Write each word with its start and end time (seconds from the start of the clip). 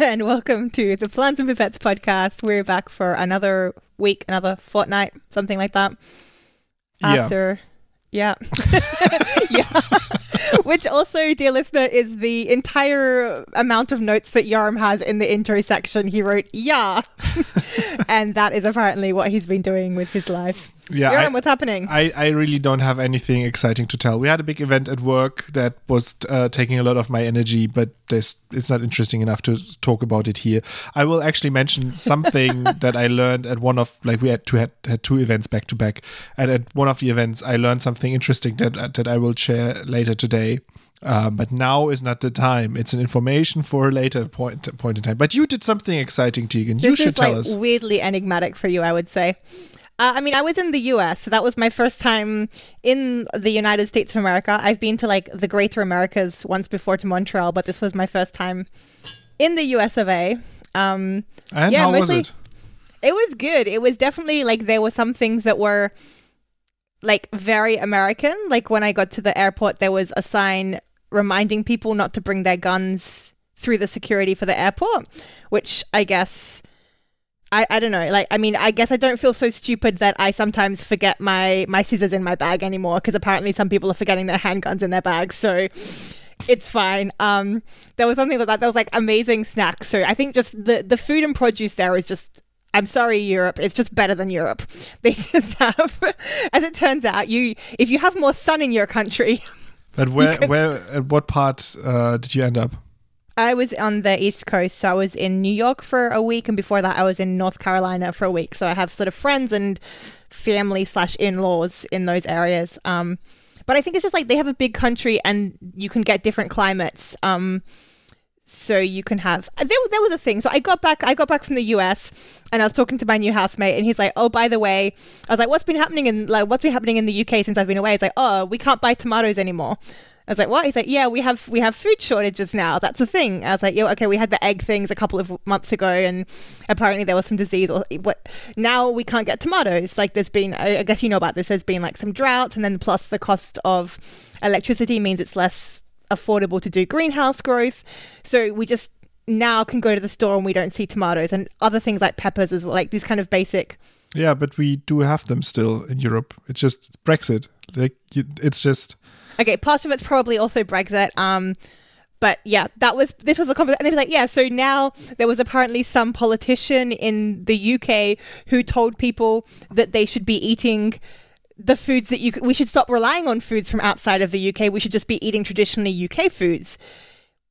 And 0.02 0.26
welcome 0.26 0.70
to 0.70 0.96
the 0.96 1.10
Plants 1.10 1.40
and 1.40 1.48
Pipettes 1.50 1.76
podcast. 1.76 2.42
We're 2.42 2.64
back 2.64 2.88
for 2.88 3.12
another 3.12 3.74
week, 3.98 4.24
another 4.28 4.56
fortnight, 4.56 5.12
something 5.28 5.58
like 5.58 5.72
that. 5.74 5.92
After, 7.02 7.60
yeah, 8.10 8.34
yeah. 9.50 9.80
Which 10.62 10.86
also, 10.86 11.34
dear 11.34 11.52
listener, 11.52 11.82
is 11.82 12.16
the 12.16 12.48
entire 12.48 13.44
amount 13.52 13.92
of 13.92 14.00
notes 14.00 14.30
that 14.30 14.46
Yoram 14.46 14.78
has 14.78 15.02
in 15.02 15.18
the 15.18 15.30
intro 15.30 15.60
section. 15.60 16.06
He 16.06 16.22
wrote, 16.22 16.46
yeah. 16.50 17.02
and 18.08 18.34
that 18.36 18.54
is 18.54 18.64
apparently 18.64 19.12
what 19.12 19.30
he's 19.30 19.44
been 19.44 19.60
doing 19.60 19.96
with 19.96 20.14
his 20.14 20.30
life. 20.30 20.72
Yeah, 20.88 21.10
I- 21.12 21.28
what's 21.28 21.46
happening? 21.46 21.86
I, 21.90 22.12
I 22.16 22.28
really 22.28 22.58
don't 22.58 22.80
have 22.80 22.98
anything 22.98 23.42
exciting 23.42 23.86
to 23.86 23.96
tell. 23.96 24.18
We 24.18 24.28
had 24.28 24.40
a 24.40 24.42
big 24.42 24.60
event 24.60 24.88
at 24.88 25.00
work 25.00 25.46
that 25.52 25.74
was 25.88 26.14
uh, 26.28 26.48
taking 26.48 26.78
a 26.78 26.82
lot 26.82 26.96
of 26.96 27.10
my 27.10 27.24
energy, 27.24 27.66
but 27.66 27.90
this 28.08 28.36
it's 28.52 28.68
not 28.70 28.82
interesting 28.82 29.20
enough 29.20 29.42
to 29.42 29.78
talk 29.80 30.02
about 30.02 30.26
it 30.26 30.38
here. 30.38 30.60
I 30.94 31.04
will 31.04 31.22
actually 31.22 31.50
mention 31.50 31.92
something 31.94 32.64
that 32.80 32.96
I 32.96 33.06
learned 33.06 33.46
at 33.46 33.58
one 33.60 33.78
of 33.78 33.98
like 34.04 34.20
we 34.20 34.28
had 34.30 34.46
two 34.46 34.56
had, 34.56 34.70
had 34.84 35.02
two 35.02 35.18
events 35.18 35.46
back 35.46 35.66
to 35.66 35.74
back, 35.74 36.02
and 36.36 36.50
at 36.50 36.74
one 36.74 36.88
of 36.88 36.98
the 37.00 37.10
events 37.10 37.42
I 37.42 37.56
learned 37.56 37.82
something 37.82 38.12
interesting 38.12 38.56
that 38.56 38.94
that 38.94 39.06
I 39.08 39.16
will 39.18 39.34
share 39.34 39.74
later 39.84 40.14
today. 40.14 40.60
Um, 41.02 41.36
but 41.36 41.50
now 41.50 41.88
is 41.88 42.02
not 42.02 42.20
the 42.20 42.30
time. 42.30 42.76
It's 42.76 42.92
an 42.92 43.00
information 43.00 43.62
for 43.62 43.88
a 43.88 43.90
later 43.90 44.26
point 44.26 44.76
point 44.76 44.98
in 44.98 45.02
time. 45.04 45.16
But 45.16 45.32
you 45.34 45.46
did 45.46 45.64
something 45.64 45.98
exciting, 45.98 46.46
Tegan. 46.46 46.78
You 46.78 46.94
should 46.94 47.08
is 47.08 47.14
tell 47.14 47.30
like 47.30 47.38
us. 47.40 47.56
weirdly 47.56 48.02
enigmatic 48.02 48.54
for 48.54 48.68
you, 48.68 48.82
I 48.82 48.92
would 48.92 49.08
say. 49.08 49.36
Uh, 50.00 50.14
I 50.16 50.22
mean, 50.22 50.32
I 50.32 50.40
was 50.40 50.56
in 50.56 50.70
the 50.70 50.80
US, 50.94 51.20
so 51.20 51.30
that 51.30 51.44
was 51.44 51.58
my 51.58 51.68
first 51.68 52.00
time 52.00 52.48
in 52.82 53.26
the 53.34 53.50
United 53.50 53.86
States 53.86 54.14
of 54.14 54.20
America. 54.20 54.58
I've 54.62 54.80
been 54.80 54.96
to 54.96 55.06
like 55.06 55.28
the 55.34 55.46
Greater 55.46 55.82
Americas 55.82 56.46
once 56.46 56.68
before 56.68 56.96
to 56.96 57.06
Montreal, 57.06 57.52
but 57.52 57.66
this 57.66 57.82
was 57.82 57.94
my 57.94 58.06
first 58.06 58.32
time 58.32 58.66
in 59.38 59.56
the 59.56 59.62
US 59.76 59.98
of 59.98 60.08
A. 60.08 60.38
Um, 60.74 61.24
and 61.52 61.70
yeah, 61.70 61.80
how 61.80 61.92
was 61.92 62.08
it? 62.08 62.32
it 63.02 63.12
was 63.12 63.34
good. 63.34 63.68
It 63.68 63.82
was 63.82 63.98
definitely 63.98 64.42
like 64.42 64.64
there 64.64 64.80
were 64.80 64.90
some 64.90 65.12
things 65.12 65.44
that 65.44 65.58
were 65.58 65.92
like 67.02 67.28
very 67.34 67.76
American. 67.76 68.34
Like 68.48 68.70
when 68.70 68.82
I 68.82 68.92
got 68.92 69.10
to 69.12 69.20
the 69.20 69.36
airport, 69.36 69.80
there 69.80 69.92
was 69.92 70.14
a 70.16 70.22
sign 70.22 70.80
reminding 71.10 71.62
people 71.62 71.94
not 71.94 72.14
to 72.14 72.22
bring 72.22 72.42
their 72.42 72.56
guns 72.56 73.34
through 73.54 73.76
the 73.76 73.86
security 73.86 74.34
for 74.34 74.46
the 74.46 74.58
airport, 74.58 75.08
which 75.50 75.84
I 75.92 76.04
guess. 76.04 76.62
I, 77.52 77.66
I 77.68 77.80
don't 77.80 77.90
know. 77.90 78.08
Like, 78.10 78.28
I 78.30 78.38
mean, 78.38 78.54
I 78.54 78.70
guess 78.70 78.92
I 78.92 78.96
don't 78.96 79.18
feel 79.18 79.34
so 79.34 79.50
stupid 79.50 79.98
that 79.98 80.14
I 80.18 80.30
sometimes 80.30 80.84
forget 80.84 81.20
my, 81.20 81.66
my 81.68 81.82
scissors 81.82 82.12
in 82.12 82.22
my 82.22 82.36
bag 82.36 82.62
anymore 82.62 82.96
because 82.96 83.14
apparently 83.14 83.52
some 83.52 83.68
people 83.68 83.90
are 83.90 83.94
forgetting 83.94 84.26
their 84.26 84.38
handguns 84.38 84.82
in 84.82 84.90
their 84.90 85.02
bags. 85.02 85.34
So 85.34 85.66
it's 86.48 86.68
fine. 86.68 87.12
Um, 87.18 87.62
there 87.96 88.06
was 88.06 88.16
something 88.16 88.38
like 88.38 88.46
that. 88.46 88.60
There 88.60 88.68
was 88.68 88.76
like 88.76 88.90
amazing 88.92 89.44
snacks. 89.44 89.88
So 89.88 90.02
I 90.04 90.14
think 90.14 90.34
just 90.34 90.52
the, 90.52 90.84
the 90.86 90.96
food 90.96 91.24
and 91.24 91.34
produce 91.34 91.74
there 91.74 91.96
is 91.96 92.06
just 92.06 92.40
I'm 92.72 92.86
sorry, 92.86 93.18
Europe. 93.18 93.58
It's 93.58 93.74
just 93.74 93.94
better 93.94 94.14
than 94.14 94.30
Europe. 94.30 94.62
They 95.02 95.12
just 95.12 95.54
have, 95.54 96.02
as 96.52 96.62
it 96.62 96.74
turns 96.74 97.04
out, 97.04 97.28
you 97.28 97.54
if 97.78 97.90
you 97.90 97.98
have 97.98 98.18
more 98.18 98.34
sun 98.34 98.62
in 98.62 98.72
your 98.72 98.86
country. 98.86 99.42
But 99.96 100.10
where, 100.10 100.36
where, 100.46 100.76
at 100.92 101.06
what 101.06 101.26
part 101.26 101.74
uh, 101.84 102.16
did 102.16 102.32
you 102.36 102.44
end 102.44 102.56
up? 102.56 102.76
I 103.36 103.54
was 103.54 103.72
on 103.74 104.02
the 104.02 104.22
East 104.22 104.46
Coast, 104.46 104.78
so 104.78 104.90
I 104.90 104.94
was 104.94 105.14
in 105.14 105.40
New 105.40 105.52
York 105.52 105.82
for 105.82 106.08
a 106.08 106.20
week, 106.20 106.48
and 106.48 106.56
before 106.56 106.82
that, 106.82 106.96
I 106.96 107.04
was 107.04 107.20
in 107.20 107.36
North 107.36 107.58
Carolina 107.58 108.12
for 108.12 108.24
a 108.24 108.30
week. 108.30 108.54
So 108.54 108.66
I 108.66 108.74
have 108.74 108.92
sort 108.92 109.08
of 109.08 109.14
friends 109.14 109.52
and 109.52 109.78
family 110.28 110.84
slash 110.84 111.16
in 111.16 111.38
laws 111.38 111.84
in 111.92 112.06
those 112.06 112.26
areas. 112.26 112.78
Um, 112.84 113.18
but 113.66 113.76
I 113.76 113.80
think 113.80 113.96
it's 113.96 114.02
just 114.02 114.14
like 114.14 114.28
they 114.28 114.36
have 114.36 114.46
a 114.46 114.54
big 114.54 114.74
country, 114.74 115.20
and 115.24 115.56
you 115.74 115.88
can 115.88 116.02
get 116.02 116.22
different 116.22 116.50
climates. 116.50 117.16
Um, 117.22 117.62
so 118.50 118.78
you 118.78 119.04
can 119.04 119.18
have 119.18 119.48
there, 119.58 119.68
there 119.92 120.00
was 120.00 120.12
a 120.12 120.18
thing 120.18 120.40
so 120.40 120.50
i 120.50 120.58
got 120.58 120.82
back 120.82 121.04
i 121.04 121.14
got 121.14 121.28
back 121.28 121.44
from 121.44 121.54
the 121.54 121.62
us 121.62 122.42
and 122.52 122.60
i 122.60 122.64
was 122.64 122.72
talking 122.72 122.98
to 122.98 123.06
my 123.06 123.16
new 123.16 123.32
housemate 123.32 123.76
and 123.76 123.86
he's 123.86 123.98
like 123.98 124.12
oh 124.16 124.28
by 124.28 124.48
the 124.48 124.58
way 124.58 124.92
i 125.28 125.32
was 125.32 125.38
like 125.38 125.48
what's 125.48 125.62
been 125.62 125.76
happening 125.76 126.06
in 126.06 126.26
like 126.26 126.48
what's 126.48 126.62
been 126.62 126.72
happening 126.72 126.96
in 126.96 127.06
the 127.06 127.20
uk 127.20 127.44
since 127.44 127.56
i've 127.56 127.68
been 127.68 127.76
away 127.76 127.92
he's 127.92 128.02
like 128.02 128.12
oh 128.16 128.44
we 128.46 128.58
can't 128.58 128.80
buy 128.80 128.92
tomatoes 128.92 129.38
anymore 129.38 129.78
I 130.30 130.32
was 130.32 130.38
like, 130.38 130.48
"What?" 130.48 130.64
He's 130.64 130.76
like, 130.76 130.86
"Yeah, 130.86 131.08
we 131.08 131.20
have 131.22 131.48
we 131.48 131.58
have 131.58 131.74
food 131.74 132.00
shortages 132.00 132.54
now. 132.54 132.78
That's 132.78 133.00
the 133.00 133.06
thing." 133.06 133.44
I 133.44 133.50
was 133.50 133.64
like, 133.64 133.74
"Yeah, 133.74 133.90
okay, 133.90 134.06
we 134.06 134.16
had 134.16 134.30
the 134.30 134.42
egg 134.44 134.62
things 134.62 134.88
a 134.88 134.94
couple 134.94 135.18
of 135.18 135.36
months 135.44 135.72
ago, 135.72 135.88
and 135.88 136.24
apparently 136.68 137.02
there 137.02 137.16
was 137.16 137.26
some 137.26 137.36
disease. 137.36 137.68
Or 137.68 137.84
what? 138.02 138.28
Now 138.56 138.88
we 138.88 139.02
can't 139.02 139.26
get 139.26 139.40
tomatoes. 139.40 139.98
Like, 139.98 140.14
there's 140.14 140.28
been, 140.28 140.54
I 140.54 140.84
guess 140.84 141.02
you 141.02 141.08
know 141.08 141.16
about 141.16 141.34
this. 141.34 141.48
There's 141.48 141.64
been 141.64 141.82
like 141.82 141.96
some 141.96 142.12
drought, 142.12 142.54
and 142.54 142.64
then 142.64 142.78
plus 142.78 143.08
the 143.08 143.18
cost 143.18 143.58
of 143.64 143.98
electricity 144.40 145.00
means 145.00 145.18
it's 145.18 145.34
less 145.34 145.80
affordable 146.12 146.60
to 146.60 146.70
do 146.70 146.86
greenhouse 146.86 147.40
growth. 147.40 147.82
So 148.22 148.52
we 148.52 148.66
just 148.66 148.92
now 149.26 149.64
can 149.64 149.80
go 149.80 149.96
to 149.96 150.00
the 150.00 150.08
store 150.08 150.36
and 150.36 150.44
we 150.44 150.52
don't 150.52 150.72
see 150.72 150.86
tomatoes 150.86 151.32
and 151.32 151.48
other 151.60 151.80
things 151.80 152.00
like 152.00 152.16
peppers 152.16 152.52
as 152.52 152.64
well, 152.64 152.74
like 152.74 152.90
these 152.90 153.04
kind 153.04 153.18
of 153.18 153.28
basic. 153.30 153.78
Yeah, 154.14 154.34
but 154.34 154.58
we 154.58 154.76
do 154.76 155.00
have 155.00 155.26
them 155.26 155.42
still 155.42 155.82
in 155.84 155.98
Europe. 155.98 156.34
It's 156.48 156.60
just 156.60 157.02
Brexit. 157.04 157.48
Like 157.74 157.96
it's 158.14 158.62
just 158.62 158.94
Okay, 159.38 159.56
part 159.56 159.84
of 159.84 159.90
it's 159.90 160.02
probably 160.02 160.38
also 160.38 160.64
Brexit. 160.64 161.10
Um, 161.16 161.54
but 162.20 162.38
yeah, 162.44 162.68
that 162.76 162.96
was 162.96 163.14
this 163.20 163.38
was 163.38 163.48
a 163.48 163.54
conversation, 163.54 163.86
and 163.86 163.94
was 163.94 163.96
like, 163.96 164.10
yeah. 164.12 164.26
So 164.26 164.48
now 164.48 164.92
there 165.16 165.26
was 165.26 165.40
apparently 165.40 165.82
some 165.82 166.12
politician 166.12 166.92
in 166.92 167.44
the 167.46 167.74
UK 167.74 168.18
who 168.48 168.62
told 168.62 168.98
people 168.98 169.46
that 169.70 169.92
they 169.92 170.04
should 170.04 170.26
be 170.26 170.36
eating 170.36 171.00
the 171.58 171.76
foods 171.76 172.10
that 172.10 172.20
you 172.20 172.32
we 172.42 172.54
should 172.54 172.68
stop 172.68 172.88
relying 172.90 173.26
on 173.26 173.40
foods 173.40 173.70
from 173.70 173.80
outside 173.80 174.20
of 174.20 174.30
the 174.30 174.48
UK. 174.54 174.72
We 174.72 174.80
should 174.80 174.92
just 174.92 175.06
be 175.06 175.24
eating 175.26 175.44
traditionally 175.44 176.08
UK 176.10 176.30
foods. 176.30 176.76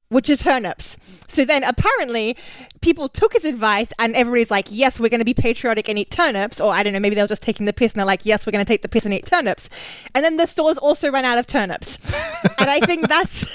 Which 0.09 0.30
is 0.30 0.40
turnips. 0.40 0.97
So 1.28 1.46
then 1.46 1.64
apparently 1.64 2.36
people 2.81 3.08
took 3.08 3.34
his 3.34 3.46
advice 3.46 3.90
and 4.00 4.16
everybody's 4.16 4.50
like, 4.50 4.68
yes, 4.70 5.00
we're 5.00 5.09
going 5.09 5.20
to 5.20 5.25
be 5.25 5.36
patriotic 5.36 5.88
and 5.88 6.00
eat 6.00 6.09
turnips. 6.09 6.59
Or 6.59 6.74
I 6.74 6.81
don't 6.81 6.94
know, 6.94 7.00
maybe 7.00 7.16
they 7.16 7.22
were 7.22 7.28
just 7.28 7.44
taking 7.44 7.68
the 7.68 7.74
piss 7.74 7.94
and 7.94 8.00
they're 8.00 8.08
like, 8.08 8.25
yes, 8.25 8.46
we're 8.46 8.52
going 8.52 8.66
to 8.66 8.68
take 8.68 8.81
the 8.81 8.90
piss 8.90 9.06
and 9.06 9.14
eat 9.14 9.28
turnips. 9.28 9.69
And 10.16 10.25
then 10.25 10.38
the 10.38 10.48
stores 10.48 10.80
also 10.80 11.12
ran 11.12 11.25
out 11.25 11.38
of 11.38 11.46
turnips. 11.46 11.98
and 12.59 12.69
I 12.69 12.80
think 12.80 13.08
that's. 13.08 13.46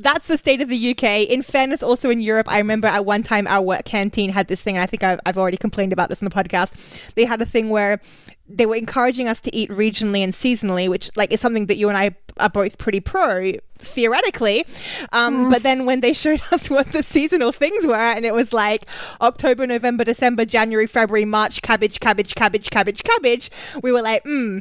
That's 0.00 0.28
the 0.28 0.38
state 0.38 0.62
of 0.62 0.68
the 0.68 0.90
UK. 0.90 1.28
In 1.28 1.42
fairness, 1.42 1.82
also 1.82 2.08
in 2.08 2.20
Europe, 2.20 2.48
I 2.48 2.58
remember 2.58 2.86
at 2.86 3.04
one 3.04 3.24
time 3.24 3.48
our 3.48 3.60
work 3.60 3.84
canteen 3.84 4.30
had 4.30 4.46
this 4.46 4.62
thing, 4.62 4.76
and 4.76 4.82
I 4.82 4.86
think 4.86 5.02
I've, 5.02 5.18
I've 5.26 5.36
already 5.36 5.56
complained 5.56 5.92
about 5.92 6.08
this 6.08 6.22
in 6.22 6.28
the 6.28 6.30
podcast. 6.32 7.14
They 7.14 7.24
had 7.24 7.42
a 7.42 7.44
thing 7.44 7.68
where 7.68 8.00
they 8.48 8.64
were 8.64 8.76
encouraging 8.76 9.26
us 9.26 9.40
to 9.40 9.54
eat 9.54 9.70
regionally 9.70 10.20
and 10.20 10.32
seasonally, 10.32 10.88
which 10.88 11.10
like 11.16 11.32
is 11.32 11.40
something 11.40 11.66
that 11.66 11.76
you 11.76 11.88
and 11.88 11.98
I 11.98 12.16
are 12.38 12.48
both 12.50 12.78
pretty 12.78 13.00
pro 13.00 13.52
theoretically. 13.78 14.66
Um, 15.12 15.50
But 15.50 15.62
then 15.62 15.86
when 15.86 16.00
they 16.00 16.12
showed 16.12 16.40
us 16.52 16.68
what 16.74 16.88
the 16.92 17.02
seasonal 17.02 17.52
things 17.52 17.86
were, 17.86 17.94
and 17.94 18.24
it 18.24 18.34
was 18.34 18.52
like 18.52 18.86
October, 19.20 19.66
November, 19.66 20.04
December, 20.04 20.44
January, 20.44 20.86
February, 20.86 21.24
March, 21.24 21.62
cabbage, 21.62 22.00
cabbage, 22.00 22.34
cabbage, 22.34 22.70
cabbage, 22.70 23.02
cabbage, 23.02 23.50
we 23.82 23.92
were 23.92 24.02
like, 24.02 24.22
hmm, 24.24 24.58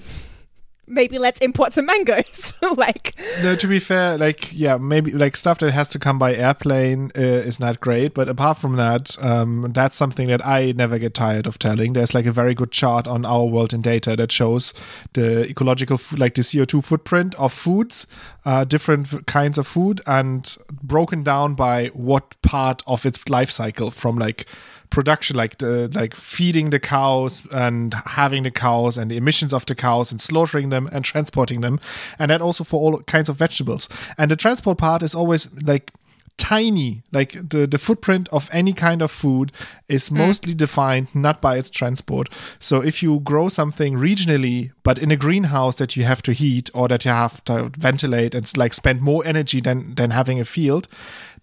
maybe 0.87 1.19
let's 1.19 1.39
import 1.39 1.73
some 1.73 1.85
mangoes. 1.85 2.53
like, 2.77 3.15
no. 3.43 3.55
To 3.55 3.67
be 3.67 3.79
fair, 3.79 4.17
like 4.17 4.51
yeah, 4.53 4.77
maybe 4.77 5.11
like 5.11 5.35
stuff 5.35 5.59
that 5.59 5.71
has 5.71 5.89
to 5.89 5.99
come 5.99 6.17
by 6.17 6.35
airplane 6.35 7.11
uh, 7.17 7.21
is 7.21 7.59
not 7.59 7.79
great. 7.79 8.13
But 8.13 8.29
apart 8.29 8.57
from 8.57 8.77
that, 8.77 9.21
um, 9.23 9.71
that's 9.73 9.95
something 9.95 10.27
that 10.29 10.45
I 10.45 10.71
never 10.71 10.97
get 10.97 11.13
tired 11.13 11.47
of 11.47 11.59
telling. 11.59 11.93
There's 11.93 12.13
like 12.13 12.25
a 12.25 12.31
very 12.31 12.53
good 12.53 12.71
chart 12.71 13.07
on 13.07 13.25
our 13.25 13.45
world 13.45 13.73
in 13.73 13.81
data 13.81 14.15
that 14.15 14.31
shows 14.31 14.73
the 15.13 15.49
ecological, 15.49 15.99
like 16.17 16.35
the 16.35 16.41
CO2 16.41 16.83
footprint 16.83 17.35
of 17.35 17.53
foods, 17.53 18.07
uh, 18.45 18.63
different 18.63 19.27
kinds 19.27 19.57
of 19.57 19.67
food, 19.67 20.01
and 20.07 20.57
broken 20.71 21.23
down 21.23 21.56
by 21.56 21.88
what 21.88 22.41
part 22.41 22.81
of 22.88 23.06
its 23.06 23.27
life 23.29 23.51
cycle 23.51 23.91
from 23.91 24.17
like 24.17 24.47
production 24.89 25.36
like 25.36 25.57
the 25.57 25.89
like 25.94 26.16
feeding 26.16 26.69
the 26.69 26.80
cows 26.80 27.45
and 27.51 27.94
having 28.06 28.44
the 28.44 28.51
cows 28.51 28.98
and 28.98 29.12
the 29.12 29.18
emissions 29.18 29.54
of 29.54 29.66
the 29.66 29.75
cows 29.75 30.12
and 30.12 30.22
slaughtering 30.22 30.69
them 30.69 30.89
and 30.92 31.04
transporting 31.06 31.62
them. 31.62 31.80
And 32.19 32.31
that 32.31 32.42
also 32.42 32.63
for 32.63 32.80
all 32.80 33.00
kinds 33.04 33.30
of 33.30 33.36
vegetables. 33.38 33.89
And 34.18 34.31
the 34.31 34.36
transport 34.36 34.78
part 34.78 35.04
is 35.04 35.16
always 35.16 35.50
like 35.63 35.92
tiny 36.38 37.01
like 37.12 37.31
the 37.50 37.66
the 37.66 37.80
footprint 37.80 38.30
of 38.31 38.48
any 38.54 38.72
kind 38.72 39.01
of 39.01 39.10
food 39.10 39.51
is 39.88 40.10
mm. 40.10 40.18
mostly 40.18 40.54
defined 40.54 41.07
not 41.16 41.42
by 41.42 41.57
its 41.57 41.69
transport. 41.69 42.30
So 42.60 42.81
if 42.81 43.01
you 43.01 43.19
grow 43.22 43.50
something 43.50 43.95
regionally 43.95 44.72
but 44.84 45.00
in 45.00 45.12
a 45.12 45.16
greenhouse 45.16 45.78
that 45.78 45.95
you 45.95 46.04
have 46.04 46.22
to 46.24 46.34
heat 46.34 46.69
or 46.74 46.88
that 46.89 47.06
you 47.06 47.12
have 47.12 47.44
to 47.45 47.72
ventilate 47.78 48.36
and 48.36 48.56
like 48.56 48.74
spend 48.74 49.01
more 49.01 49.25
energy 49.25 49.62
than 49.62 49.95
than 49.95 50.12
having 50.12 50.39
a 50.39 50.45
field 50.45 50.88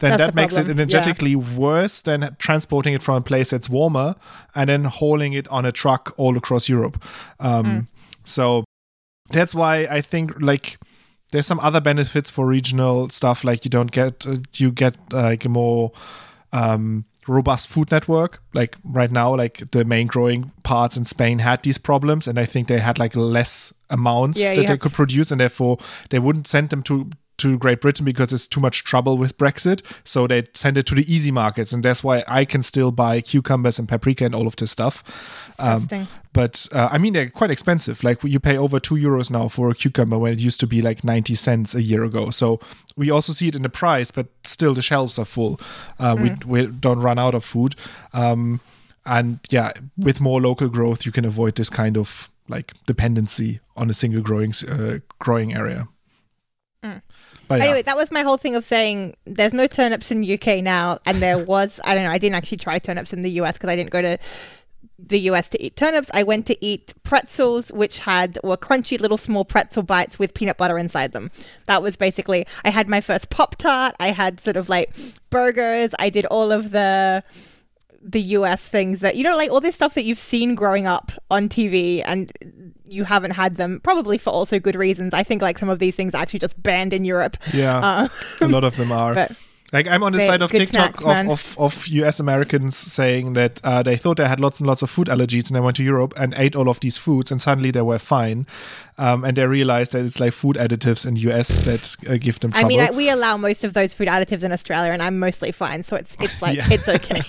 then 0.00 0.10
That's 0.10 0.20
that 0.20 0.34
makes 0.34 0.54
it 0.54 0.64
problem, 0.64 0.76
yeah. 0.76 0.82
energetically 0.82 1.36
worse 1.36 2.02
than 2.02 2.34
transporting 2.38 2.94
it 2.94 3.02
from 3.02 3.16
a 3.16 3.20
place 3.20 3.50
that's 3.50 3.68
warmer 3.68 4.14
and 4.54 4.68
then 4.68 4.84
hauling 4.84 5.32
it 5.34 5.46
on 5.48 5.64
a 5.64 5.72
truck 5.72 6.12
all 6.16 6.36
across 6.36 6.68
Europe. 6.68 7.02
Um, 7.40 7.64
Mm. 7.64 7.86
So 8.24 8.64
that's 9.30 9.54
why 9.54 9.86
I 9.90 10.00
think 10.00 10.40
like 10.40 10.78
there's 11.32 11.46
some 11.46 11.60
other 11.60 11.80
benefits 11.80 12.30
for 12.30 12.46
regional 12.46 13.08
stuff. 13.10 13.44
Like 13.44 13.64
you 13.64 13.70
don't 13.70 13.90
get 13.90 14.26
uh, 14.26 14.36
you 14.54 14.70
get 14.72 14.96
like 15.12 15.44
a 15.44 15.48
more 15.48 15.92
um, 16.52 17.04
robust 17.26 17.68
food 17.68 17.90
network. 17.90 18.40
Like 18.54 18.76
right 18.84 19.10
now, 19.10 19.34
like 19.36 19.70
the 19.72 19.84
main 19.84 20.06
growing 20.06 20.52
parts 20.62 20.96
in 20.96 21.04
Spain 21.04 21.40
had 21.40 21.62
these 21.62 21.78
problems, 21.78 22.28
and 22.28 22.38
I 22.38 22.44
think 22.44 22.68
they 22.68 22.78
had 22.78 22.98
like 22.98 23.16
less 23.16 23.72
amounts 23.90 24.38
Yeah, 24.40 24.50
that 24.54 24.56
they 24.56 24.66
have- 24.66 24.80
could 24.80 24.92
produce, 24.92 25.30
and 25.30 25.40
therefore 25.40 25.78
they 26.10 26.18
wouldn't 26.18 26.46
send 26.46 26.70
them 26.70 26.82
to 26.84 27.10
to 27.44 27.58
Great 27.58 27.82
Britain 27.82 28.06
because 28.06 28.32
it's 28.32 28.48
too 28.48 28.60
much 28.60 28.84
trouble 28.84 29.18
with 29.18 29.36
Brexit. 29.36 29.82
So 30.02 30.26
they 30.26 30.44
send 30.54 30.78
it 30.78 30.86
to 30.86 30.94
the 30.94 31.12
easy 31.12 31.30
markets, 31.30 31.74
and 31.74 31.82
that's 31.82 32.02
why 32.02 32.24
I 32.26 32.46
can 32.46 32.62
still 32.62 32.90
buy 32.90 33.20
cucumbers 33.20 33.78
and 33.78 33.86
paprika 33.86 34.24
and 34.24 34.34
all 34.34 34.46
of 34.46 34.56
this 34.56 34.70
stuff. 34.70 35.54
Um, 35.58 35.86
but 36.32 36.66
uh, 36.72 36.88
I 36.90 36.96
mean, 36.96 37.12
they're 37.12 37.28
quite 37.28 37.50
expensive. 37.50 38.02
Like 38.02 38.24
you 38.24 38.40
pay 38.40 38.56
over 38.56 38.80
two 38.80 38.94
euros 38.94 39.30
now 39.30 39.48
for 39.48 39.70
a 39.70 39.74
cucumber 39.74 40.18
when 40.18 40.32
it 40.32 40.40
used 40.40 40.58
to 40.60 40.66
be 40.66 40.80
like 40.80 41.04
90 41.04 41.34
cents 41.34 41.74
a 41.74 41.82
year 41.82 42.02
ago. 42.02 42.30
So 42.30 42.60
we 42.96 43.10
also 43.10 43.32
see 43.32 43.48
it 43.48 43.54
in 43.54 43.62
the 43.62 43.68
price, 43.68 44.10
but 44.10 44.26
still 44.42 44.72
the 44.72 44.82
shelves 44.82 45.18
are 45.18 45.26
full. 45.26 45.60
Uh, 45.98 46.16
mm. 46.16 46.44
we, 46.44 46.62
we 46.62 46.72
don't 46.72 47.00
run 47.00 47.18
out 47.18 47.34
of 47.34 47.44
food. 47.44 47.76
Um, 48.14 48.60
and 49.04 49.38
yeah, 49.50 49.72
with 49.98 50.20
more 50.20 50.40
local 50.40 50.68
growth, 50.68 51.04
you 51.04 51.12
can 51.12 51.26
avoid 51.26 51.56
this 51.56 51.68
kind 51.68 51.98
of 51.98 52.30
like 52.48 52.72
dependency 52.86 53.60
on 53.76 53.90
a 53.90 53.92
single 53.92 54.22
growing 54.22 54.52
uh, 54.68 55.00
growing 55.18 55.54
area. 55.54 55.88
Mm. 56.82 57.02
But, 57.48 57.58
yeah. 57.58 57.64
Anyway, 57.64 57.82
that 57.82 57.96
was 57.96 58.10
my 58.10 58.22
whole 58.22 58.36
thing 58.36 58.54
of 58.54 58.64
saying 58.64 59.16
there's 59.24 59.52
no 59.52 59.66
turnips 59.66 60.10
in 60.10 60.24
UK 60.24 60.62
now, 60.62 60.98
and 61.06 61.20
there 61.20 61.38
was 61.44 61.80
I 61.84 61.94
don't 61.94 62.04
know. 62.04 62.10
I 62.10 62.18
didn't 62.18 62.36
actually 62.36 62.58
try 62.58 62.78
turnips 62.78 63.12
in 63.12 63.22
the 63.22 63.30
US 63.32 63.54
because 63.54 63.70
I 63.70 63.76
didn't 63.76 63.90
go 63.90 64.02
to 64.02 64.18
the 64.98 65.20
US 65.20 65.48
to 65.50 65.62
eat 65.62 65.76
turnips. 65.76 66.10
I 66.14 66.22
went 66.22 66.46
to 66.46 66.64
eat 66.64 66.94
pretzels, 67.02 67.70
which 67.72 68.00
had 68.00 68.38
were 68.42 68.56
crunchy 68.56 69.00
little 69.00 69.18
small 69.18 69.44
pretzel 69.44 69.82
bites 69.82 70.18
with 70.18 70.34
peanut 70.34 70.56
butter 70.56 70.78
inside 70.78 71.12
them. 71.12 71.30
That 71.66 71.82
was 71.82 71.96
basically 71.96 72.46
I 72.64 72.70
had 72.70 72.88
my 72.88 73.00
first 73.00 73.30
pop 73.30 73.56
tart. 73.56 73.94
I 74.00 74.08
had 74.08 74.40
sort 74.40 74.56
of 74.56 74.68
like 74.68 74.94
burgers. 75.30 75.90
I 75.98 76.10
did 76.10 76.26
all 76.26 76.52
of 76.52 76.70
the 76.70 77.22
the 78.04 78.20
US 78.20 78.66
things 78.66 79.00
that 79.00 79.16
you 79.16 79.24
know, 79.24 79.36
like 79.36 79.50
all 79.50 79.60
this 79.60 79.74
stuff 79.74 79.94
that 79.94 80.04
you've 80.04 80.18
seen 80.18 80.54
growing 80.54 80.86
up 80.86 81.10
on 81.30 81.48
TV 81.48 82.02
and 82.04 82.32
you 82.86 83.04
haven't 83.04 83.32
had 83.32 83.56
them, 83.56 83.80
probably 83.82 84.18
for 84.18 84.30
also 84.30 84.58
good 84.58 84.76
reasons. 84.76 85.14
I 85.14 85.22
think 85.22 85.42
like 85.42 85.58
some 85.58 85.70
of 85.70 85.78
these 85.78 85.96
things 85.96 86.14
are 86.14 86.20
actually 86.22 86.40
just 86.40 86.62
banned 86.62 86.92
in 86.92 87.04
Europe. 87.04 87.36
Yeah, 87.52 87.78
uh, 87.78 88.08
a 88.40 88.48
lot 88.48 88.64
of 88.64 88.76
them 88.76 88.92
are. 88.92 89.14
But, 89.24 89.32
like 89.72 89.88
I'm 89.88 90.04
on 90.04 90.12
the 90.12 90.20
side 90.20 90.40
of 90.40 90.52
TikTok 90.52 91.00
snacks, 91.00 91.28
of, 91.28 91.58
of, 91.58 91.58
of, 91.58 91.88
US 91.88 92.20
Americans 92.20 92.76
saying 92.76 93.32
that 93.32 93.60
uh, 93.64 93.82
they 93.82 93.96
thought 93.96 94.18
they 94.18 94.28
had 94.28 94.38
lots 94.38 94.60
and 94.60 94.68
lots 94.68 94.82
of 94.82 94.90
food 94.90 95.08
allergies 95.08 95.48
and 95.48 95.56
they 95.56 95.60
went 95.60 95.76
to 95.78 95.82
Europe 95.82 96.14
and 96.16 96.32
ate 96.36 96.54
all 96.54 96.68
of 96.68 96.78
these 96.78 96.96
foods 96.96 97.32
and 97.32 97.42
suddenly 97.42 97.72
they 97.72 97.82
were 97.82 97.98
fine. 97.98 98.46
Um, 98.96 99.24
and 99.24 99.36
they 99.36 99.44
realized 99.44 99.92
that 99.92 100.04
it's 100.04 100.20
like 100.20 100.32
food 100.32 100.56
additives 100.56 101.04
in 101.04 101.16
US 101.16 101.60
that 101.64 101.96
uh, 102.08 102.16
give 102.16 102.38
them 102.38 102.52
trouble. 102.52 102.66
I 102.66 102.68
mean, 102.68 102.80
I, 102.80 102.90
we 102.92 103.10
allow 103.10 103.36
most 103.36 103.64
of 103.64 103.72
those 103.72 103.92
food 103.92 104.06
additives 104.06 104.44
in 104.44 104.52
Australia 104.52 104.92
and 104.92 105.02
I'm 105.02 105.18
mostly 105.18 105.50
fine. 105.50 105.82
So 105.82 105.96
it's 105.96 106.16
it's 106.20 106.40
like, 106.40 106.56
yeah. 106.56 106.68
it's 106.70 106.88
okay. 106.88 107.22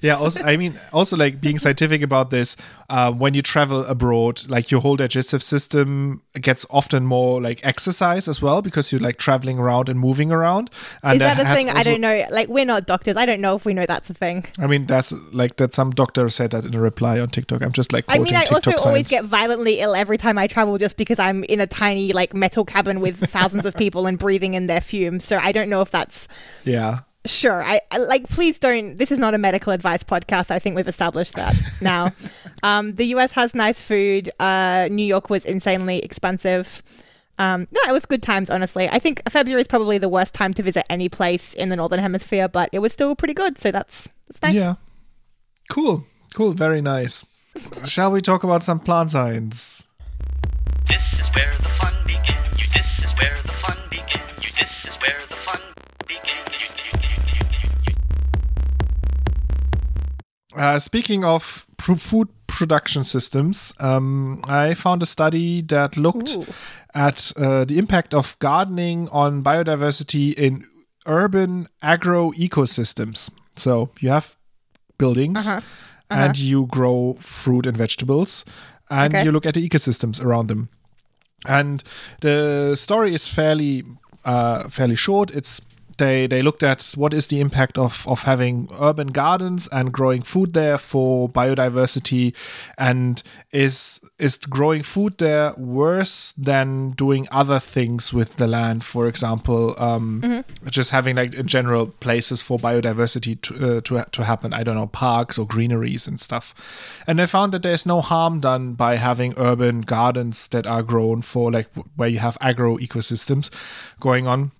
yeah. 0.06 0.14
Also, 0.14 0.40
I 0.42 0.56
mean, 0.56 0.78
also 0.92 1.16
like 1.16 1.40
being 1.40 1.58
scientific 1.58 2.02
about 2.02 2.30
this, 2.30 2.56
uh, 2.88 3.12
when 3.12 3.34
you 3.34 3.42
travel 3.42 3.84
abroad, 3.86 4.48
like 4.48 4.70
your 4.70 4.80
whole 4.80 4.94
digestive 4.94 5.42
system 5.42 6.22
gets 6.34 6.64
often 6.70 7.04
more 7.04 7.42
like 7.42 7.66
exercise 7.66 8.28
as 8.28 8.40
well 8.40 8.62
because 8.62 8.92
you're 8.92 9.00
like 9.00 9.16
traveling 9.16 9.58
around 9.58 9.88
and 9.88 9.98
moving 9.98 10.30
around. 10.30 10.70
And 11.02 11.14
Is 11.14 11.18
that 11.18 11.40
a 11.40 11.54
thing? 11.56 11.68
Also, 11.68 11.80
I 11.80 11.82
don't 11.82 12.00
know. 12.00 12.26
Like 12.30 12.48
we're 12.48 12.64
not 12.64 12.86
doctors. 12.86 13.16
I 13.16 13.26
don't 13.26 13.40
know 13.40 13.56
if 13.56 13.64
we 13.64 13.74
know 13.74 13.86
that's 13.86 14.08
a 14.08 14.14
thing. 14.14 14.44
I 14.58 14.68
mean, 14.68 14.86
that's 14.86 15.12
like 15.34 15.56
that. 15.56 15.74
Some 15.74 15.90
doctor 15.90 16.28
said 16.28 16.52
that 16.52 16.64
in 16.64 16.74
a 16.74 16.80
reply 16.80 17.18
on 17.18 17.28
TikTok. 17.28 17.62
I'm 17.62 17.72
just 17.72 17.92
like. 17.92 18.04
I 18.08 18.18
mean, 18.18 18.36
I 18.36 18.40
TikTok 18.40 18.56
also 18.56 18.70
science. 18.70 18.86
always 18.86 19.10
get 19.10 19.24
violently 19.24 19.80
ill 19.80 19.96
every 19.96 20.16
time 20.16 20.38
I 20.38 20.46
travel, 20.46 20.78
just 20.78 20.96
because 20.96 21.07
I'm 21.16 21.44
in 21.44 21.60
a 21.60 21.66
tiny 21.66 22.12
like 22.12 22.34
metal 22.34 22.64
cabin 22.64 23.00
with 23.00 23.16
thousands 23.30 23.64
of 23.66 23.74
people 23.76 24.06
and 24.06 24.18
breathing 24.18 24.54
in 24.54 24.66
their 24.66 24.80
fumes. 24.80 25.24
So 25.24 25.38
I 25.38 25.52
don't 25.52 25.68
know 25.70 25.80
if 25.80 25.90
that's. 25.90 26.28
Yeah. 26.64 27.00
Sure. 27.26 27.62
I, 27.62 27.80
I 27.90 27.98
like. 27.98 28.28
Please 28.28 28.58
don't. 28.58 28.96
This 28.96 29.10
is 29.10 29.18
not 29.18 29.34
a 29.34 29.38
medical 29.38 29.72
advice 29.72 30.02
podcast. 30.02 30.50
I 30.50 30.58
think 30.58 30.76
we've 30.76 30.88
established 30.88 31.34
that 31.34 31.54
now. 31.80 32.12
um, 32.62 32.94
the 32.94 33.06
U.S. 33.06 33.32
has 33.32 33.54
nice 33.54 33.80
food. 33.80 34.30
Uh, 34.40 34.88
New 34.90 35.04
York 35.04 35.30
was 35.30 35.44
insanely 35.44 35.98
expensive. 35.98 36.82
Um, 37.38 37.68
no, 37.70 37.80
it 37.88 37.92
was 37.92 38.04
good 38.04 38.22
times, 38.22 38.50
honestly. 38.50 38.88
I 38.88 38.98
think 38.98 39.22
February 39.30 39.60
is 39.60 39.68
probably 39.68 39.98
the 39.98 40.08
worst 40.08 40.34
time 40.34 40.52
to 40.54 40.62
visit 40.62 40.84
any 40.90 41.08
place 41.08 41.54
in 41.54 41.68
the 41.68 41.76
Northern 41.76 42.00
Hemisphere, 42.00 42.48
but 42.48 42.68
it 42.72 42.80
was 42.80 42.92
still 42.92 43.14
pretty 43.14 43.34
good, 43.34 43.58
so 43.58 43.70
that's, 43.70 44.08
that's 44.26 44.42
nice. 44.42 44.54
Yeah. 44.54 44.74
Cool. 45.70 46.04
Cool. 46.34 46.52
Very 46.52 46.80
nice. 46.80 47.24
Shall 47.84 48.10
we 48.10 48.20
talk 48.20 48.42
about 48.42 48.62
some 48.62 48.80
plant 48.80 49.10
science? 49.10 49.87
This 50.88 51.20
is 51.20 51.28
where 51.34 51.54
the 51.62 51.68
fun 51.68 51.94
begins. 52.06 52.70
This 52.74 53.04
is 53.04 53.10
where 53.18 53.36
the 53.44 53.52
fun 53.52 53.78
begins. 53.90 54.52
This 54.58 54.86
is 54.86 54.96
where 54.96 55.20
the 55.28 55.36
fun 55.36 55.60
begins. 56.06 56.72
Uh, 60.56 60.78
speaking 60.78 61.24
of 61.24 61.66
food 61.78 62.28
production 62.46 63.04
systems, 63.04 63.72
um, 63.80 64.42
I 64.48 64.74
found 64.74 65.02
a 65.02 65.06
study 65.06 65.62
that 65.62 65.96
looked 65.96 66.36
Ooh. 66.36 66.46
at 66.94 67.32
uh, 67.36 67.64
the 67.64 67.78
impact 67.78 68.12
of 68.14 68.36
gardening 68.40 69.08
on 69.10 69.42
biodiversity 69.44 70.34
in 70.34 70.64
urban 71.06 71.68
agro 71.82 72.32
ecosystems. 72.32 73.30
So 73.56 73.90
you 74.00 74.08
have 74.08 74.36
buildings 74.98 75.46
uh-huh. 75.46 75.60
Uh-huh. 76.10 76.20
and 76.22 76.38
you 76.38 76.66
grow 76.66 77.16
fruit 77.20 77.66
and 77.66 77.76
vegetables, 77.76 78.44
and 78.90 79.14
okay. 79.14 79.24
you 79.24 79.30
look 79.30 79.46
at 79.46 79.54
the 79.54 79.68
ecosystems 79.68 80.24
around 80.24 80.48
them. 80.48 80.68
And 81.46 81.82
the 82.20 82.74
story 82.76 83.14
is 83.14 83.28
fairly 83.28 83.84
uh, 84.24 84.68
fairly 84.68 84.96
short. 84.96 85.30
It's 85.34 85.60
they 85.98 86.26
they 86.26 86.42
looked 86.42 86.62
at 86.62 86.94
what 86.96 87.12
is 87.12 87.26
the 87.26 87.40
impact 87.40 87.78
of 87.78 88.06
of 88.08 88.22
having 88.22 88.68
urban 88.80 89.08
gardens 89.08 89.68
and 89.68 89.92
growing 89.92 90.22
food 90.22 90.54
there 90.54 90.78
for 90.78 91.28
biodiversity, 91.28 92.34
and 92.76 93.22
is 93.52 94.00
is 94.18 94.36
growing 94.38 94.82
food 94.82 95.18
there 95.18 95.54
worse 95.56 96.32
than 96.32 96.92
doing 96.92 97.28
other 97.30 97.58
things 97.60 98.12
with 98.12 98.36
the 98.36 98.46
land? 98.46 98.84
For 98.84 99.08
example, 99.08 99.74
um, 99.78 100.22
mm-hmm. 100.22 100.68
just 100.68 100.90
having 100.90 101.16
like 101.16 101.34
in 101.34 101.46
general 101.46 101.86
places 101.86 102.42
for 102.42 102.58
biodiversity 102.58 103.40
to, 103.42 103.78
uh, 103.78 103.80
to 103.82 104.04
to 104.12 104.24
happen. 104.24 104.52
I 104.52 104.62
don't 104.62 104.76
know 104.76 104.86
parks 104.86 105.38
or 105.38 105.46
greeneries 105.46 106.06
and 106.06 106.20
stuff. 106.20 107.02
And 107.06 107.18
they 107.18 107.26
found 107.26 107.52
that 107.52 107.62
there's 107.62 107.86
no 107.86 108.00
harm 108.00 108.40
done 108.40 108.74
by 108.74 108.96
having 108.96 109.34
urban 109.36 109.82
gardens 109.82 110.48
that 110.48 110.66
are 110.66 110.82
grown 110.82 111.22
for 111.22 111.50
like 111.50 111.68
where 111.96 112.08
you 112.08 112.18
have 112.18 112.38
agro 112.40 112.78
ecosystems 112.78 113.50
going 114.00 114.26
on 114.26 114.52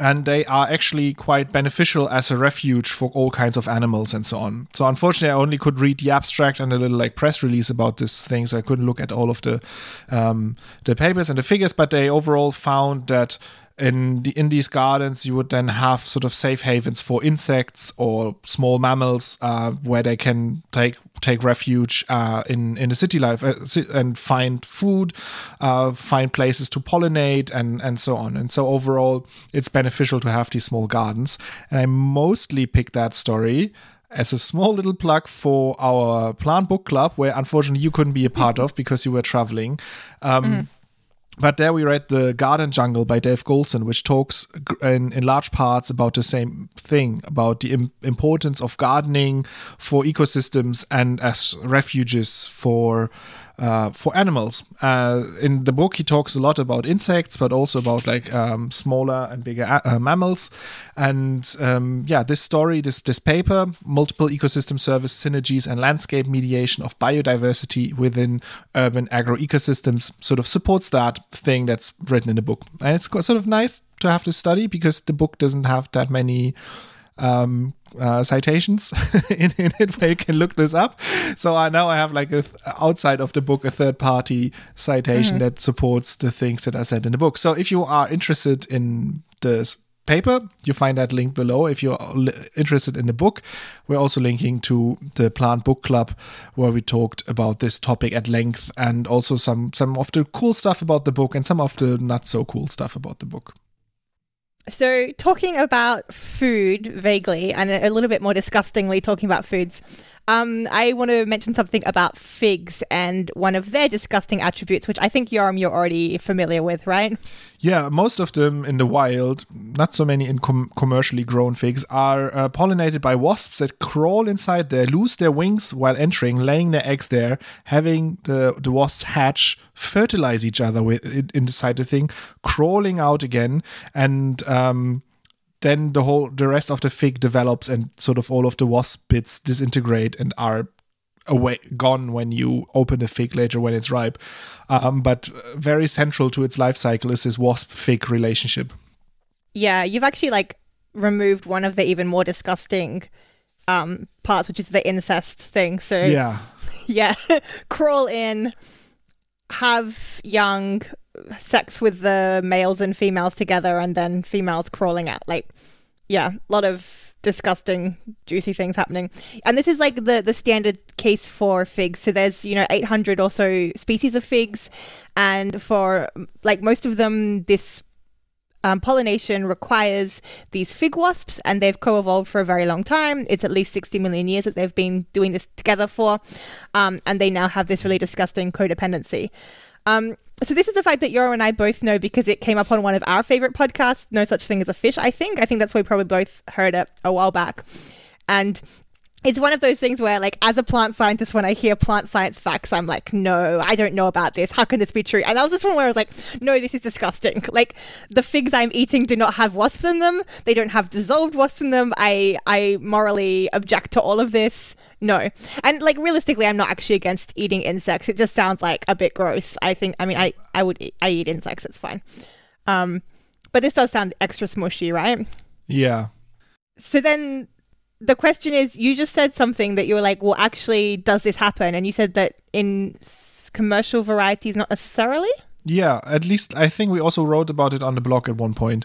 and 0.00 0.24
they 0.24 0.44
are 0.46 0.66
actually 0.70 1.12
quite 1.12 1.52
beneficial 1.52 2.08
as 2.08 2.30
a 2.30 2.36
refuge 2.36 2.90
for 2.90 3.10
all 3.14 3.30
kinds 3.30 3.56
of 3.56 3.68
animals 3.68 4.14
and 4.14 4.26
so 4.26 4.38
on. 4.38 4.68
So 4.72 4.86
unfortunately, 4.86 5.30
I 5.30 5.40
only 5.40 5.58
could 5.58 5.80
read 5.80 6.00
the 6.00 6.10
abstract 6.10 6.60
and 6.60 6.72
a 6.72 6.78
little 6.78 6.96
like 6.96 7.14
press 7.14 7.42
release 7.42 7.68
about 7.68 7.98
this 7.98 8.26
thing, 8.26 8.46
so 8.46 8.58
I 8.58 8.62
couldn't 8.62 8.86
look 8.86 9.00
at 9.00 9.12
all 9.12 9.30
of 9.30 9.42
the 9.42 9.62
um, 10.10 10.56
the 10.84 10.96
papers 10.96 11.28
and 11.28 11.38
the 11.38 11.42
figures. 11.42 11.72
But 11.72 11.90
they 11.90 12.08
overall 12.08 12.52
found 12.52 13.06
that 13.08 13.38
in 13.78 14.22
the, 14.22 14.30
in 14.32 14.48
these 14.48 14.68
gardens 14.68 15.24
you 15.26 15.34
would 15.34 15.50
then 15.50 15.68
have 15.68 16.00
sort 16.00 16.24
of 16.24 16.34
safe 16.34 16.62
havens 16.62 17.00
for 17.00 17.22
insects 17.24 17.92
or 17.96 18.36
small 18.42 18.78
mammals 18.78 19.38
uh, 19.40 19.70
where 19.70 20.02
they 20.02 20.16
can 20.16 20.62
take 20.72 20.96
take 21.22 21.42
refuge 21.42 22.04
uh, 22.08 22.42
in 22.50 22.76
in 22.76 22.90
the 22.90 22.94
city 22.94 23.18
life 23.18 23.42
uh, 23.42 23.54
and 23.94 24.18
find 24.18 24.64
food, 24.64 25.14
uh, 25.60 25.92
find 25.92 26.32
places 26.32 26.68
to 26.68 26.80
pollinate 26.80 27.50
and 27.50 27.80
and 27.80 27.98
so 27.98 28.16
on. 28.16 28.36
And 28.36 28.52
so 28.52 28.66
overall, 28.66 29.26
it's 29.52 29.68
beneficial 29.68 30.20
to 30.20 30.30
have 30.30 30.50
these 30.50 30.64
small 30.64 30.86
gardens. 30.86 31.38
And 31.70 31.80
I 31.80 31.86
mostly 31.86 32.66
picked 32.66 32.92
that 32.92 33.14
story 33.14 33.72
as 34.10 34.32
a 34.32 34.38
small 34.38 34.74
little 34.74 34.94
plug 34.94 35.26
for 35.26 35.74
our 35.78 36.34
plant 36.34 36.68
book 36.68 36.84
club, 36.84 37.12
where 37.16 37.32
unfortunately 37.34 37.82
you 37.82 37.90
couldn't 37.90 38.12
be 38.12 38.26
a 38.26 38.30
part 38.30 38.58
of 38.58 38.74
because 38.74 39.06
you 39.06 39.12
were 39.12 39.22
traveling. 39.22 39.78
Um, 40.20 40.44
mm-hmm 40.44 40.60
but 41.42 41.56
there 41.56 41.72
we 41.72 41.82
read 41.82 42.08
The 42.08 42.34
Garden 42.34 42.70
Jungle 42.70 43.04
by 43.04 43.18
Dave 43.18 43.42
Goulson, 43.42 43.84
which 43.84 44.04
talks 44.04 44.46
in, 44.80 45.12
in 45.12 45.24
large 45.24 45.50
parts 45.50 45.90
about 45.90 46.14
the 46.14 46.22
same 46.22 46.68
thing 46.76 47.20
about 47.24 47.58
the 47.58 47.72
Im- 47.72 47.90
importance 48.00 48.62
of 48.62 48.76
gardening 48.76 49.44
for 49.76 50.04
ecosystems 50.04 50.86
and 50.88 51.18
as 51.18 51.56
refuges 51.64 52.46
for 52.46 53.10
uh, 53.58 53.90
for 53.90 54.16
animals. 54.16 54.64
Uh, 54.80 55.24
in 55.40 55.64
the 55.64 55.72
book, 55.72 55.96
he 55.96 56.04
talks 56.04 56.34
a 56.34 56.40
lot 56.40 56.58
about 56.58 56.86
insects, 56.86 57.36
but 57.36 57.52
also 57.52 57.78
about 57.78 58.06
like 58.06 58.32
um, 58.32 58.70
smaller 58.70 59.28
and 59.30 59.44
bigger 59.44 59.80
uh, 59.84 59.98
mammals. 59.98 60.50
And 60.96 61.54
um, 61.60 62.04
yeah, 62.06 62.22
this 62.22 62.40
story, 62.40 62.80
this 62.80 63.00
this 63.00 63.18
paper, 63.18 63.66
multiple 63.84 64.28
ecosystem 64.28 64.78
service 64.78 65.12
synergies 65.12 65.70
and 65.70 65.80
landscape 65.80 66.26
mediation 66.26 66.84
of 66.84 66.98
biodiversity 66.98 67.92
within 67.94 68.40
urban 68.74 69.08
agro 69.10 69.36
ecosystems, 69.36 70.12
sort 70.22 70.38
of 70.38 70.46
supports 70.46 70.88
that 70.90 71.18
thing 71.32 71.66
that's 71.66 71.92
written 72.08 72.30
in 72.30 72.36
the 72.36 72.42
book. 72.42 72.62
And 72.80 72.94
it's 72.94 73.08
sort 73.08 73.36
of 73.36 73.46
nice 73.46 73.82
to 74.00 74.10
have 74.10 74.24
this 74.24 74.36
study 74.36 74.66
because 74.66 75.00
the 75.00 75.12
book 75.12 75.38
doesn't 75.38 75.64
have 75.64 75.88
that 75.92 76.10
many 76.10 76.54
um, 77.18 77.74
uh, 77.98 78.22
citations 78.22 78.92
in, 79.30 79.52
in, 79.58 79.72
it 79.78 80.00
where 80.00 80.10
you 80.10 80.16
can 80.16 80.36
look 80.36 80.54
this 80.54 80.74
up. 80.74 81.00
So 81.36 81.56
I 81.56 81.68
now 81.68 81.88
I 81.88 81.96
have 81.96 82.12
like 82.12 82.28
a 82.28 82.42
th- 82.42 82.54
outside 82.80 83.20
of 83.20 83.32
the 83.32 83.42
book 83.42 83.64
a 83.64 83.70
third 83.70 83.98
party 83.98 84.52
citation 84.74 85.36
mm-hmm. 85.36 85.44
that 85.44 85.60
supports 85.60 86.16
the 86.16 86.30
things 86.30 86.64
that 86.64 86.74
I 86.74 86.82
said 86.82 87.06
in 87.06 87.12
the 87.12 87.18
book. 87.18 87.38
So 87.38 87.52
if 87.52 87.70
you 87.70 87.84
are 87.84 88.10
interested 88.10 88.66
in 88.66 89.22
this 89.40 89.76
paper, 90.06 90.40
you 90.64 90.72
find 90.72 90.98
that 90.98 91.12
link 91.12 91.34
below. 91.34 91.66
If 91.66 91.82
you're 91.82 91.98
interested 92.56 92.96
in 92.96 93.06
the 93.06 93.12
book, 93.12 93.42
we're 93.86 93.98
also 93.98 94.20
linking 94.20 94.60
to 94.60 94.98
the 95.14 95.30
Plant 95.30 95.64
Book 95.64 95.82
Club 95.82 96.12
where 96.54 96.72
we 96.72 96.80
talked 96.80 97.22
about 97.28 97.60
this 97.60 97.78
topic 97.78 98.12
at 98.12 98.28
length 98.28 98.70
and 98.76 99.06
also 99.06 99.36
some 99.36 99.72
some 99.72 99.96
of 99.96 100.10
the 100.12 100.24
cool 100.24 100.54
stuff 100.54 100.82
about 100.82 101.04
the 101.04 101.12
book 101.12 101.34
and 101.34 101.46
some 101.46 101.60
of 101.60 101.76
the 101.76 101.98
not 101.98 102.26
so 102.26 102.44
cool 102.44 102.66
stuff 102.66 102.96
about 102.96 103.18
the 103.18 103.26
book. 103.26 103.54
So, 104.68 105.10
talking 105.18 105.56
about 105.56 106.14
food 106.14 106.86
vaguely 106.86 107.52
and 107.52 107.70
a 107.70 107.90
little 107.90 108.08
bit 108.08 108.22
more 108.22 108.32
disgustingly 108.32 109.00
talking 109.00 109.28
about 109.28 109.44
foods, 109.44 109.82
um, 110.32 110.66
I 110.70 110.94
want 110.94 111.10
to 111.10 111.26
mention 111.26 111.52
something 111.52 111.82
about 111.84 112.16
figs 112.16 112.82
and 112.90 113.30
one 113.34 113.54
of 113.54 113.70
their 113.72 113.88
disgusting 113.88 114.40
attributes, 114.40 114.88
which 114.88 114.98
I 115.00 115.08
think 115.08 115.28
Yoram 115.28 115.58
you're 115.58 115.70
already 115.70 116.16
familiar 116.18 116.62
with, 116.62 116.86
right? 116.86 117.18
Yeah, 117.60 117.90
most 117.90 118.18
of 118.18 118.32
them 118.32 118.64
in 118.64 118.78
the 118.78 118.86
wild, 118.86 119.44
not 119.52 119.92
so 119.92 120.04
many 120.04 120.26
in 120.26 120.38
com- 120.38 120.70
commercially 120.74 121.22
grown 121.22 121.54
figs, 121.54 121.84
are 121.90 122.34
uh, 122.34 122.48
pollinated 122.48 123.02
by 123.02 123.14
wasps 123.14 123.58
that 123.58 123.78
crawl 123.78 124.26
inside 124.26 124.70
there, 124.70 124.86
lose 124.86 125.16
their 125.16 125.30
wings 125.30 125.74
while 125.74 125.96
entering, 125.96 126.38
laying 126.38 126.70
their 126.70 126.86
eggs 126.86 127.08
there, 127.08 127.38
having 127.64 128.16
the, 128.24 128.54
the 128.58 128.72
wasps 128.72 129.02
hatch, 129.02 129.58
fertilize 129.74 130.46
each 130.46 130.60
other 130.60 130.82
with 130.82 131.30
inside 131.34 131.76
the 131.76 131.84
thing, 131.84 132.08
crawling 132.42 132.98
out 132.98 133.22
again, 133.22 133.62
and 133.94 134.42
um, 134.48 135.02
then 135.62 135.92
the 135.92 136.02
whole 136.02 136.28
the 136.28 136.46
rest 136.46 136.70
of 136.70 136.80
the 136.80 136.90
fig 136.90 137.18
develops 137.18 137.68
and 137.68 137.90
sort 137.96 138.18
of 138.18 138.30
all 138.30 138.46
of 138.46 138.56
the 138.58 138.66
wasp 138.66 139.08
bits 139.08 139.38
disintegrate 139.38 140.14
and 140.20 140.34
are 140.36 140.68
away 141.28 141.58
gone 141.76 142.12
when 142.12 142.32
you 142.32 142.66
open 142.74 142.98
the 142.98 143.08
fig 143.08 143.34
later 143.34 143.60
when 143.60 143.74
it's 143.74 143.90
ripe. 143.90 144.18
Um, 144.68 145.00
but 145.00 145.26
very 145.56 145.86
central 145.86 146.30
to 146.30 146.42
its 146.42 146.58
life 146.58 146.76
cycle 146.76 147.10
is 147.10 147.22
this 147.22 147.38
wasp 147.38 147.70
fig 147.70 148.10
relationship. 148.10 148.72
Yeah 149.54 149.84
you've 149.84 150.04
actually 150.04 150.30
like 150.30 150.56
removed 150.94 151.46
one 151.46 151.64
of 151.64 151.76
the 151.76 151.84
even 151.84 152.06
more 152.06 152.24
disgusting 152.24 153.04
um, 153.68 154.08
parts 154.22 154.48
which 154.48 154.60
is 154.60 154.70
the 154.70 154.86
incest 154.86 155.38
thing. 155.38 155.78
So 155.78 156.04
yeah. 156.04 156.38
yeah 156.86 157.14
crawl 157.68 158.06
in 158.06 158.52
have 159.50 160.20
young 160.24 160.82
sex 161.38 161.80
with 161.80 162.00
the 162.00 162.40
males 162.44 162.80
and 162.80 162.96
females 162.96 163.34
together 163.34 163.78
and 163.78 163.94
then 163.94 164.22
females 164.22 164.68
crawling 164.68 165.08
out. 165.08 165.22
Like, 165.26 165.48
yeah, 166.08 166.32
a 166.32 166.52
lot 166.52 166.64
of 166.64 167.14
disgusting, 167.22 167.96
juicy 168.26 168.52
things 168.52 168.76
happening. 168.76 169.10
And 169.44 169.56
this 169.56 169.68
is 169.68 169.78
like 169.78 169.94
the, 169.94 170.22
the 170.24 170.34
standard 170.34 170.78
case 170.96 171.28
for 171.28 171.64
figs. 171.64 172.00
So 172.00 172.12
there's, 172.12 172.44
you 172.44 172.54
know, 172.54 172.66
800 172.68 173.20
or 173.20 173.30
so 173.30 173.70
species 173.76 174.14
of 174.14 174.24
figs. 174.24 174.70
And 175.16 175.62
for 175.62 176.08
like 176.42 176.62
most 176.62 176.84
of 176.84 176.96
them, 176.96 177.44
this 177.44 177.82
um, 178.64 178.80
pollination 178.80 179.46
requires 179.46 180.22
these 180.52 180.72
fig 180.72 180.94
wasps, 180.96 181.40
and 181.44 181.60
they've 181.60 181.78
co 181.80 181.98
evolved 181.98 182.28
for 182.28 182.40
a 182.40 182.44
very 182.44 182.64
long 182.64 182.84
time. 182.84 183.26
It's 183.28 183.42
at 183.42 183.50
least 183.50 183.72
60 183.72 183.98
million 183.98 184.28
years 184.28 184.44
that 184.44 184.54
they've 184.54 184.74
been 184.74 185.06
doing 185.12 185.32
this 185.32 185.48
together 185.56 185.88
for, 185.88 186.20
um, 186.74 187.00
and 187.04 187.20
they 187.20 187.30
now 187.30 187.48
have 187.48 187.66
this 187.66 187.84
really 187.84 187.98
disgusting 187.98 188.52
codependency. 188.52 189.30
Um, 189.84 190.16
so 190.42 190.54
this 190.54 190.68
is 190.68 190.76
a 190.76 190.82
fact 190.82 191.00
that 191.00 191.12
Yoram 191.12 191.34
and 191.34 191.42
I 191.42 191.52
both 191.52 191.82
know 191.82 191.98
because 191.98 192.26
it 192.28 192.40
came 192.40 192.58
up 192.58 192.72
on 192.72 192.82
one 192.82 192.94
of 192.94 193.02
our 193.06 193.22
favorite 193.22 193.54
podcasts, 193.54 194.06
No 194.10 194.24
Such 194.24 194.46
Thing 194.46 194.60
as 194.60 194.68
a 194.68 194.74
Fish, 194.74 194.98
I 194.98 195.10
think. 195.10 195.40
I 195.40 195.44
think 195.44 195.60
that's 195.60 195.74
why 195.74 195.80
we 195.80 195.84
probably 195.84 196.04
both 196.04 196.42
heard 196.48 196.74
it 196.74 196.90
a 197.04 197.12
while 197.12 197.30
back. 197.30 197.64
And 198.28 198.60
it's 199.24 199.38
one 199.38 199.52
of 199.52 199.60
those 199.60 199.78
things 199.78 200.00
where, 200.00 200.18
like, 200.18 200.36
as 200.42 200.58
a 200.58 200.64
plant 200.64 200.96
scientist, 200.96 201.32
when 201.32 201.44
I 201.44 201.52
hear 201.52 201.76
plant 201.76 202.08
science 202.08 202.40
facts, 202.40 202.72
I'm 202.72 202.86
like, 202.86 203.12
no, 203.12 203.60
I 203.60 203.76
don't 203.76 203.94
know 203.94 204.08
about 204.08 204.34
this. 204.34 204.50
How 204.50 204.64
can 204.64 204.80
this 204.80 204.90
be 204.90 205.04
true? 205.04 205.22
And 205.24 205.38
that 205.38 205.42
was 205.42 205.52
this 205.52 205.62
one 205.62 205.76
where 205.76 205.84
I 205.84 205.88
was 205.88 205.96
like, 205.96 206.10
no, 206.40 206.58
this 206.58 206.74
is 206.74 206.80
disgusting. 206.80 207.42
Like, 207.52 207.74
the 208.08 208.22
figs 208.22 208.54
I'm 208.54 208.70
eating 208.72 209.04
do 209.04 209.14
not 209.14 209.34
have 209.34 209.54
wasps 209.54 209.84
in 209.84 209.98
them. 209.98 210.22
They 210.44 210.54
don't 210.54 210.70
have 210.70 210.88
dissolved 210.88 211.34
wasps 211.34 211.60
in 211.60 211.70
them. 211.70 211.92
I, 211.98 212.38
I 212.46 212.78
morally 212.80 213.50
object 213.52 213.92
to 213.92 214.00
all 214.00 214.20
of 214.20 214.32
this. 214.32 214.74
No. 215.02 215.28
And 215.64 215.82
like 215.82 215.98
realistically, 215.98 216.46
I'm 216.46 216.56
not 216.56 216.70
actually 216.70 216.94
against 216.96 217.32
eating 217.36 217.62
insects. 217.62 218.08
It 218.08 218.16
just 218.16 218.34
sounds 218.34 218.62
like 218.62 218.84
a 218.88 218.94
bit 218.94 219.14
gross. 219.14 219.58
I 219.60 219.74
think. 219.74 219.96
I 219.98 220.06
mean, 220.06 220.16
I 220.16 220.32
I 220.54 220.62
would 220.62 220.78
eat, 220.80 220.94
I 221.02 221.10
eat 221.10 221.28
insects. 221.28 221.64
It's 221.64 221.76
fine. 221.76 222.02
Um, 222.66 223.02
but 223.50 223.62
this 223.62 223.74
does 223.74 223.90
sound 223.90 224.14
extra 224.20 224.46
smushy, 224.46 224.94
right? 224.94 225.26
Yeah. 225.66 226.06
So 226.78 227.00
then 227.00 227.48
the 228.00 228.14
question 228.14 228.54
is, 228.54 228.76
you 228.76 228.96
just 228.96 229.12
said 229.12 229.34
something 229.34 229.74
that 229.74 229.86
you 229.86 229.96
were 229.96 230.00
like, 230.00 230.22
well, 230.22 230.36
actually, 230.38 230.96
does 230.96 231.24
this 231.24 231.36
happen? 231.36 231.74
And 231.74 231.84
you 231.84 231.92
said 231.92 232.14
that 232.14 232.36
in 232.52 232.96
commercial 233.52 234.02
varieties, 234.02 234.56
not 234.56 234.70
necessarily. 234.70 235.30
Yeah, 235.64 236.00
at 236.04 236.24
least 236.24 236.56
I 236.56 236.68
think 236.68 236.90
we 236.90 237.00
also 237.00 237.24
wrote 237.24 237.50
about 237.50 237.74
it 237.74 237.82
on 237.82 237.94
the 237.94 238.00
blog 238.00 238.28
at 238.28 238.36
one 238.36 238.54
point, 238.54 238.84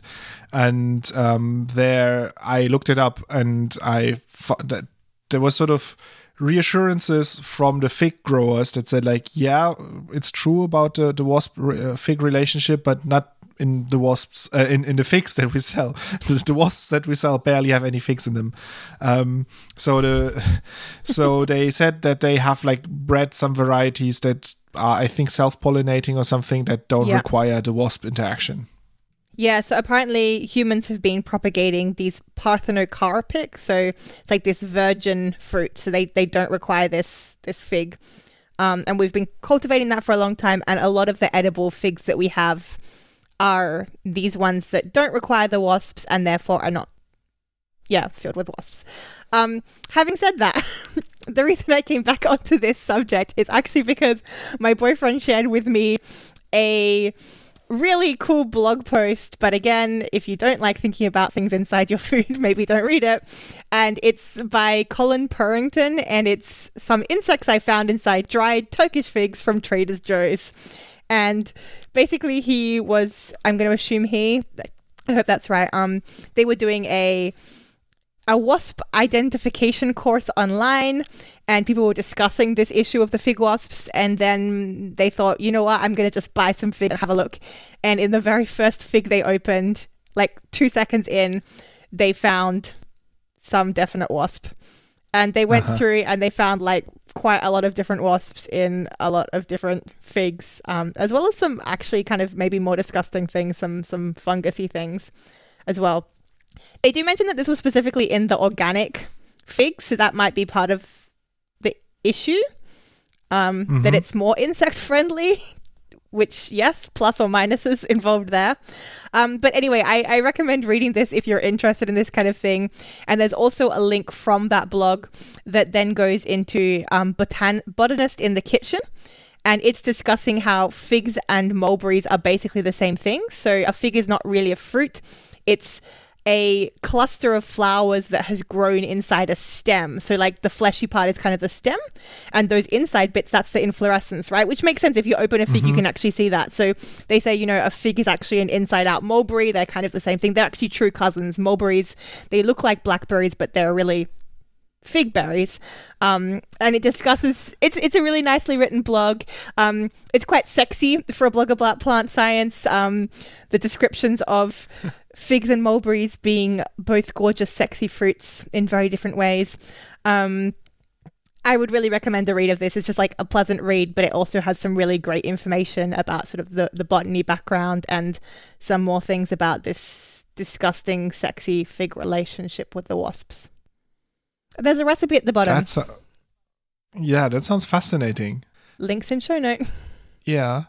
and 0.53 1.09
um, 1.15 1.67
there 1.73 2.33
I 2.43 2.67
looked 2.67 2.89
it 2.89 2.99
up 2.99 3.19
and 3.31 3.75
I 3.81 4.19
that 4.65 4.87
there 5.29 5.39
was 5.39 5.55
sort 5.55 5.69
of 5.69 5.95
reassurances 6.39 7.39
from 7.39 7.79
the 7.79 7.89
fig 7.89 8.21
growers 8.21 8.71
that 8.73 8.87
said 8.87 9.03
like 9.03 9.27
yeah 9.33 9.73
it's 10.13 10.29
true 10.29 10.63
about 10.63 10.93
the, 10.93 11.11
the 11.11 11.23
wasp 11.23 11.57
uh, 11.57 11.95
fig 11.95 12.21
relationship 12.21 12.83
but 12.83 13.03
not 13.05 13.33
in 13.59 13.87
the 13.89 13.97
wasps 13.97 14.49
uh, 14.53 14.67
in, 14.69 14.83
in 14.85 14.97
the 14.97 15.03
figs 15.03 15.35
that 15.37 15.53
we 15.53 15.59
sell. 15.59 15.93
The, 16.27 16.43
the, 16.45 16.53
wasps 16.53 16.89
that 16.89 17.07
we 17.07 17.15
sell 17.15 17.39
barely 17.39 17.69
have 17.69 17.83
any 17.83 17.97
figs 17.97 18.27
in 18.27 18.35
them. 18.35 18.53
Um, 19.01 19.47
so 19.75 20.01
the 20.01 20.61
so 21.03 21.45
they 21.45 21.69
said 21.71 22.01
that 22.03 22.19
they 22.19 22.37
have 22.37 22.63
like 22.63 22.87
bred 22.87 23.33
some 23.33 23.55
varieties 23.55 24.19
that 24.21 24.53
are 24.75 25.01
i 25.01 25.07
think 25.07 25.29
self-pollinating 25.29 26.15
or 26.15 26.23
something 26.23 26.65
that 26.65 26.87
don't 26.87 27.07
yeah. 27.07 27.17
require 27.17 27.61
the 27.61 27.73
wasp 27.73 28.05
interaction 28.05 28.67
yeah, 29.37 29.61
so 29.61 29.77
apparently 29.77 30.45
humans 30.47 30.87
have 30.87 30.99
been 30.99 31.21
propagating 31.21 31.93
these 31.93 32.23
parthenocarpic, 32.35 33.59
so 33.59 33.93
it's 33.95 34.29
like 34.31 34.43
this 34.43 34.61
virgin 34.61 35.35
fruit. 35.39 35.77
So 35.77 35.91
they, 35.91 36.05
they 36.05 36.25
don't 36.25 36.49
require 36.49 36.87
this 36.87 37.37
this 37.43 37.61
fig. 37.61 37.97
Um, 38.57 38.83
and 38.87 38.97
we've 38.97 39.13
been 39.13 39.27
cultivating 39.41 39.89
that 39.89 40.03
for 40.03 40.11
a 40.11 40.17
long 40.17 40.35
time, 40.35 40.63
and 40.65 40.79
a 40.79 40.89
lot 40.89 41.07
of 41.07 41.19
the 41.19 41.33
edible 41.35 41.69
figs 41.69 42.05
that 42.05 42.17
we 42.17 42.29
have 42.29 42.79
are 43.39 43.87
these 44.03 44.35
ones 44.35 44.71
that 44.71 44.91
don't 44.91 45.13
require 45.13 45.47
the 45.47 45.61
wasps 45.61 46.03
and 46.09 46.25
therefore 46.25 46.63
are 46.65 46.71
not, 46.71 46.89
yeah, 47.87 48.07
filled 48.07 48.35
with 48.35 48.49
wasps. 48.57 48.83
Um, 49.31 49.61
having 49.91 50.15
said 50.15 50.39
that, 50.39 50.65
the 51.27 51.43
reason 51.43 51.71
I 51.73 51.83
came 51.83 52.01
back 52.01 52.25
onto 52.29 52.57
this 52.57 52.79
subject 52.79 53.35
is 53.37 53.47
actually 53.49 53.83
because 53.83 54.23
my 54.59 54.73
boyfriend 54.73 55.21
shared 55.21 55.45
with 55.45 55.67
me 55.67 55.97
a 56.51 57.13
really 57.69 58.15
cool 58.15 58.45
blog 58.45 58.85
post. 58.85 59.39
But 59.39 59.53
again, 59.53 60.07
if 60.13 60.27
you 60.27 60.35
don't 60.35 60.59
like 60.59 60.79
thinking 60.79 61.07
about 61.07 61.33
things 61.33 61.53
inside 61.53 61.89
your 61.89 61.97
food, 62.09 62.39
maybe 62.39 62.65
don't 62.65 62.83
read 62.83 63.03
it. 63.03 63.23
And 63.71 63.99
it's 64.03 64.37
by 64.37 64.85
Colin 64.89 65.27
Purrington, 65.27 66.03
and 66.07 66.27
it's 66.27 66.71
some 66.77 67.03
insects 67.09 67.49
I 67.49 67.59
found 67.59 67.89
inside 67.89 68.27
dried 68.27 68.71
Turkish 68.71 69.09
figs 69.09 69.41
from 69.41 69.61
Trader 69.61 69.97
Joe's. 69.97 70.53
And 71.09 71.51
basically, 71.93 72.41
he 72.41 72.79
was, 72.79 73.33
I'm 73.45 73.57
going 73.57 73.69
to 73.69 73.75
assume 73.75 74.05
he, 74.05 74.43
I 75.07 75.13
hope 75.13 75.25
that's 75.25 75.49
right. 75.49 75.69
Um, 75.73 76.03
they 76.35 76.45
were 76.45 76.55
doing 76.55 76.85
a 76.85 77.33
a 78.27 78.37
wasp 78.37 78.81
identification 78.93 79.93
course 79.93 80.29
online 80.35 81.05
and 81.47 81.65
people 81.65 81.85
were 81.85 81.93
discussing 81.93 82.55
this 82.55 82.71
issue 82.71 83.01
of 83.01 83.11
the 83.11 83.17
fig 83.17 83.39
wasps 83.39 83.87
and 83.93 84.17
then 84.17 84.93
they 84.95 85.09
thought 85.09 85.39
you 85.39 85.51
know 85.51 85.63
what? 85.63 85.81
I'm 85.81 85.93
going 85.93 86.09
to 86.09 86.13
just 86.13 86.33
buy 86.33 86.51
some 86.51 86.71
fig 86.71 86.91
and 86.91 86.99
have 86.99 87.09
a 87.09 87.15
look. 87.15 87.39
And 87.83 87.99
in 87.99 88.11
the 88.11 88.19
very 88.19 88.45
first 88.45 88.83
fig 88.83 89.09
they 89.09 89.23
opened 89.23 89.87
like 90.15 90.39
two 90.51 90.69
seconds 90.69 91.07
in 91.07 91.41
they 91.91 92.11
found 92.11 92.73
some 93.41 93.71
definite 93.71 94.11
wasp 94.11 94.47
and 95.13 95.33
they 95.33 95.45
went 95.45 95.65
uh-huh. 95.65 95.77
through 95.77 95.99
and 95.99 96.21
they 96.21 96.29
found 96.29 96.61
like 96.61 96.85
quite 97.13 97.39
a 97.43 97.49
lot 97.49 97.63
of 97.63 97.73
different 97.73 98.03
wasps 98.03 98.47
in 98.51 98.87
a 98.99 99.09
lot 99.09 99.29
of 99.33 99.47
different 99.47 99.91
figs 100.01 100.61
um, 100.65 100.91
as 100.97 101.11
well 101.11 101.25
as 101.27 101.35
some 101.35 101.61
actually 101.65 102.03
kind 102.03 102.21
of 102.21 102.35
maybe 102.35 102.59
more 102.59 102.75
disgusting 102.75 103.25
things 103.25 103.57
some 103.57 103.83
some 103.83 104.13
fungusy 104.13 104.69
things 104.69 105.11
as 105.65 105.79
well 105.79 106.07
they 106.81 106.91
do 106.91 107.03
mention 107.03 107.27
that 107.27 107.37
this 107.37 107.47
was 107.47 107.59
specifically 107.59 108.09
in 108.09 108.27
the 108.27 108.37
organic 108.37 109.07
figs, 109.45 109.85
so 109.85 109.95
that 109.95 110.13
might 110.13 110.35
be 110.35 110.45
part 110.45 110.69
of 110.69 111.09
the 111.61 111.75
issue. 112.03 112.41
Um, 113.29 113.65
mm-hmm. 113.65 113.81
That 113.81 113.93
it's 113.93 114.15
more 114.15 114.35
insect 114.37 114.79
friendly, 114.79 115.43
which, 116.11 116.51
yes, 116.51 116.89
plus 116.93 117.19
or 117.19 117.27
minuses 117.27 117.83
involved 117.85 118.29
there. 118.29 118.55
Um, 119.13 119.37
but 119.37 119.53
anyway, 119.53 119.83
I, 119.85 120.03
I 120.07 120.19
recommend 120.21 120.63
reading 120.63 120.93
this 120.93 121.11
if 121.11 121.27
you're 121.27 121.39
interested 121.39 121.89
in 121.89 121.95
this 121.95 122.09
kind 122.09 122.27
of 122.27 122.37
thing. 122.37 122.71
And 123.07 123.19
there's 123.19 123.33
also 123.33 123.69
a 123.73 123.81
link 123.81 124.11
from 124.11 124.47
that 124.47 124.69
blog 124.69 125.07
that 125.45 125.73
then 125.73 125.93
goes 125.93 126.23
into 126.23 126.85
um, 126.91 127.13
botan- 127.13 127.63
Botanist 127.67 128.21
in 128.21 128.33
the 128.33 128.41
Kitchen 128.41 128.79
and 129.47 129.61
it's 129.63 129.81
discussing 129.81 130.41
how 130.41 130.67
figs 130.69 131.17
and 131.29 131.55
mulberries 131.55 132.05
are 132.07 132.17
basically 132.17 132.59
the 132.59 132.73
same 132.73 132.97
thing. 132.97 133.23
So 133.29 133.63
a 133.65 133.71
fig 133.71 133.95
is 133.95 134.05
not 134.05 134.21
really 134.25 134.51
a 134.51 134.57
fruit; 134.57 134.99
it's 135.45 135.79
a 136.27 136.69
cluster 136.83 137.33
of 137.33 137.45
flowers 137.45 138.09
that 138.09 138.25
has 138.25 138.43
grown 138.43 138.83
inside 138.83 139.29
a 139.29 139.35
stem. 139.35 139.99
So, 140.01 140.15
like 140.15 140.41
the 140.41 140.49
fleshy 140.49 140.85
part 140.85 141.09
is 141.09 141.17
kind 141.17 141.33
of 141.33 141.39
the 141.39 141.49
stem, 141.49 141.79
and 142.33 142.49
those 142.49 142.65
inside 142.67 143.13
bits, 143.13 143.31
that's 143.31 143.51
the 143.51 143.63
inflorescence, 143.63 144.29
right? 144.29 144.47
Which 144.47 144.61
makes 144.61 144.81
sense. 144.81 144.97
If 144.97 145.07
you 145.07 145.15
open 145.15 145.39
a 145.39 145.45
fig, 145.45 145.61
mm-hmm. 145.61 145.69
you 145.69 145.75
can 145.75 145.85
actually 145.85 146.11
see 146.11 146.27
that. 146.29 146.51
So, 146.51 146.73
they 147.07 147.21
say, 147.21 147.33
you 147.33 147.45
know, 147.45 147.65
a 147.65 147.69
fig 147.69 147.99
is 147.99 148.07
actually 148.07 148.39
an 148.39 148.49
inside 148.49 148.87
out 148.87 149.03
mulberry. 149.03 149.51
They're 149.51 149.65
kind 149.65 149.85
of 149.85 149.93
the 149.93 150.01
same 150.01 150.19
thing. 150.19 150.33
They're 150.33 150.45
actually 150.45 150.69
true 150.69 150.91
cousins. 150.91 151.39
Mulberries, 151.39 151.95
they 152.29 152.43
look 152.43 152.61
like 152.61 152.83
blackberries, 152.83 153.33
but 153.33 153.53
they're 153.53 153.73
really 153.73 154.07
fig 154.83 155.11
berries 155.11 155.59
um, 155.99 156.41
and 156.61 156.75
it 156.75 156.81
discusses 156.81 157.53
it's 157.59 157.75
it's 157.77 157.95
a 157.95 158.01
really 158.01 158.21
nicely 158.21 158.55
written 158.55 158.81
blog 158.81 159.23
um, 159.57 159.91
it's 160.13 160.23
quite 160.23 160.47
sexy 160.47 161.01
for 161.11 161.27
a 161.27 161.31
blog 161.31 161.51
about 161.51 161.81
plant 161.81 162.09
science 162.09 162.65
um, 162.67 163.09
the 163.49 163.59
descriptions 163.59 164.21
of 164.21 164.67
figs 165.17 165.49
and 165.49 165.63
mulberries 165.63 166.15
being 166.15 166.61
both 166.77 167.15
gorgeous, 167.15 167.49
sexy 167.49 167.87
fruits 167.87 168.45
in 168.53 168.67
very 168.67 168.87
different 168.87 169.17
ways. 169.17 169.57
Um, 170.05 170.53
I 171.43 171.57
would 171.57 171.71
really 171.71 171.89
recommend 171.89 172.29
a 172.29 172.35
read 172.35 172.51
of 172.51 172.59
this. 172.59 172.77
It's 172.77 172.85
just 172.85 172.99
like 172.99 173.15
a 173.17 173.25
pleasant 173.25 173.61
read, 173.63 173.95
but 173.95 174.05
it 174.05 174.11
also 174.11 174.41
has 174.41 174.59
some 174.59 174.77
really 174.77 174.99
great 174.99 175.25
information 175.25 175.93
about 175.93 176.27
sort 176.27 176.39
of 176.39 176.51
the, 176.51 176.69
the 176.71 176.85
botany 176.85 177.23
background 177.23 177.85
and 177.89 178.19
some 178.59 178.83
more 178.83 179.01
things 179.01 179.31
about 179.31 179.63
this 179.63 180.23
disgusting, 180.35 181.11
sexy 181.11 181.63
fig 181.63 181.97
relationship 181.97 182.75
with 182.75 182.85
the 182.85 182.95
wasps. 182.95 183.49
There's 184.59 184.77
a 184.77 184.85
recipe 184.85 185.17
at 185.17 185.25
the 185.25 185.33
bottom. 185.33 185.55
That's 185.55 185.77
a, 185.77 185.85
yeah, 186.93 187.27
that 187.29 187.43
sounds 187.43 187.65
fascinating. 187.65 188.43
Links 188.77 189.11
in 189.11 189.19
show 189.19 189.39
note. 189.39 189.61
Yeah. 190.25 190.65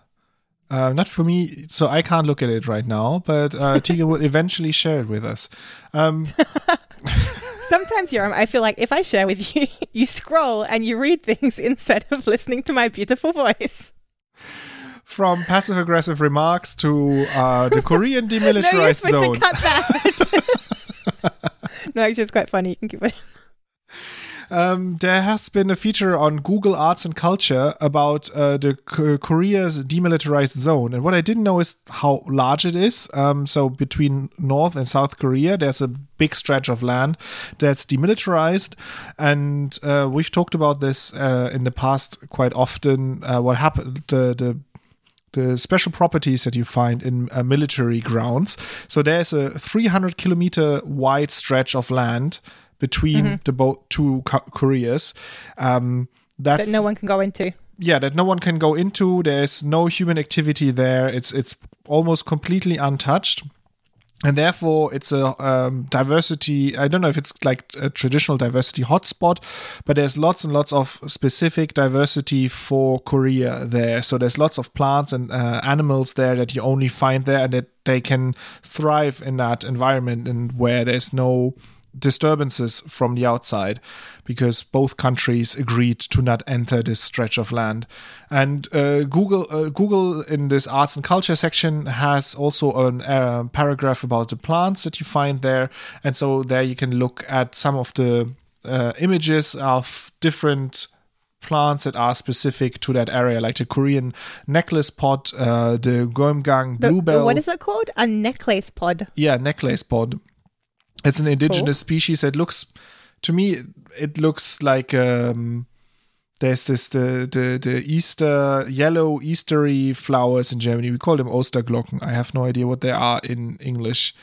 Uh, 0.71 0.93
not 0.93 1.09
for 1.09 1.25
me, 1.25 1.65
so 1.69 1.87
I 1.87 2.03
can't 2.03 2.27
look 2.27 2.43
at 2.43 2.51
it 2.51 2.69
right 2.69 2.87
now, 2.87 3.23
but 3.25 3.55
uh, 3.55 3.81
Tegan 3.85 4.07
will 4.07 4.23
eventually 4.23 4.73
share 4.73 5.01
it 5.01 5.09
with 5.09 5.25
us. 5.25 5.49
Um, 5.95 6.27
Sometimes, 7.69 8.11
Yoram, 8.11 8.33
I 8.33 8.47
feel 8.47 8.63
like 8.63 8.77
if 8.79 8.93
I 8.93 9.03
share 9.03 9.27
with 9.27 9.55
you, 9.55 9.67
you 9.93 10.07
scroll 10.07 10.63
and 10.63 10.85
you 10.85 10.99
read 10.99 11.23
things 11.23 11.59
instead 11.59 12.05
of 12.11 12.27
listening 12.27 12.63
to 12.65 12.73
my 12.73 12.89
beautiful 12.89 13.33
voice. 13.33 13.93
From 15.05 15.45
passive 15.45 15.79
aggressive 15.79 16.21
remarks 16.21 16.75
to 16.77 17.27
uh, 17.35 17.69
the 17.71 17.83
Korean 17.83 18.29
demilitarized 18.29 19.05
no, 19.05 19.11
zone. 19.11 19.35
To 19.35 19.41
cut 19.41 19.55
that. 19.63 21.33
no, 21.95 22.03
actually, 22.03 22.23
it's 22.23 22.33
quite 22.33 22.51
funny. 22.51 22.71
You 22.71 22.77
can 22.77 22.89
keep 22.89 23.03
it. 23.03 23.15
Um, 24.51 24.97
there 24.97 25.23
has 25.23 25.49
been 25.49 25.71
a 25.71 25.77
feature 25.77 26.17
on 26.17 26.39
Google 26.39 26.75
Arts 26.75 27.05
and 27.05 27.15
Culture 27.15 27.75
about 27.81 28.31
uh, 28.31 28.57
the 28.57 28.79
K- 28.89 29.19
Korea's 29.19 29.85
demilitarized 29.85 30.57
zone, 30.57 30.95
and 30.95 31.05
what 31.05 31.15
I 31.15 31.21
didn't 31.21 31.43
know 31.43 31.61
is 31.61 31.77
how 31.89 32.23
large 32.27 32.65
it 32.65 32.75
is. 32.75 33.09
Um, 33.15 33.47
so 33.47 33.69
between 33.69 34.31
North 34.39 34.77
and 34.77 34.89
South 34.89 35.19
Korea, 35.19 35.57
there's 35.57 35.83
a 35.83 35.89
big 35.89 36.35
stretch 36.35 36.69
of 36.69 36.83
land 36.83 37.19
that's 37.59 37.85
demilitarized, 37.85 38.75
and 39.19 39.79
uh, 39.83 40.09
we've 40.11 40.31
talked 40.31 40.55
about 40.55 40.81
this 40.81 41.15
uh, 41.15 41.51
in 41.53 41.65
the 41.65 41.73
past 41.73 42.29
quite 42.31 42.55
often. 42.55 43.23
Uh, 43.25 43.41
what 43.41 43.59
happened? 43.59 44.03
The 44.07 44.35
the 44.35 44.59
the 45.33 45.59
special 45.59 45.93
properties 45.93 46.45
that 46.45 46.57
you 46.57 46.65
find 46.65 47.03
in 47.03 47.29
uh, 47.33 47.43
military 47.43 48.01
grounds. 48.01 48.57
So 48.89 49.03
there's 49.03 49.33
a 49.33 49.51
300 49.51 50.17
kilometer 50.17 50.81
wide 50.85 51.31
stretch 51.31 51.75
of 51.75 51.91
land 51.91 52.41
between 52.79 53.25
mm-hmm. 53.25 53.35
the 53.45 53.53
both 53.53 53.89
two 53.89 54.23
co- 54.25 54.45
Koreas. 54.55 55.15
Um, 55.57 56.09
that's 56.39 56.67
that 56.67 56.73
no 56.73 56.83
one 56.83 56.95
can 56.95 57.07
go 57.07 57.21
into. 57.21 57.53
Yeah, 57.79 57.99
that 58.01 58.15
no 58.15 58.25
one 58.25 58.39
can 58.39 58.59
go 58.59 58.75
into. 58.75 59.23
There's 59.23 59.63
no 59.63 59.87
human 59.87 60.19
activity 60.19 60.71
there. 60.71 61.09
It's 61.09 61.33
it's 61.33 61.57
almost 61.87 62.27
completely 62.27 62.77
untouched 62.77 63.43
and 64.25 64.37
therefore 64.37 64.93
it's 64.93 65.13
a 65.13 65.41
um, 65.43 65.85
diversity 65.91 66.77
i 66.77 66.89
don't 66.89 67.01
know 67.01 67.09
if 67.09 67.17
it's 67.17 67.33
like 67.45 67.65
a 67.81 67.89
traditional 67.89 68.37
diversity 68.37 68.83
hotspot 68.83 69.39
but 69.85 69.97
there's 69.97 70.19
lots 70.19 70.45
and 70.45 70.53
lots 70.53 70.73
of 70.73 70.99
specific 71.07 71.75
diversity 71.75 72.49
for 72.49 72.99
korea 73.01 73.65
there 73.65 74.03
so 74.03 74.19
there's 74.19 74.37
lots 74.37 74.59
of 74.59 74.73
plants 74.75 75.13
and 75.13 75.31
uh, 75.31 75.61
animals 75.63 76.15
there 76.15 76.35
that 76.35 76.55
you 76.55 76.63
only 76.63 76.89
find 76.89 77.25
there 77.25 77.45
and 77.45 77.53
that 77.53 77.67
they 77.85 78.01
can 78.01 78.35
thrive 78.63 79.23
in 79.25 79.37
that 79.37 79.63
environment 79.63 80.27
and 80.27 80.53
where 80.59 80.85
there's 80.85 81.13
no 81.13 81.55
disturbances 81.97 82.81
from 82.81 83.15
the 83.15 83.27
outside 83.27 83.81
because 84.25 84.63
both 84.63 84.97
countries 84.97 85.57
agreed 85.57 85.99
to 85.99 86.23
not 86.23 86.43
enter 86.47 86.83
this 86.83 87.01
stretch 87.01 87.39
of 87.39 87.53
land. 87.53 87.87
And 88.31 88.69
uh, 88.75 89.05
Google, 89.05 89.47
uh, 89.51 89.71
Google 89.71 90.23
in 90.23 90.49
this 90.49 90.67
arts 90.67 90.97
and 90.97 91.05
culture 91.05 91.37
section 91.37 91.87
has 91.87 92.35
also 92.35 92.73
a 92.73 92.89
uh, 92.99 93.45
paragraph 93.45 94.05
about 94.05 94.29
the 94.29 94.37
plants 94.37 94.85
that 94.85 95.01
you 95.01 95.05
find 95.05 95.43
there, 95.43 95.71
and 96.05 96.17
so 96.17 96.43
there 96.43 96.63
you 96.63 96.77
can 96.77 96.99
look 96.99 97.25
at 97.29 97.55
some 97.55 97.77
of 97.77 97.95
the 97.95 98.31
uh, 98.65 98.93
images 99.01 99.55
of 99.55 100.13
different 100.21 100.89
plants 101.41 101.85
that 101.85 101.97
are 101.97 102.15
specific 102.15 102.81
to 102.81 102.93
that 102.93 103.09
area, 103.09 103.41
like 103.41 103.57
the 103.57 103.65
Korean 103.67 104.13
necklace 104.47 104.91
pod, 104.91 105.31
uh, 105.39 105.73
the 105.73 106.11
Geumgang 106.13 106.79
bluebell. 106.79 107.25
what 107.25 107.39
is 107.39 107.49
it 107.49 107.61
called? 107.61 107.91
A 107.97 108.07
necklace 108.07 108.71
pod. 108.71 109.07
Yeah, 109.15 109.37
necklace 109.37 109.83
pod. 109.83 110.21
It's 111.05 111.21
an 111.21 111.29
indigenous 111.29 111.79
cool. 111.79 111.87
species 111.87 112.21
that 112.23 112.37
looks, 112.37 112.67
to 113.23 113.33
me, 113.33 113.59
it 113.99 114.19
looks 114.19 114.63
like 114.63 114.93
um, 114.95 115.67
there's 116.41 116.67
this 116.67 116.89
the 116.89 117.29
the 117.31 117.59
the 117.61 117.83
Easter 117.85 118.67
yellow 118.69 119.19
Eastery 119.21 119.95
flowers 119.95 120.53
in 120.53 120.61
Germany. 120.61 120.91
We 120.91 120.99
call 120.99 121.17
them 121.17 121.29
Osterglocken. 121.29 122.03
I 122.03 122.13
have 122.13 122.35
no 122.35 122.45
idea 122.45 122.67
what 122.67 122.81
they 122.81 122.91
are 122.93 123.21
in 123.25 123.57
English. 123.61 124.15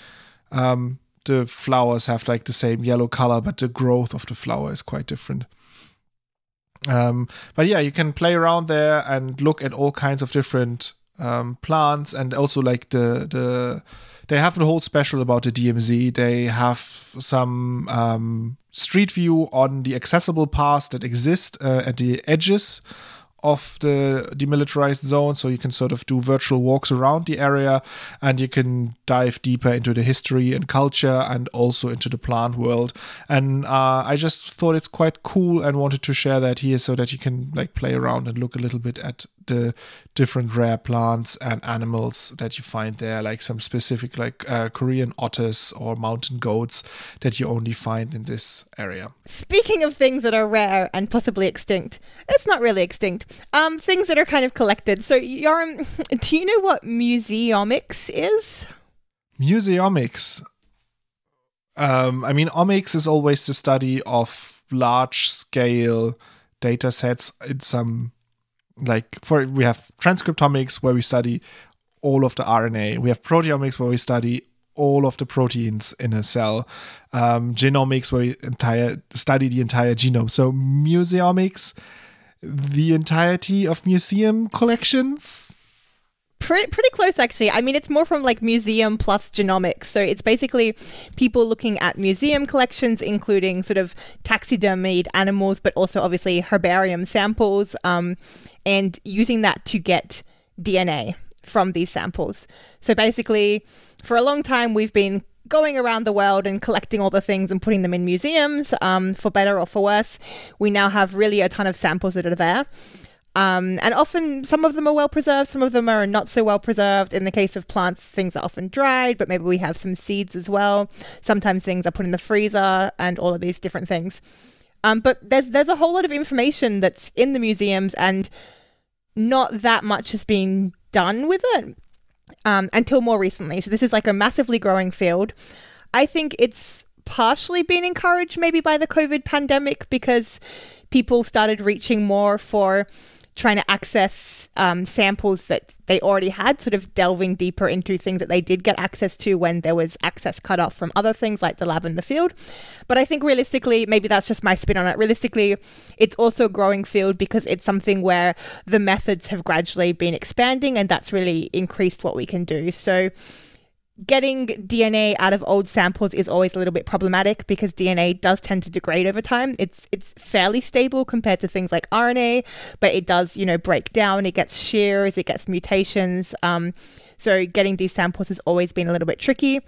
Um, 0.52 1.00
the 1.26 1.46
flowers 1.46 2.06
have 2.06 2.28
like 2.28 2.46
the 2.46 2.54
same 2.54 2.84
yellow 2.84 3.08
color, 3.08 3.42
but 3.42 3.58
the 3.58 3.68
growth 3.68 4.14
of 4.14 4.26
the 4.26 4.36
flower 4.36 4.72
is 4.72 4.82
quite 4.82 5.08
different. 5.08 5.46
Um, 6.88 7.28
but 7.56 7.68
yeah, 7.68 7.80
you 7.80 7.92
can 7.92 8.14
play 8.14 8.36
around 8.36 8.68
there 8.68 9.04
and 9.08 9.42
look 9.42 9.64
at 9.64 9.74
all 9.74 9.92
kinds 9.92 10.22
of 10.22 10.32
different 10.32 10.94
um, 11.20 11.58
plants 11.62 12.14
and 12.14 12.34
also 12.34 12.62
like 12.62 12.90
the 12.90 13.28
the 13.30 13.84
they 14.28 14.38
have 14.38 14.58
a 14.60 14.66
whole 14.66 14.82
special 14.82 15.22
about 15.22 15.44
the 15.44 15.52
DMZ. 15.52 16.14
They 16.14 16.46
have 16.46 16.78
some 16.78 17.88
um, 17.90 18.58
street 18.72 19.12
view 19.12 19.50
on 19.52 19.84
the 19.84 19.96
accessible 19.96 20.48
paths 20.48 20.88
that 20.90 21.04
exist 21.04 21.58
uh, 21.64 21.84
at 21.86 21.98
the 21.98 22.22
edges 22.28 22.82
of 23.46 23.78
the 23.80 24.28
demilitarized 24.36 25.06
zone 25.06 25.36
so 25.36 25.48
you 25.48 25.58
can 25.58 25.70
sort 25.70 25.92
of 25.92 26.04
do 26.08 26.20
virtual 26.20 26.64
walks 26.64 26.92
around 26.92 27.28
the 27.28 27.38
area 27.38 27.80
and 28.20 28.42
you 28.42 28.48
can 28.48 28.96
dive 29.06 29.40
deeper 29.44 29.70
into 29.70 29.94
the 29.94 30.02
history 30.02 30.52
and 30.52 30.68
culture 30.68 31.24
and 31.30 31.48
also 31.50 31.90
into 31.90 32.10
the 32.10 32.18
plant 32.18 32.56
world 32.56 32.92
and 33.30 33.64
uh, 33.66 34.04
i 34.04 34.16
just 34.16 34.52
thought 34.52 34.74
it's 34.74 34.88
quite 34.88 35.22
cool 35.22 35.62
and 35.62 35.78
wanted 35.78 36.02
to 36.02 36.12
share 36.12 36.40
that 36.40 36.60
here 36.60 36.80
so 36.80 36.96
that 36.96 37.12
you 37.12 37.20
can 37.20 37.52
like 37.54 37.76
play 37.76 37.94
around 37.94 38.28
and 38.28 38.40
look 38.40 38.56
a 38.56 38.60
little 38.60 38.80
bit 38.80 38.98
at 38.98 39.28
the 39.48 39.74
different 40.14 40.56
rare 40.56 40.78
plants 40.78 41.36
and 41.38 41.64
animals 41.64 42.30
that 42.38 42.58
you 42.58 42.64
find 42.64 42.98
there, 42.98 43.22
like 43.22 43.42
some 43.42 43.60
specific 43.60 44.18
like 44.18 44.50
uh, 44.50 44.70
Korean 44.70 45.14
otters 45.18 45.74
or 45.74 45.96
mountain 45.96 46.38
goats 46.38 46.84
that 47.22 47.40
you 47.40 47.48
only 47.48 47.74
find 47.74 48.14
in 48.14 48.24
this 48.24 48.66
area. 48.78 49.14
Speaking 49.26 49.84
of 49.84 49.96
things 49.96 50.24
that 50.24 50.34
are 50.34 50.48
rare 50.48 50.90
and 50.94 51.10
possibly 51.10 51.48
extinct, 51.48 52.00
it's 52.30 52.48
not 52.48 52.62
really 52.62 52.84
extinct. 52.84 53.42
Um, 53.54 53.78
things 53.80 54.08
that 54.08 54.18
are 54.18 54.26
kind 54.26 54.46
of 54.46 54.54
collected. 54.54 55.04
So, 55.04 55.20
Yoram, 55.20 55.86
do 56.22 56.38
you 56.38 56.46
know 56.46 56.60
what 56.60 56.84
museomics 56.84 58.10
is? 58.14 58.68
Museomics. 59.40 60.44
Um, 61.78 62.24
I 62.24 62.34
mean, 62.34 62.48
omics 62.50 62.96
is 62.96 63.06
always 63.06 63.46
the 63.46 63.54
study 63.54 64.02
of 64.04 64.64
large 64.72 65.30
scale 65.30 66.18
data 66.62 66.92
sets 66.92 67.32
in 67.48 67.60
some 67.60 68.12
like 68.78 69.24
for 69.24 69.46
we 69.46 69.64
have 69.64 69.92
transcriptomics 70.00 70.84
where 70.84 70.94
we 70.94 71.02
study 71.02 71.42
all 72.02 72.26
of 72.26 72.36
the 72.36 72.44
RNA. 72.44 73.00
We 73.00 73.10
have 73.10 73.22
proteomics 73.22 73.80
where 73.80 73.90
we 73.90 73.98
study 73.98 74.44
all 74.76 75.06
of 75.06 75.18
the 75.18 75.26
proteins 75.26 75.94
in 76.00 76.14
a 76.14 76.22
cell. 76.22 76.68
Um, 77.14 77.56
genomics 77.56 78.12
where 78.12 78.22
we 78.22 78.36
entire 78.44 79.02
study 79.14 79.48
the 79.48 79.62
entire 79.62 79.96
genome. 79.96 80.30
So 80.30 80.52
museomics, 80.52 81.74
the 82.44 82.94
entirety 82.94 83.68
of 83.68 83.86
museum 83.86 84.50
collections. 84.50 85.55
Pretty, 86.40 86.68
pretty 86.68 86.90
close 86.92 87.18
actually. 87.18 87.50
I 87.50 87.62
mean, 87.62 87.76
it's 87.76 87.90
more 87.90 88.06
from 88.06 88.22
like 88.22 88.42
museum 88.42 88.98
plus 88.98 89.30
genomics. 89.32 89.86
So 89.86 90.00
it's 90.00 90.22
basically 90.22 90.76
people 91.16 91.46
looking 91.46 91.80
at 91.80 91.98
museum 91.98 92.46
collections, 92.46 93.02
including 93.02 93.64
sort 93.64 93.78
of 93.78 93.96
taxidermied 94.24 95.08
animals, 95.14 95.60
but 95.60 95.74
also 95.76 96.02
obviously 96.02 96.42
herbarium 96.42 97.06
samples. 97.06 97.76
Um, 97.84 98.16
and 98.66 99.00
using 99.04 99.42
that 99.42 99.66
to 99.66 99.80
get 99.80 100.22
DNA 100.62 101.16
from 101.44 101.72
these 101.72 101.90
samples. 101.90 102.48
So 102.82 102.94
basically, 102.96 103.66
for 104.04 104.18
a 104.18 104.22
long 104.22 104.44
time, 104.44 104.74
we've 104.74 104.94
been 104.94 105.24
going 105.48 105.78
around 105.78 106.06
the 106.06 106.12
world 106.12 106.48
and 106.48 106.62
collecting 106.62 107.00
all 107.00 107.10
the 107.10 107.22
things 107.22 107.52
and 107.52 107.62
putting 107.62 107.82
them 107.84 107.94
in 107.94 108.04
museums, 108.04 108.74
um, 108.82 109.14
for 109.14 109.30
better 109.30 109.60
or 109.60 109.66
for 109.66 109.84
worse. 109.84 110.18
We 110.58 110.72
now 110.72 110.90
have 110.90 111.16
really 111.16 111.42
a 111.42 111.50
ton 111.50 111.68
of 111.68 111.76
samples 111.76 112.16
that 112.16 112.26
are 112.26 112.36
there. 112.36 112.66
Um, 113.36 113.80
and 113.82 113.94
often, 113.94 114.46
some 114.46 114.64
of 114.64 114.76
them 114.76 114.88
are 114.88 114.94
well 114.94 115.10
preserved, 115.10 115.50
some 115.50 115.62
of 115.62 115.74
them 115.74 115.90
are 115.90 116.08
not 116.08 116.30
so 116.30 116.44
well 116.44 116.60
preserved. 116.60 117.14
In 117.14 117.26
the 117.26 117.32
case 117.32 117.58
of 117.58 117.68
plants, 117.68 118.10
things 118.10 118.36
are 118.36 118.44
often 118.44 118.70
dried, 118.70 119.18
but 119.18 119.28
maybe 119.28 119.44
we 119.44 119.58
have 119.58 119.76
some 119.76 119.96
seeds 119.96 120.36
as 120.36 120.50
well. 120.50 120.90
Sometimes 121.22 121.64
things 121.64 121.86
are 121.86 121.92
put 121.92 122.06
in 122.06 122.12
the 122.14 122.18
freezer, 122.18 122.92
and 122.98 123.20
all 123.20 123.36
of 123.36 123.42
these 123.42 123.60
different 123.60 123.90
things. 123.90 124.22
Um, 124.86 125.02
but 125.02 125.30
there's 125.30 125.50
there's 125.50 125.68
a 125.68 125.76
whole 125.76 125.94
lot 125.94 126.06
of 126.06 126.14
information 126.14 126.80
that's 126.80 127.12
in 127.16 127.34
the 127.34 127.40
museums, 127.40 127.94
and 127.96 128.30
not 129.16 129.62
that 129.62 129.84
much 129.84 130.14
has 130.14 130.24
been 130.24 130.74
done 130.92 131.28
with 131.28 131.42
it 131.44 131.76
um, 132.46 132.70
until 132.72 133.02
more 133.02 133.20
recently. 133.20 133.60
So 133.60 133.70
this 133.70 133.84
is 133.84 133.92
like 133.92 134.08
a 134.08 134.14
massively 134.14 134.60
growing 134.60 134.92
field. 134.92 135.34
I 135.94 136.06
think 136.06 136.36
it's 136.40 136.86
partially 137.04 137.64
been 137.64 137.86
encouraged 137.86 138.38
maybe 138.38 138.62
by 138.62 138.78
the 138.78 138.88
COVID 138.88 139.26
pandemic 139.26 139.90
because 139.90 140.40
people 140.90 141.24
started 141.24 141.62
reaching 141.62 142.06
more 142.06 142.38
for 142.38 142.88
trying 143.36 143.58
to 143.58 143.72
access 143.72 144.48
um, 144.56 144.86
samples 144.86 145.48
that 145.48 145.74
they 145.88 146.00
already 146.00 146.30
had, 146.30 146.62
sort 146.62 146.74
of 146.74 146.94
delving 146.96 147.36
deeper 147.36 147.68
into 147.68 147.98
things 147.98 148.20
that 148.20 148.30
they 148.30 148.40
did 148.40 148.64
get 148.64 148.80
access 148.80 149.18
to 149.18 149.36
when 149.36 149.62
there 149.62 149.76
was 149.76 149.98
access 150.02 150.40
cut 150.40 150.60
off 150.60 150.74
from 150.74 150.92
other 150.96 151.12
things 151.12 151.42
like 151.42 151.58
the 151.58 151.66
lab 151.66 151.86
and 151.86 151.98
the 151.98 152.02
field. 152.02 152.34
But 152.88 152.98
I 152.98 153.04
think 153.04 153.24
realistically, 153.24 153.86
maybe 153.86 154.08
that's 154.08 154.28
just 154.28 154.44
my 154.44 154.56
spin 154.56 154.78
on 154.78 154.88
it. 154.88 154.98
Realistically, 154.98 155.58
it's 155.98 156.16
also 156.16 156.46
a 156.46 156.50
growing 156.50 156.86
field 156.86 157.18
because 157.18 157.46
it's 157.46 157.66
something 157.66 158.02
where 158.02 158.36
the 158.66 158.80
methods 158.80 159.28
have 159.28 159.44
gradually 159.44 159.92
been 159.92 160.14
expanding 160.14 160.78
and 160.78 160.88
that's 160.88 161.12
really 161.12 161.50
increased 161.52 162.04
what 162.04 162.16
we 162.16 162.26
can 162.26 162.46
do. 162.46 162.72
So, 162.72 163.10
getting 164.06 164.48
DNA 164.48 165.16
out 165.20 165.34
of 165.34 165.44
old 165.48 165.68
samples 165.68 166.14
is 166.14 166.28
always 166.28 166.54
a 166.54 166.60
little 166.60 166.74
bit 166.74 166.86
problematic 166.86 167.48
because 167.48 167.74
DNA 167.74 168.20
does 168.20 168.42
tend 168.42 168.64
to 168.64 168.70
degrade 168.70 169.08
over 169.08 169.22
time. 169.22 169.56
It's 169.58 169.88
it's 169.92 170.14
fairly 170.18 170.62
stable 170.62 171.06
compared 171.06 171.40
to 171.42 171.48
things 171.48 171.72
like 171.72 171.90
RNA, 171.92 172.46
but 172.80 172.94
it 172.94 173.06
does 173.06 173.38
you 173.38 173.46
know 173.46 173.58
break 173.58 173.94
down. 173.94 174.26
It 174.26 174.34
gets 174.34 174.58
shears, 174.58 175.18
it 175.18 175.26
gets 175.26 175.48
mutations. 175.48 176.36
Um, 176.44 176.74
so 177.18 177.46
getting 177.46 177.78
these 177.78 177.94
samples 177.94 178.28
has 178.28 178.40
always 178.40 178.74
been 178.74 178.90
a 178.90 178.92
little 178.92 179.06
bit 179.06 179.20
tricky. 179.20 179.62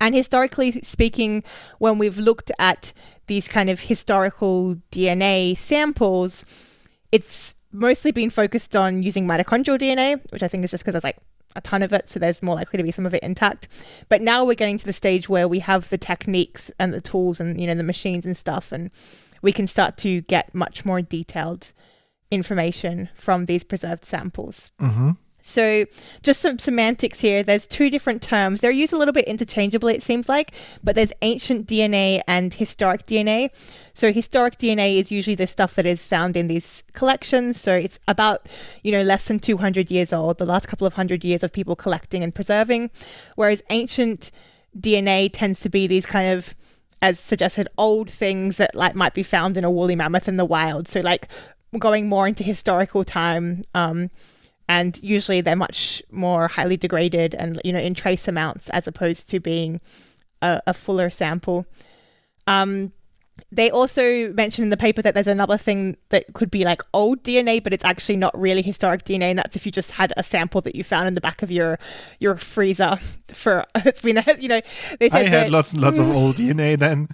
And 0.00 0.14
historically 0.14 0.80
speaking, 0.80 1.42
when 1.78 1.98
we've 1.98 2.18
looked 2.18 2.50
at 2.58 2.92
these 3.26 3.48
kind 3.48 3.68
of 3.68 3.80
historical 3.80 4.76
DNA 4.90 5.56
samples, 5.58 6.44
it's 7.12 7.54
mostly 7.72 8.10
been 8.10 8.30
focused 8.30 8.74
on 8.74 9.02
using 9.02 9.26
mitochondrial 9.26 9.78
DNA, 9.78 10.20
which 10.30 10.42
I 10.42 10.48
think 10.48 10.64
is 10.64 10.70
just 10.70 10.84
because 10.84 10.94
there's 10.94 11.04
like 11.04 11.18
a 11.56 11.60
ton 11.60 11.82
of 11.82 11.92
it, 11.92 12.08
so 12.08 12.18
there's 12.18 12.42
more 12.42 12.54
likely 12.54 12.76
to 12.76 12.82
be 12.82 12.92
some 12.92 13.06
of 13.06 13.14
it 13.14 13.22
intact. 13.22 13.68
But 14.08 14.22
now 14.22 14.44
we're 14.44 14.54
getting 14.54 14.78
to 14.78 14.84
the 14.84 14.92
stage 14.92 15.28
where 15.28 15.48
we 15.48 15.60
have 15.60 15.88
the 15.90 15.98
techniques 15.98 16.70
and 16.78 16.92
the 16.94 17.00
tools 17.00 17.40
and 17.40 17.60
you 17.60 17.66
know 17.66 17.74
the 17.74 17.82
machines 17.82 18.24
and 18.24 18.36
stuff, 18.36 18.72
and 18.72 18.90
we 19.42 19.52
can 19.52 19.66
start 19.66 19.96
to 19.98 20.20
get 20.22 20.54
much 20.54 20.84
more 20.84 21.02
detailed 21.02 21.72
information 22.30 23.08
from 23.14 23.46
these 23.46 23.64
preserved 23.64 24.04
samples. 24.04 24.70
Mm-hmm. 24.80 25.10
So, 25.50 25.84
just 26.22 26.40
some 26.40 26.58
semantics 26.58 27.20
here. 27.20 27.42
There's 27.42 27.66
two 27.66 27.90
different 27.90 28.22
terms. 28.22 28.60
They're 28.60 28.70
used 28.70 28.92
a 28.92 28.96
little 28.96 29.12
bit 29.12 29.26
interchangeably, 29.26 29.94
it 29.94 30.02
seems 30.02 30.28
like, 30.28 30.52
but 30.82 30.94
there's 30.94 31.12
ancient 31.22 31.66
DNA 31.66 32.20
and 32.28 32.54
historic 32.54 33.06
DNA. 33.06 33.50
So, 33.92 34.12
historic 34.12 34.58
DNA 34.58 34.98
is 34.98 35.10
usually 35.10 35.34
the 35.34 35.46
stuff 35.46 35.74
that 35.74 35.86
is 35.86 36.04
found 36.04 36.36
in 36.36 36.46
these 36.46 36.84
collections. 36.92 37.60
So, 37.60 37.74
it's 37.74 37.98
about, 38.06 38.46
you 38.82 38.92
know, 38.92 39.02
less 39.02 39.26
than 39.26 39.40
200 39.40 39.90
years 39.90 40.12
old, 40.12 40.38
the 40.38 40.46
last 40.46 40.68
couple 40.68 40.86
of 40.86 40.94
hundred 40.94 41.24
years 41.24 41.42
of 41.42 41.52
people 41.52 41.74
collecting 41.74 42.22
and 42.22 42.34
preserving. 42.34 42.90
Whereas 43.34 43.62
ancient 43.70 44.30
DNA 44.78 45.30
tends 45.32 45.58
to 45.60 45.68
be 45.68 45.86
these 45.86 46.06
kind 46.06 46.28
of 46.28 46.54
as 47.02 47.18
suggested, 47.18 47.66
old 47.78 48.10
things 48.10 48.58
that 48.58 48.74
like 48.74 48.94
might 48.94 49.14
be 49.14 49.22
found 49.22 49.56
in 49.56 49.64
a 49.64 49.70
woolly 49.70 49.96
mammoth 49.96 50.28
in 50.28 50.36
the 50.36 50.44
wild. 50.44 50.86
So 50.86 51.00
like 51.00 51.28
going 51.78 52.08
more 52.08 52.28
into 52.28 52.44
historical 52.44 53.04
time. 53.04 53.62
Um, 53.74 54.10
and 54.70 55.02
usually 55.02 55.40
they're 55.40 55.56
much 55.56 56.00
more 56.12 56.46
highly 56.46 56.76
degraded 56.76 57.34
and 57.34 57.60
you 57.64 57.72
know 57.72 57.80
in 57.80 57.92
trace 57.92 58.28
amounts 58.28 58.70
as 58.70 58.86
opposed 58.86 59.28
to 59.28 59.40
being 59.40 59.80
a, 60.42 60.62
a 60.68 60.72
fuller 60.72 61.10
sample. 61.10 61.66
Um, 62.46 62.92
they 63.50 63.68
also 63.70 64.32
mention 64.32 64.62
in 64.62 64.70
the 64.70 64.76
paper 64.76 65.02
that 65.02 65.14
there's 65.14 65.26
another 65.26 65.58
thing 65.58 65.96
that 66.10 66.32
could 66.34 66.52
be 66.52 66.62
like 66.64 66.82
old 66.94 67.24
DNA, 67.24 67.60
but 67.62 67.72
it's 67.72 67.84
actually 67.84 68.16
not 68.16 68.38
really 68.38 68.62
historic 68.62 69.02
DNA, 69.04 69.30
and 69.30 69.40
that's 69.40 69.56
if 69.56 69.66
you 69.66 69.72
just 69.72 69.90
had 69.92 70.12
a 70.16 70.22
sample 70.22 70.60
that 70.60 70.76
you 70.76 70.84
found 70.84 71.08
in 71.08 71.14
the 71.14 71.20
back 71.20 71.42
of 71.42 71.50
your 71.50 71.76
your 72.20 72.36
freezer 72.36 72.96
for 73.28 73.66
it's 73.74 74.02
been 74.02 74.22
you 74.38 74.48
know 74.48 74.60
they 75.00 75.10
said 75.10 75.26
I 75.26 75.28
had 75.28 75.46
that, 75.46 75.50
lots 75.50 75.72
and 75.72 75.82
lots 75.82 75.98
of 75.98 76.14
old 76.16 76.36
DNA 76.36 76.78
then 76.78 77.08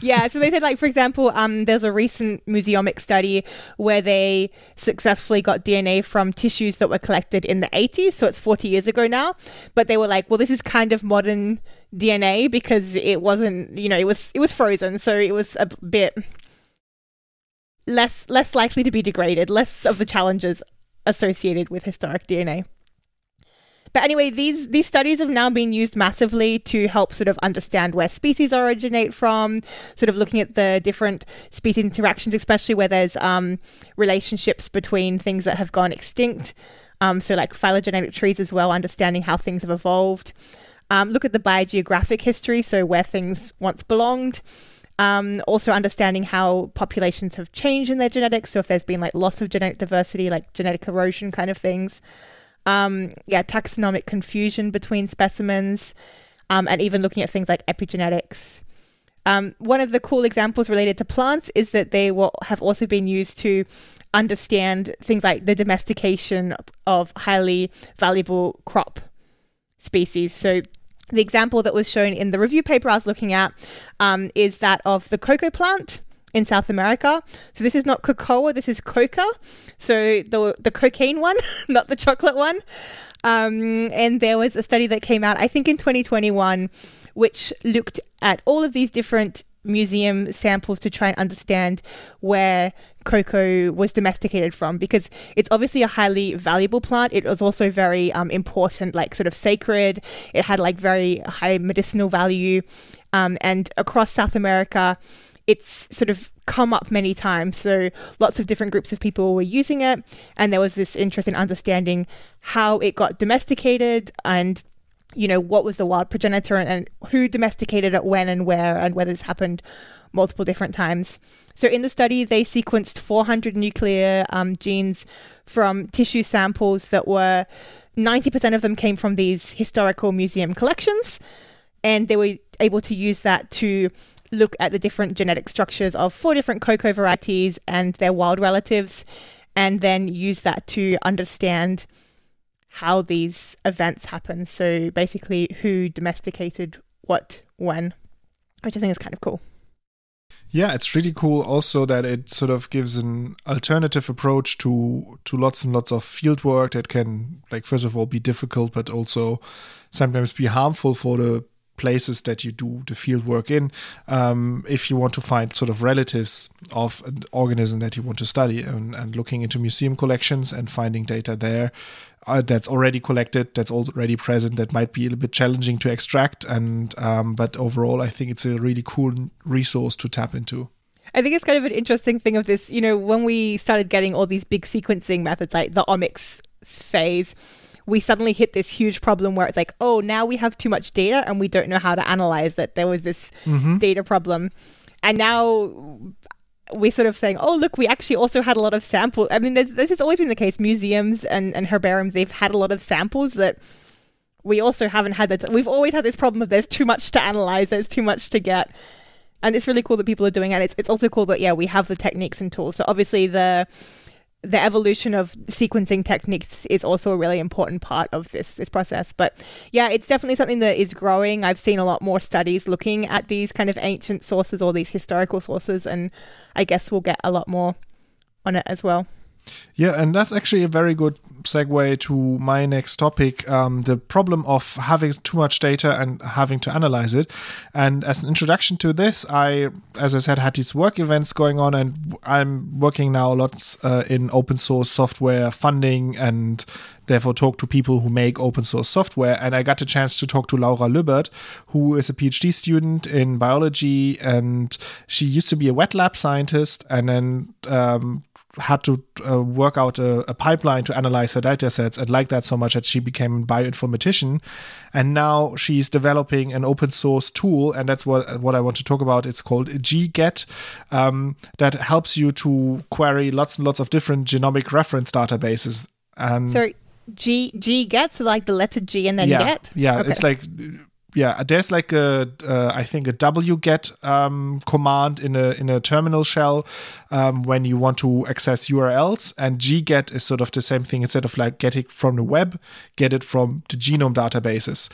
yeah, 0.00 0.28
so 0.28 0.38
they 0.38 0.50
said, 0.50 0.62
like, 0.62 0.78
for 0.78 0.86
example, 0.86 1.30
um, 1.34 1.64
there's 1.64 1.82
a 1.82 1.92
recent 1.92 2.44
museomic 2.46 3.00
study 3.00 3.44
where 3.76 4.00
they 4.00 4.50
successfully 4.76 5.42
got 5.42 5.64
DNA 5.64 6.04
from 6.04 6.32
tissues 6.32 6.76
that 6.76 6.88
were 6.88 6.98
collected 6.98 7.44
in 7.44 7.60
the 7.60 7.68
80s, 7.68 8.14
so 8.14 8.26
it's 8.26 8.38
40 8.38 8.68
years 8.68 8.86
ago 8.86 9.06
now. 9.06 9.34
But 9.74 9.88
they 9.88 9.96
were 9.96 10.06
like, 10.06 10.28
well, 10.30 10.38
this 10.38 10.50
is 10.50 10.62
kind 10.62 10.92
of 10.92 11.02
modern 11.02 11.60
DNA 11.94 12.50
because 12.50 12.94
it 12.94 13.22
wasn't, 13.22 13.76
you 13.78 13.88
know, 13.88 13.98
it 13.98 14.06
was 14.06 14.30
it 14.34 14.40
was 14.40 14.52
frozen, 14.52 14.98
so 14.98 15.18
it 15.18 15.32
was 15.32 15.56
a 15.58 15.66
bit 15.84 16.16
less 17.86 18.26
less 18.28 18.54
likely 18.54 18.82
to 18.82 18.90
be 18.90 19.02
degraded, 19.02 19.48
less 19.50 19.86
of 19.86 19.98
the 19.98 20.04
challenges 20.04 20.62
associated 21.06 21.70
with 21.70 21.84
historic 21.84 22.26
DNA. 22.26 22.64
But 23.92 24.02
anyway, 24.02 24.30
these 24.30 24.68
these 24.68 24.86
studies 24.86 25.18
have 25.18 25.30
now 25.30 25.50
been 25.50 25.72
used 25.72 25.96
massively 25.96 26.58
to 26.60 26.88
help 26.88 27.12
sort 27.12 27.28
of 27.28 27.38
understand 27.38 27.94
where 27.94 28.08
species 28.08 28.52
originate 28.52 29.14
from, 29.14 29.60
sort 29.94 30.08
of 30.08 30.16
looking 30.16 30.40
at 30.40 30.54
the 30.54 30.80
different 30.82 31.24
species 31.50 31.84
interactions, 31.84 32.34
especially 32.34 32.74
where 32.74 32.88
there's 32.88 33.16
um, 33.16 33.58
relationships 33.96 34.68
between 34.68 35.18
things 35.18 35.44
that 35.44 35.56
have 35.56 35.72
gone 35.72 35.92
extinct. 35.92 36.54
Um, 37.00 37.20
so 37.20 37.34
like 37.34 37.54
phylogenetic 37.54 38.12
trees 38.12 38.40
as 38.40 38.52
well, 38.52 38.72
understanding 38.72 39.22
how 39.22 39.36
things 39.36 39.62
have 39.62 39.70
evolved. 39.70 40.32
Um, 40.90 41.10
look 41.10 41.24
at 41.24 41.32
the 41.32 41.38
biogeographic 41.38 42.22
history, 42.22 42.62
so 42.62 42.84
where 42.84 43.02
things 43.02 43.52
once 43.60 43.82
belonged. 43.82 44.40
Um, 44.98 45.40
also 45.46 45.70
understanding 45.70 46.24
how 46.24 46.72
populations 46.74 47.36
have 47.36 47.52
changed 47.52 47.90
in 47.90 47.98
their 47.98 48.08
genetics. 48.08 48.50
So 48.50 48.58
if 48.58 48.66
there's 48.66 48.82
been 48.82 49.00
like 49.00 49.14
loss 49.14 49.40
of 49.40 49.48
genetic 49.48 49.78
diversity, 49.78 50.28
like 50.28 50.52
genetic 50.54 50.88
erosion 50.88 51.30
kind 51.30 51.50
of 51.50 51.56
things. 51.56 52.00
Um, 52.68 53.14
yeah, 53.26 53.42
taxonomic 53.42 54.04
confusion 54.04 54.70
between 54.70 55.08
specimens, 55.08 55.94
um, 56.50 56.68
and 56.68 56.82
even 56.82 57.00
looking 57.00 57.22
at 57.22 57.30
things 57.30 57.48
like 57.48 57.64
epigenetics. 57.64 58.62
Um, 59.24 59.54
one 59.56 59.80
of 59.80 59.90
the 59.90 60.00
cool 60.00 60.24
examples 60.24 60.68
related 60.68 60.98
to 60.98 61.04
plants 61.06 61.50
is 61.54 61.70
that 61.70 61.92
they 61.92 62.10
will 62.10 62.32
have 62.44 62.60
also 62.60 62.86
been 62.86 63.06
used 63.06 63.38
to 63.38 63.64
understand 64.12 64.94
things 65.02 65.24
like 65.24 65.46
the 65.46 65.54
domestication 65.54 66.54
of 66.86 67.12
highly 67.16 67.70
valuable 67.96 68.60
crop 68.66 69.00
species. 69.78 70.34
So 70.34 70.60
the 71.08 71.22
example 71.22 71.62
that 71.62 71.72
was 71.72 71.88
shown 71.88 72.12
in 72.12 72.32
the 72.32 72.38
review 72.38 72.62
paper 72.62 72.90
I 72.90 72.96
was 72.96 73.06
looking 73.06 73.32
at 73.32 73.52
um, 73.98 74.30
is 74.34 74.58
that 74.58 74.82
of 74.84 75.08
the 75.08 75.16
cocoa 75.16 75.50
plant 75.50 76.00
in 76.38 76.46
South 76.46 76.70
America. 76.70 77.22
So 77.52 77.62
this 77.64 77.74
is 77.74 77.84
not 77.84 78.02
coca, 78.02 78.52
this 78.54 78.68
is 78.68 78.80
coca. 78.80 79.26
So 79.76 80.22
the 80.22 80.54
the 80.58 80.70
cocaine 80.70 81.20
one, 81.20 81.36
not 81.68 81.88
the 81.88 81.96
chocolate 81.96 82.36
one. 82.36 82.60
Um, 83.24 83.90
and 83.92 84.20
there 84.20 84.38
was 84.38 84.54
a 84.54 84.62
study 84.62 84.86
that 84.86 85.02
came 85.02 85.24
out, 85.24 85.36
I 85.38 85.48
think, 85.48 85.66
in 85.66 85.76
2021, 85.76 86.70
which 87.14 87.52
looked 87.64 88.00
at 88.22 88.40
all 88.44 88.62
of 88.62 88.72
these 88.72 88.92
different 88.92 89.42
museum 89.64 90.32
samples 90.32 90.78
to 90.80 90.88
try 90.88 91.08
and 91.08 91.18
understand 91.18 91.82
where 92.20 92.72
cocoa 93.04 93.72
was 93.72 93.92
domesticated 93.92 94.54
from 94.54 94.78
because 94.78 95.08
it's 95.34 95.48
obviously 95.50 95.82
a 95.82 95.88
highly 95.88 96.34
valuable 96.34 96.80
plant. 96.80 97.12
It 97.12 97.24
was 97.24 97.42
also 97.42 97.70
very 97.70 98.12
um, 98.12 98.30
important, 98.30 98.94
like 98.94 99.14
sort 99.14 99.26
of 99.26 99.34
sacred. 99.34 100.00
It 100.32 100.44
had 100.44 100.60
like 100.60 100.76
very 100.76 101.18
high 101.26 101.58
medicinal 101.58 102.08
value. 102.08 102.62
Um, 103.12 103.38
and 103.40 103.70
across 103.76 104.10
South 104.10 104.36
America, 104.36 104.98
it's 105.48 105.88
sort 105.90 106.10
of 106.10 106.30
come 106.46 106.72
up 106.72 106.90
many 106.90 107.14
times. 107.14 107.56
So 107.56 107.90
lots 108.20 108.38
of 108.38 108.46
different 108.46 108.70
groups 108.70 108.92
of 108.92 109.00
people 109.00 109.34
were 109.34 109.42
using 109.42 109.80
it, 109.80 110.04
and 110.36 110.52
there 110.52 110.60
was 110.60 110.76
this 110.76 110.94
interest 110.94 111.26
in 111.26 111.34
understanding 111.34 112.06
how 112.40 112.78
it 112.78 112.94
got 112.94 113.18
domesticated 113.18 114.12
and 114.24 114.62
you 115.14 115.26
know 115.26 115.40
what 115.40 115.64
was 115.64 115.78
the 115.78 115.86
wild 115.86 116.10
progenitor 116.10 116.56
and, 116.56 116.68
and 116.68 116.90
who 117.10 117.28
domesticated 117.28 117.94
it 117.94 118.04
when 118.04 118.28
and 118.28 118.44
where 118.44 118.76
and 118.78 118.94
whether 118.94 119.10
this 119.10 119.22
happened 119.22 119.62
multiple 120.12 120.44
different 120.44 120.74
times. 120.74 121.18
So 121.54 121.66
in 121.66 121.82
the 121.82 121.88
study, 121.88 122.24
they 122.24 122.44
sequenced 122.44 122.98
400 122.98 123.56
nuclear 123.56 124.24
um, 124.30 124.56
genes 124.56 125.06
from 125.46 125.88
tissue 125.88 126.22
samples 126.22 126.88
that 126.88 127.08
were 127.08 127.46
90% 127.96 128.54
of 128.54 128.62
them 128.62 128.76
came 128.76 128.96
from 128.96 129.16
these 129.16 129.52
historical 129.52 130.12
museum 130.12 130.54
collections. 130.54 131.18
And 131.84 132.08
they 132.08 132.16
were 132.16 132.36
able 132.60 132.80
to 132.82 132.94
use 132.94 133.20
that 133.20 133.50
to 133.52 133.90
look 134.32 134.54
at 134.60 134.72
the 134.72 134.78
different 134.78 135.16
genetic 135.16 135.48
structures 135.48 135.94
of 135.94 136.12
four 136.12 136.34
different 136.34 136.60
coca 136.60 136.92
varieties 136.92 137.58
and 137.66 137.94
their 137.94 138.12
wild 138.12 138.40
relatives, 138.40 139.04
and 139.56 139.80
then 139.80 140.08
use 140.08 140.40
that 140.40 140.66
to 140.68 140.96
understand 141.02 141.86
how 142.68 143.02
these 143.02 143.56
events 143.64 144.06
happen. 144.06 144.46
So 144.46 144.90
basically, 144.90 145.48
who 145.62 145.88
domesticated 145.88 146.78
what 147.02 147.42
when, 147.56 147.94
which 148.62 148.76
I 148.76 148.80
think 148.80 148.90
is 148.90 148.98
kind 148.98 149.14
of 149.14 149.20
cool. 149.20 149.40
Yeah, 150.50 150.72
it's 150.72 150.94
really 150.94 151.12
cool 151.12 151.42
also 151.42 151.84
that 151.86 152.06
it 152.06 152.30
sort 152.30 152.50
of 152.50 152.70
gives 152.70 152.96
an 152.96 153.36
alternative 153.46 154.08
approach 154.08 154.56
to 154.58 155.18
to 155.26 155.36
lots 155.36 155.64
and 155.64 155.74
lots 155.74 155.92
of 155.92 156.02
field 156.04 156.42
work 156.42 156.72
that 156.72 156.88
can 156.88 157.42
like 157.50 157.66
first 157.66 157.84
of 157.84 157.96
all 157.96 158.06
be 158.06 158.18
difficult 158.18 158.72
but 158.72 158.88
also 158.88 159.40
sometimes 159.90 160.32
be 160.32 160.46
harmful 160.46 160.94
for 160.94 161.18
the 161.18 161.44
places 161.78 162.20
that 162.22 162.44
you 162.44 162.52
do 162.52 162.82
the 162.86 162.94
field 162.94 163.26
work 163.26 163.50
in 163.50 163.70
um, 164.08 164.64
if 164.68 164.90
you 164.90 164.96
want 164.96 165.14
to 165.14 165.20
find 165.20 165.54
sort 165.54 165.70
of 165.70 165.82
relatives 165.82 166.50
of 166.72 167.02
an 167.06 167.22
organism 167.32 167.80
that 167.80 167.96
you 167.96 168.02
want 168.02 168.18
to 168.18 168.26
study 168.26 168.62
and, 168.62 168.94
and 168.94 169.16
looking 169.16 169.42
into 169.42 169.58
museum 169.58 169.96
collections 169.96 170.52
and 170.52 170.70
finding 170.70 171.04
data 171.04 171.34
there 171.36 171.72
uh, 172.26 172.42
that's 172.42 172.68
already 172.68 173.00
collected 173.00 173.54
that's 173.54 173.70
already 173.70 174.16
present 174.16 174.56
that 174.56 174.72
might 174.72 174.92
be 174.92 175.02
a 175.02 175.04
little 175.04 175.18
bit 175.18 175.32
challenging 175.32 175.78
to 175.78 175.90
extract 175.90 176.44
and 176.44 176.98
um, 176.98 177.34
but 177.34 177.56
overall 177.56 178.02
i 178.02 178.08
think 178.08 178.30
it's 178.30 178.44
a 178.44 178.58
really 178.58 178.82
cool 178.84 179.30
resource 179.44 179.96
to 179.96 180.08
tap 180.08 180.34
into 180.34 180.68
I 181.14 181.22
think 181.22 181.34
it's 181.34 181.44
kind 181.44 181.56
of 181.56 181.64
an 181.64 181.72
interesting 181.72 182.20
thing 182.20 182.36
of 182.36 182.46
this. 182.46 182.68
You 182.68 182.80
know, 182.80 182.96
when 182.96 183.24
we 183.24 183.56
started 183.56 183.88
getting 183.88 184.14
all 184.14 184.26
these 184.26 184.44
big 184.44 184.66
sequencing 184.66 185.22
methods 185.22 185.54
like 185.54 185.72
the 185.72 185.84
omics 185.88 186.40
phase, 186.62 187.34
we 187.88 188.00
suddenly 188.00 188.34
hit 188.34 188.52
this 188.52 188.68
huge 188.68 189.00
problem 189.00 189.34
where 189.34 189.46
it's 189.46 189.56
like, 189.56 189.72
oh, 189.80 190.00
now 190.00 190.26
we 190.26 190.36
have 190.36 190.58
too 190.58 190.68
much 190.68 190.92
data 190.92 191.24
and 191.26 191.40
we 191.40 191.48
don't 191.48 191.68
know 191.68 191.78
how 191.78 191.94
to 191.94 192.06
analyze 192.06 192.58
it. 192.58 192.74
There 192.74 192.86
was 192.86 193.02
this 193.02 193.30
Mm-hmm. 193.46 193.78
data 193.78 194.04
problem. 194.04 194.50
And 195.02 195.16
now 195.16 195.72
we're 196.74 196.92
sort 196.92 197.06
of 197.06 197.16
saying, 197.16 197.38
oh, 197.38 197.56
look, 197.56 197.78
we 197.78 197.86
actually 197.86 198.16
also 198.16 198.42
had 198.42 198.56
a 198.58 198.60
lot 198.60 198.74
of 198.74 198.84
samples. 198.84 199.28
I 199.30 199.38
mean, 199.38 199.54
there's, 199.54 199.72
this 199.72 199.88
has 199.88 200.00
always 200.02 200.18
been 200.18 200.28
the 200.28 200.34
case. 200.34 200.60
Museums 200.60 201.24
and, 201.24 201.56
and 201.56 201.66
herbariums, 201.68 202.12
they've 202.12 202.30
had 202.30 202.52
a 202.52 202.58
lot 202.58 202.72
of 202.72 202.82
samples 202.82 203.32
that 203.34 203.56
we 204.44 204.60
also 204.60 204.86
haven't 204.88 205.12
had 205.12 205.30
that. 205.30 205.50
We've 205.50 205.66
always 205.68 205.94
had 205.94 206.04
this 206.04 206.16
problem 206.16 206.42
of 206.42 206.50
there's 206.50 206.66
too 206.66 206.84
much 206.84 207.10
to 207.12 207.22
analyze, 207.22 207.70
there's 207.70 207.88
too 207.88 208.02
much 208.02 208.28
to 208.30 208.38
get. 208.38 208.70
And 209.42 209.56
it's 209.56 209.66
really 209.66 209.82
cool 209.82 209.96
that 209.96 210.04
people 210.04 210.26
are 210.26 210.30
doing 210.30 210.52
it. 210.52 210.60
It's, 210.60 210.74
it's 210.76 210.90
also 210.90 211.08
cool 211.08 211.24
that, 211.26 211.40
yeah, 211.40 211.52
we 211.52 211.66
have 211.66 211.88
the 211.88 211.96
techniques 211.96 212.40
and 212.40 212.52
tools. 212.52 212.76
So 212.76 212.84
obviously 212.86 213.26
the 213.28 213.66
the 214.42 214.62
evolution 214.62 215.14
of 215.14 215.32
sequencing 215.46 216.04
techniques 216.04 216.64
is 216.66 216.84
also 216.84 217.10
a 217.10 217.16
really 217.16 217.38
important 217.38 217.82
part 217.82 218.08
of 218.12 218.30
this 218.30 218.54
this 218.54 218.68
process. 218.68 219.12
But 219.12 219.42
yeah, 219.72 219.88
it's 219.90 220.06
definitely 220.06 220.36
something 220.36 220.60
that 220.60 220.76
is 220.76 220.94
growing. 220.94 221.44
I've 221.44 221.58
seen 221.58 221.78
a 221.78 221.84
lot 221.84 222.02
more 222.02 222.20
studies 222.20 222.68
looking 222.68 223.06
at 223.06 223.28
these 223.28 223.50
kind 223.50 223.68
of 223.68 223.76
ancient 223.80 224.22
sources 224.22 224.62
or 224.62 224.72
these 224.72 224.90
historical 224.90 225.40
sources, 225.40 225.86
and 225.86 226.10
I 226.54 226.64
guess 226.64 226.92
we'll 226.92 227.00
get 227.00 227.20
a 227.24 227.30
lot 227.30 227.48
more 227.48 227.74
on 228.44 228.56
it 228.56 228.62
as 228.66 228.82
well. 228.84 229.06
Yeah, 229.74 230.00
and 230.00 230.12
that's 230.12 230.32
actually 230.32 230.64
a 230.64 230.68
very 230.68 230.94
good 230.94 231.20
segue 231.44 232.00
to 232.00 232.14
my 232.38 232.66
next 232.66 232.96
topic 232.96 233.48
um, 233.48 233.82
the 233.82 233.96
problem 233.96 234.44
of 234.44 234.74
having 234.74 235.12
too 235.12 235.36
much 235.36 235.60
data 235.60 236.00
and 236.00 236.20
having 236.22 236.58
to 236.60 236.74
analyze 236.74 237.14
it. 237.14 237.30
And 237.74 238.02
as 238.02 238.24
an 238.24 238.28
introduction 238.28 238.76
to 238.78 238.92
this, 238.92 239.24
I, 239.30 239.68
as 239.98 240.16
I 240.16 240.18
said, 240.18 240.40
had 240.40 240.56
these 240.56 240.74
work 240.74 240.98
events 240.98 241.32
going 241.32 241.60
on, 241.60 241.74
and 241.74 242.16
I'm 242.24 242.80
working 242.80 243.12
now 243.12 243.32
lots 243.32 243.82
uh, 243.84 244.02
in 244.10 244.30
open 244.32 244.58
source 244.58 244.90
software 244.90 245.52
funding 245.52 246.16
and 246.16 246.64
therefore 247.06 247.32
talk 247.32 247.58
to 247.58 247.66
people 247.66 248.00
who 248.00 248.08
make 248.08 248.40
open 248.40 248.64
source 248.64 248.88
software. 248.88 249.38
And 249.40 249.54
I 249.54 249.62
got 249.62 249.78
the 249.78 249.84
chance 249.84 250.18
to 250.20 250.26
talk 250.26 250.48
to 250.48 250.56
Laura 250.56 250.88
Luebbert, 250.88 251.30
who 251.68 251.94
is 251.94 252.10
a 252.10 252.14
PhD 252.14 252.52
student 252.52 253.06
in 253.06 253.38
biology, 253.38 254.18
and 254.20 254.76
she 255.06 255.24
used 255.24 255.48
to 255.50 255.56
be 255.56 255.68
a 255.68 255.74
wet 255.74 255.94
lab 255.94 256.16
scientist 256.16 256.84
and 256.90 257.08
then 257.08 257.54
um, 257.68 258.24
had 258.58 258.82
to 258.84 259.02
uh, 259.28 259.42
work 259.42 259.76
out 259.76 259.98
a, 259.98 260.28
a, 260.30 260.34
pipeline 260.34 260.84
to 260.84 260.96
analyze 260.96 261.32
her 261.34 261.40
data 261.40 261.70
sets 261.70 261.98
and 261.98 262.10
liked 262.10 262.30
that 262.30 262.44
so 262.44 262.56
much 262.56 262.74
that 262.74 262.84
she 262.84 263.00
became 263.00 263.42
a 263.42 263.46
bioinformatician. 263.46 264.40
And 264.92 265.14
now 265.14 265.54
she's 265.56 265.88
developing 265.88 266.52
an 266.52 266.64
open 266.64 266.90
source 266.90 267.30
tool, 267.30 267.72
and 267.72 267.88
that's 267.88 268.06
what 268.06 268.40
what 268.40 268.54
I 268.54 268.60
want 268.60 268.76
to 268.78 268.84
talk 268.84 269.00
about. 269.00 269.26
It's 269.26 269.42
called 269.42 269.68
GGET, 269.68 270.46
um, 270.90 271.36
that 271.58 271.74
helps 271.74 272.16
you 272.16 272.32
to 272.32 272.80
query 272.90 273.30
lots 273.30 273.58
and 273.58 273.66
lots 273.66 273.80
of 273.80 273.90
different 273.90 274.26
genomic 274.26 274.72
reference 274.72 275.10
databases. 275.10 275.88
And 276.16 276.50
Sorry, 276.50 276.74
G 277.14 277.52
G 277.58 277.84
get 277.84 278.14
so 278.14 278.24
like 278.24 278.46
the 278.46 278.52
letter 278.54 278.80
G 278.80 279.08
and 279.08 279.18
then 279.18 279.28
yeah, 279.28 279.44
get. 279.44 279.70
Yeah, 279.74 280.00
Okay. 280.00 280.10
it's 280.10 280.22
like 280.22 280.40
yeah, 281.18 281.42
there's 281.42 281.72
like 281.72 281.92
a 281.92 282.30
uh, 282.46 282.70
I 282.72 282.84
think 282.84 283.08
a 283.08 283.12
wget 283.12 284.04
um, 284.04 284.60
command 284.66 285.18
in 285.18 285.34
a 285.34 285.50
in 285.58 285.68
a 285.68 285.80
terminal 285.80 286.22
shell 286.22 286.64
um, 287.10 287.42
when 287.42 287.64
you 287.64 287.76
want 287.76 287.98
to 287.98 288.24
access 288.28 288.68
URLs, 288.68 289.34
and 289.36 289.58
gget 289.58 290.14
is 290.14 290.22
sort 290.22 290.40
of 290.40 290.52
the 290.52 290.62
same 290.62 290.84
thing. 290.84 291.02
Instead 291.02 291.24
of 291.24 291.36
like 291.36 291.58
getting 291.58 291.84
from 291.84 292.14
the 292.14 292.22
web, 292.22 292.60
get 292.94 293.12
it 293.12 293.24
from 293.24 293.64
the 293.68 293.76
genome 293.76 294.14
databases. 294.14 294.88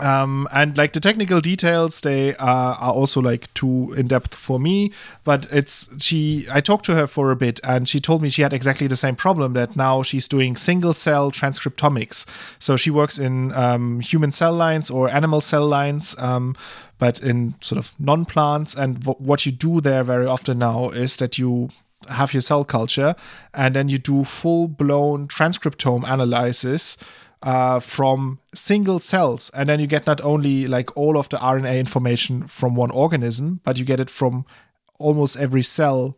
Um, 0.00 0.48
and 0.52 0.76
like 0.76 0.92
the 0.92 1.00
technical 1.00 1.40
details, 1.40 2.00
they 2.00 2.34
are, 2.36 2.74
are 2.74 2.92
also 2.92 3.20
like 3.20 3.52
too 3.54 3.94
in 3.96 4.08
depth 4.08 4.34
for 4.34 4.58
me. 4.58 4.92
But 5.22 5.46
it's 5.52 5.88
she. 6.02 6.46
I 6.52 6.60
talked 6.60 6.84
to 6.86 6.94
her 6.96 7.06
for 7.06 7.30
a 7.30 7.36
bit, 7.36 7.60
and 7.62 7.88
she 7.88 8.00
told 8.00 8.20
me 8.20 8.28
she 8.28 8.42
had 8.42 8.52
exactly 8.52 8.88
the 8.88 8.96
same 8.96 9.14
problem. 9.14 9.52
That 9.52 9.76
now 9.76 10.02
she's 10.02 10.26
doing 10.26 10.56
single 10.56 10.94
cell 10.94 11.30
transcriptomics. 11.30 12.26
So 12.58 12.76
she 12.76 12.90
works 12.90 13.18
in 13.18 13.52
um, 13.52 14.00
human 14.00 14.32
cell 14.32 14.52
lines 14.52 14.90
or 14.90 15.08
animal 15.08 15.40
cell 15.40 15.66
lines, 15.66 16.18
um, 16.18 16.56
but 16.98 17.22
in 17.22 17.54
sort 17.60 17.78
of 17.78 17.92
non 18.00 18.24
plants. 18.24 18.74
And 18.74 19.00
w- 19.00 19.24
what 19.24 19.46
you 19.46 19.52
do 19.52 19.80
there 19.80 20.02
very 20.02 20.26
often 20.26 20.58
now 20.58 20.88
is 20.88 21.16
that 21.18 21.38
you 21.38 21.70
have 22.08 22.34
your 22.34 22.40
cell 22.40 22.64
culture, 22.64 23.14
and 23.54 23.76
then 23.76 23.88
you 23.88 23.98
do 23.98 24.24
full 24.24 24.66
blown 24.66 25.28
transcriptome 25.28 26.02
analysis 26.10 26.96
uh, 27.44 27.78
from 27.78 28.38
single 28.54 28.98
cells. 28.98 29.50
And 29.54 29.68
then 29.68 29.78
you 29.78 29.86
get 29.86 30.06
not 30.06 30.20
only 30.22 30.66
like 30.66 30.96
all 30.96 31.18
of 31.18 31.28
the 31.28 31.36
RNA 31.36 31.78
information 31.78 32.48
from 32.48 32.74
one 32.74 32.90
organism, 32.90 33.60
but 33.64 33.78
you 33.78 33.84
get 33.84 34.00
it 34.00 34.10
from 34.10 34.46
almost 34.98 35.36
every 35.36 35.62
cell 35.62 36.16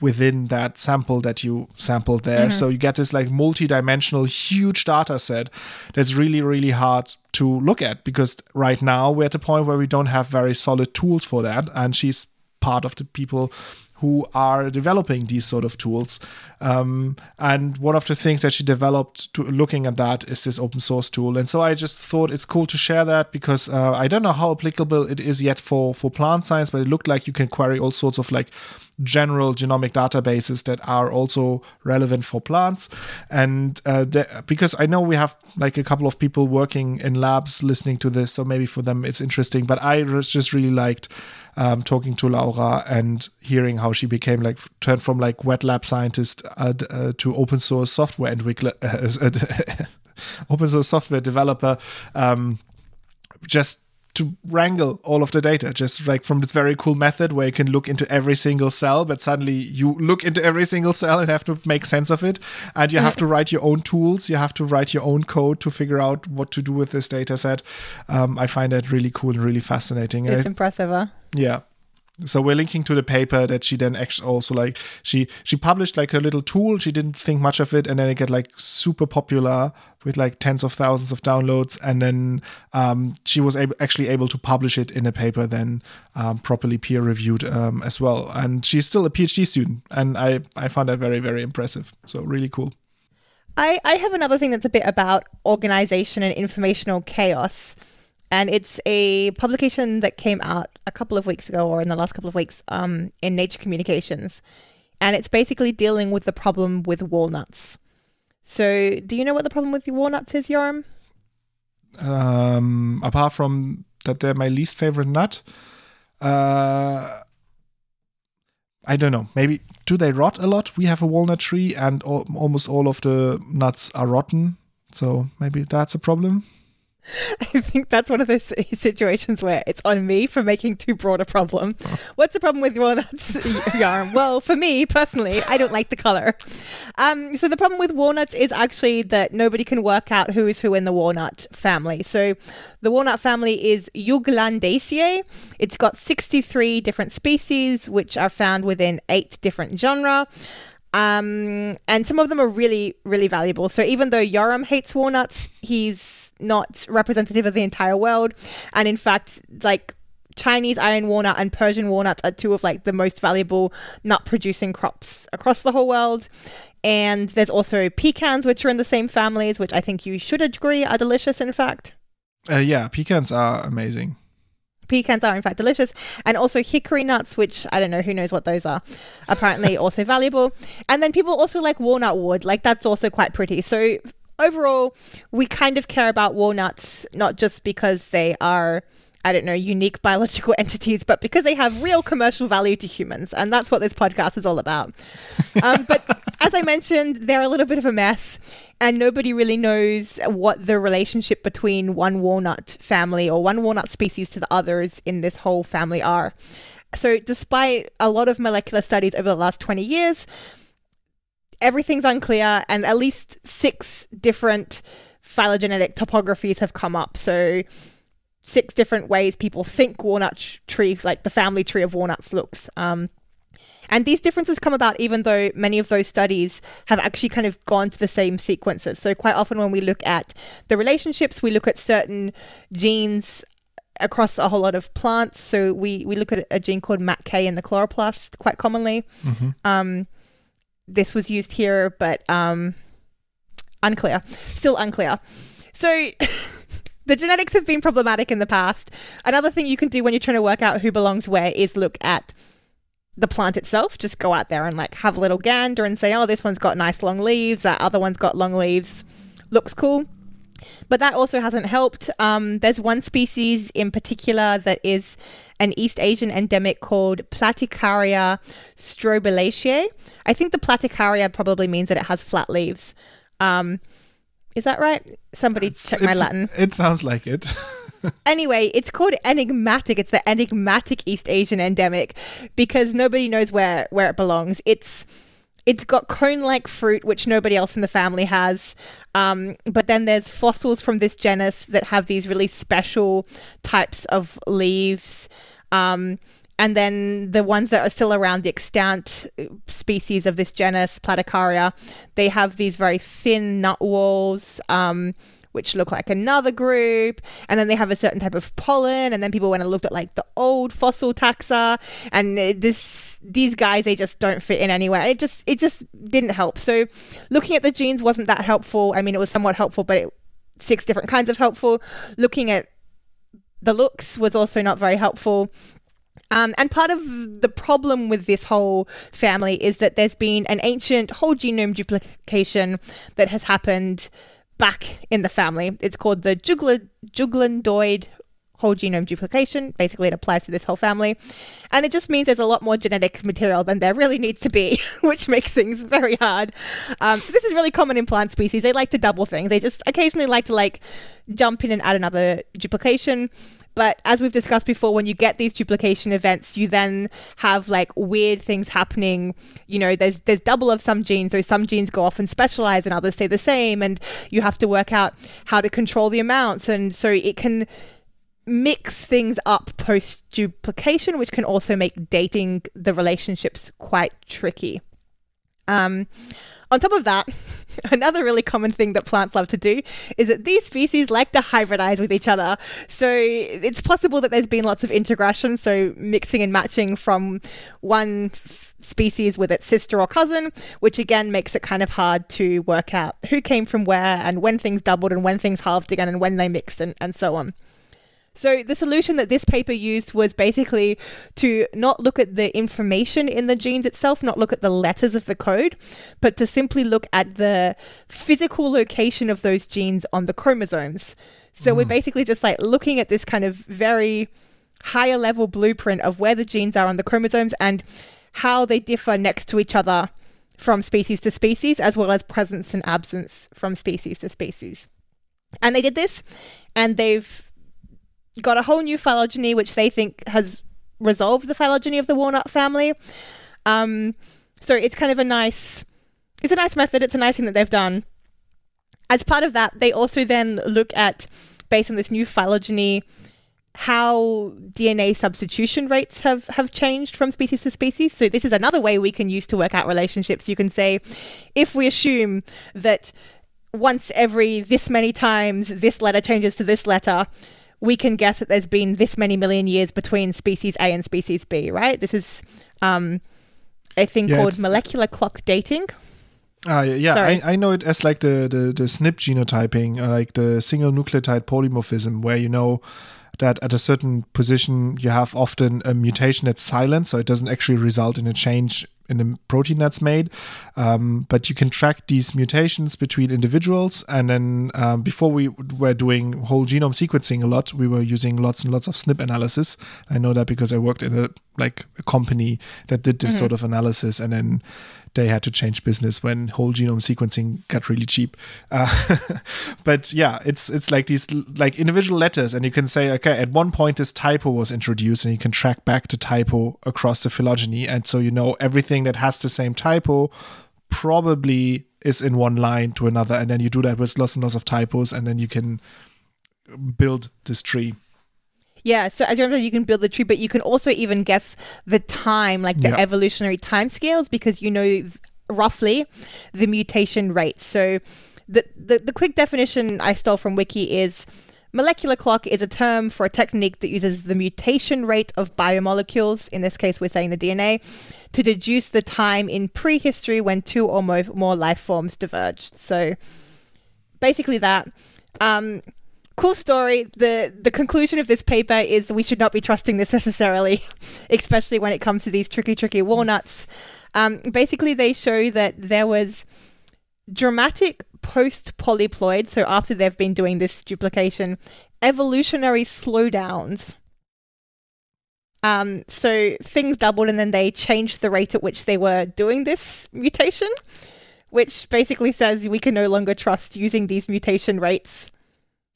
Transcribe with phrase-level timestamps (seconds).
[0.00, 2.50] within that sample that you sampled there.
[2.50, 5.48] So you get this like multi-dimensional huge data set
[5.94, 9.78] that's really, really hard to look at because right now we're at a point where
[9.78, 11.70] we don't have very solid tools for that.
[11.74, 12.26] And she's
[12.60, 13.52] part of the people
[13.96, 16.20] who are developing these sort of tools.
[16.60, 20.58] Um, and one of the things that she developed to looking at that is this
[20.58, 21.38] open source tool.
[21.38, 24.32] And so I just thought it's cool to share that because uh, I don't know
[24.32, 27.48] how applicable it is yet for for plant science, but it looked like you can
[27.48, 28.50] query all sorts of like
[29.02, 32.88] general genomic databases that are also relevant for plants.
[33.30, 37.14] And uh, the, because I know we have like a couple of people working in
[37.14, 39.66] labs listening to this, so maybe for them it's interesting.
[39.66, 41.08] But I just really liked
[41.56, 45.84] um, talking to Laura and hearing how she became like turned from like wet lab
[45.84, 49.84] scientist uh, uh, to open source software entwickler, uh,
[50.50, 51.78] open source software developer.
[52.14, 52.58] Um,
[53.46, 53.80] just
[54.14, 57.52] to wrangle all of the data just like from this very cool method where you
[57.52, 61.28] can look into every single cell but suddenly you look into every single cell and
[61.28, 62.38] have to make sense of it
[62.76, 65.58] and you have to write your own tools you have to write your own code
[65.60, 67.60] to figure out what to do with this data set
[68.08, 71.06] um, i find that really cool and really fascinating And I It's impressive, huh?
[71.34, 71.60] yeah.
[72.24, 75.96] So we're linking to the paper that she then actually also like she she published
[75.96, 76.78] like a little tool.
[76.78, 79.72] She didn't think much of it, and then it got like super popular
[80.04, 81.76] with like tens of thousands of downloads.
[81.82, 85.82] And then um, she was able, actually able to publish it in a paper, then
[86.14, 88.30] um, properly peer reviewed um, as well.
[88.32, 91.96] And she's still a PhD student, and I I found that very very impressive.
[92.06, 92.72] So really cool.
[93.56, 97.76] I, I have another thing that's a bit about organization and informational chaos.
[98.34, 101.94] And it's a publication that came out a couple of weeks ago or in the
[101.94, 104.42] last couple of weeks um, in Nature Communications.
[105.00, 107.78] And it's basically dealing with the problem with walnuts.
[108.42, 110.82] So, do you know what the problem with the walnuts is, Yoram?
[112.00, 115.40] Um, apart from that, they're my least favorite nut.
[116.20, 117.20] Uh,
[118.84, 119.28] I don't know.
[119.36, 120.76] Maybe do they rot a lot?
[120.76, 124.56] We have a walnut tree, and al- almost all of the nuts are rotten.
[124.90, 126.42] So maybe that's a problem.
[127.40, 131.20] I think that's one of those situations where it's on me for making too broad
[131.20, 131.76] a problem.
[132.14, 134.12] What's the problem with walnuts Yoram?
[134.12, 136.36] Well, for me personally, I don't like the color.
[136.96, 140.60] Um, so the problem with walnuts is actually that nobody can work out who is
[140.60, 142.02] who in the walnut family.
[142.02, 142.34] So
[142.80, 145.22] the walnut family is Juglandaceae.
[145.58, 150.26] It's got 63 different species, which are found within eight different genera.
[150.92, 153.68] Um, and some of them are really, really valuable.
[153.68, 158.34] So even though Yoram hates walnuts, he's not representative of the entire world.
[158.72, 159.94] And in fact, like
[160.36, 164.72] Chinese iron walnut and Persian walnuts are two of like the most valuable nut producing
[164.72, 166.28] crops across the whole world.
[166.82, 170.42] And there's also pecans, which are in the same families, which I think you should
[170.42, 171.94] agree are delicious, in fact.
[172.50, 174.16] Uh, yeah, pecans are amazing.
[174.86, 175.94] Pecans are in fact delicious,
[176.26, 178.82] and also hickory nuts, which I don't know who knows what those are.
[179.28, 180.52] Apparently, also valuable.
[180.90, 183.62] And then people also like walnut wood, like that's also quite pretty.
[183.62, 183.96] So
[184.44, 184.94] overall,
[185.30, 188.82] we kind of care about walnuts not just because they are,
[189.24, 193.32] I don't know, unique biological entities, but because they have real commercial value to humans.
[193.32, 194.92] And that's what this podcast is all about.
[195.62, 196.04] Um, but
[196.40, 198.38] as I mentioned, they're a little bit of a mess,
[198.80, 204.30] and nobody really knows what the relationship between one walnut family or one walnut species
[204.30, 206.34] to the others in this whole family are.
[206.94, 210.26] So, despite a lot of molecular studies over the last 20 years,
[211.60, 214.82] everything's unclear, and at least six different
[215.22, 217.16] phylogenetic topologies have come up.
[217.16, 217.62] So,
[218.42, 222.68] six different ways people think walnut tree, like the family tree of walnuts, looks.
[222.76, 223.08] Um,
[223.88, 227.62] and these differences come about even though many of those studies have actually kind of
[227.64, 228.98] gone to the same sequences.
[228.98, 230.34] So, quite often when we look at
[230.68, 232.32] the relationships, we look at certain
[232.72, 233.44] genes
[234.00, 235.40] across a whole lot of plants.
[235.40, 239.04] So, we, we look at a gene called MATK in the chloroplast quite commonly.
[239.24, 239.50] Mm-hmm.
[239.64, 240.06] Um,
[240.86, 242.74] this was used here, but um,
[243.82, 244.22] unclear.
[244.26, 245.18] Still unclear.
[245.72, 245.88] So
[247.06, 248.90] the genetics have been problematic in the past.
[249.24, 251.76] Another thing you can do when you're trying to work out who belongs where is
[251.76, 252.32] look at
[253.16, 253.98] the plant itself.
[253.98, 256.58] Just go out there and like have a little gander and say, oh, this one's
[256.58, 259.04] got nice long leaves, that other one's got long leaves.
[259.50, 260.06] Looks cool.
[260.88, 262.10] But that also hasn't helped.
[262.18, 265.16] Um, there's one species in particular that is
[265.60, 268.38] an East Asian endemic called Platycarya
[268.76, 269.88] strobilacea.
[270.26, 272.94] I think the Platycarya probably means that it has flat leaves.
[273.40, 273.80] Um,
[274.54, 275.18] is that right?
[275.32, 276.48] Somebody it's, check my Latin.
[276.56, 277.46] It sounds like it.
[278.26, 279.98] anyway, it's called enigmatic.
[279.98, 282.14] It's the enigmatic East Asian endemic
[282.54, 284.60] because nobody knows where where it belongs.
[284.64, 285.06] It's
[285.66, 288.74] it's got cone like fruit, which nobody else in the family has.
[289.14, 293.26] Um, but then there's fossils from this genus that have these really special
[293.62, 295.28] types of leaves.
[295.72, 296.18] Um,
[296.58, 299.26] and then the ones that are still around, the extant
[299.66, 301.72] species of this genus, Platycarya,
[302.14, 304.60] they have these very thin nut walls.
[304.68, 305.14] Um,
[305.54, 307.20] which look like another group.
[307.48, 309.12] And then they have a certain type of pollen.
[309.12, 311.78] And then people went and looked at like the old fossil taxa,
[312.10, 315.02] and this these guys they just don't fit in anywhere.
[315.02, 316.58] It just it just didn't help.
[316.58, 316.86] So
[317.30, 318.92] looking at the genes wasn't that helpful.
[318.96, 320.14] I mean, it was somewhat helpful, but it,
[320.58, 321.82] six different kinds of helpful.
[322.16, 322.68] Looking at
[323.62, 325.50] the looks was also not very helpful.
[326.30, 327.00] Um, and part of
[327.40, 332.80] the problem with this whole family is that there's been an ancient whole genome duplication
[333.16, 334.08] that has happened
[334.58, 335.76] back in the family.
[335.80, 338.06] It's called the Jugla- Juglandoid
[338.64, 339.74] whole genome duplication.
[339.76, 341.18] Basically, it applies to this whole family.
[341.70, 344.48] And it just means there's a lot more genetic material than there really needs to
[344.48, 346.54] be, which makes things very hard.
[346.98, 348.62] Um, this is really common in plant species.
[348.62, 349.50] They like to double things.
[349.50, 350.80] They just occasionally like to like
[351.34, 353.28] jump in and add another duplication.
[353.74, 357.90] But as we've discussed before, when you get these duplication events, you then have like
[357.96, 359.34] weird things happening.
[359.66, 362.86] You know, there's there's double of some genes, so some genes go off and specialize
[362.86, 364.00] and others stay the same, and
[364.30, 365.14] you have to work out
[365.46, 366.68] how to control the amounts.
[366.68, 367.66] And so it can
[368.46, 374.80] mix things up post duplication, which can also make dating the relationships quite tricky.
[375.66, 376.06] Um,
[376.70, 377.28] on top of that,
[377.90, 379.80] another really common thing that plants love to do
[380.18, 382.56] is that these species like to hybridize with each other.
[382.88, 387.40] So it's possible that there's been lots of integration, so mixing and matching from
[387.80, 392.28] one f- species with its sister or cousin, which again makes it kind of hard
[392.30, 395.92] to work out who came from where and when things doubled and when things halved
[395.92, 397.54] again and when they mixed and, and so on.
[398.34, 400.98] So the solution that this paper used was basically
[401.36, 405.14] to not look at the information in the genes itself, not look at the letters
[405.14, 405.76] of the code,
[406.20, 407.76] but to simply look at the
[408.08, 411.14] physical location of those genes on the chromosomes.
[411.52, 411.76] So mm.
[411.76, 414.28] we're basically just like looking at this kind of very
[414.82, 417.84] higher level blueprint of where the genes are on the chromosomes and
[418.32, 420.10] how they differ next to each other
[420.56, 424.88] from species to species, as well as presence and absence from species to species.
[425.62, 426.22] And they did this,
[426.74, 427.48] and they've
[428.42, 430.62] got a whole new phylogeny, which they think has
[431.00, 432.94] resolved the phylogeny of the walnut family.
[433.66, 434.14] Um,
[434.60, 435.84] so it's kind of a nice,
[436.42, 437.02] it's a nice method.
[437.02, 438.04] It's a nice thing that they've done.
[439.10, 441.26] As part of that, they also then look at,
[441.68, 443.02] based on this new phylogeny,
[443.76, 448.12] how DNA substitution rates have, have changed from species to species.
[448.12, 450.48] So, this is another way we can use to work out relationships.
[450.48, 451.00] You can say,
[451.54, 453.12] if we assume that
[453.72, 457.26] once every this many times this letter changes to this letter,
[457.84, 461.44] we can guess that there's been this many million years between species A and species
[461.44, 462.00] B, right?
[462.00, 462.42] This is
[462.82, 463.20] um,
[463.96, 465.86] a thing yeah, called molecular clock dating.
[466.66, 470.32] Ah, yeah, I, I know it as like the, the, the SNP genotyping, or like
[470.32, 472.80] the single nucleotide polymorphism, where you know
[473.38, 477.48] that at a certain position you have often a mutation that's silent, so it doesn't
[477.48, 480.30] actually result in a change in the protein that's made.
[480.76, 484.04] Um, but you can track these mutations between individuals.
[484.08, 488.36] And then um, before we were doing whole genome sequencing a lot, we were using
[488.36, 489.76] lots and lots of SNP analysis.
[490.10, 493.38] I know that because I worked in a like a company that did this mm-hmm.
[493.38, 494.62] sort of analysis, and then
[495.14, 498.36] they had to change business when whole genome sequencing got really cheap.
[498.70, 498.88] Uh,
[499.84, 503.50] but yeah, it's it's like these like individual letters, and you can say, okay, at
[503.50, 507.30] one point this typo was introduced, and you can track back the typo across the
[507.30, 510.30] phylogeny, and so you know everything that has the same typo
[510.90, 514.42] probably is in one line to another, and then you do that with lots and
[514.42, 515.80] lots of typos, and then you can
[516.96, 517.94] build this tree.
[518.84, 521.22] Yeah, so as you remember, you can build the tree, but you can also even
[521.22, 521.56] guess
[521.86, 522.96] the time, like the yeah.
[522.96, 525.02] evolutionary time scales, because you know
[525.50, 526.06] roughly
[526.52, 527.58] the mutation rate.
[527.58, 527.98] So
[528.46, 531.26] the, the, the quick definition I stole from Wiki is
[531.72, 536.48] molecular clock is a term for a technique that uses the mutation rate of biomolecules,
[536.48, 537.82] in this case we're saying the DNA,
[538.32, 542.78] to deduce the time in prehistory when two or more, more life forms diverged.
[542.78, 543.14] So
[544.20, 544.88] basically that.
[545.40, 545.82] Um,
[546.36, 547.04] cool story.
[547.16, 550.84] The the conclusion of this paper is we should not be trusting this necessarily,
[551.30, 553.66] especially when it comes to these tricky, tricky walnuts.
[554.14, 556.44] Um, basically, they show that there was
[557.32, 561.58] dramatic post polyploid, so after they've been doing this duplication,
[562.02, 563.96] evolutionary slowdowns.
[565.62, 569.64] Um, so things doubled, and then they changed the rate at which they were doing
[569.64, 570.68] this mutation,
[571.48, 575.30] which basically says we can no longer trust using these mutation rates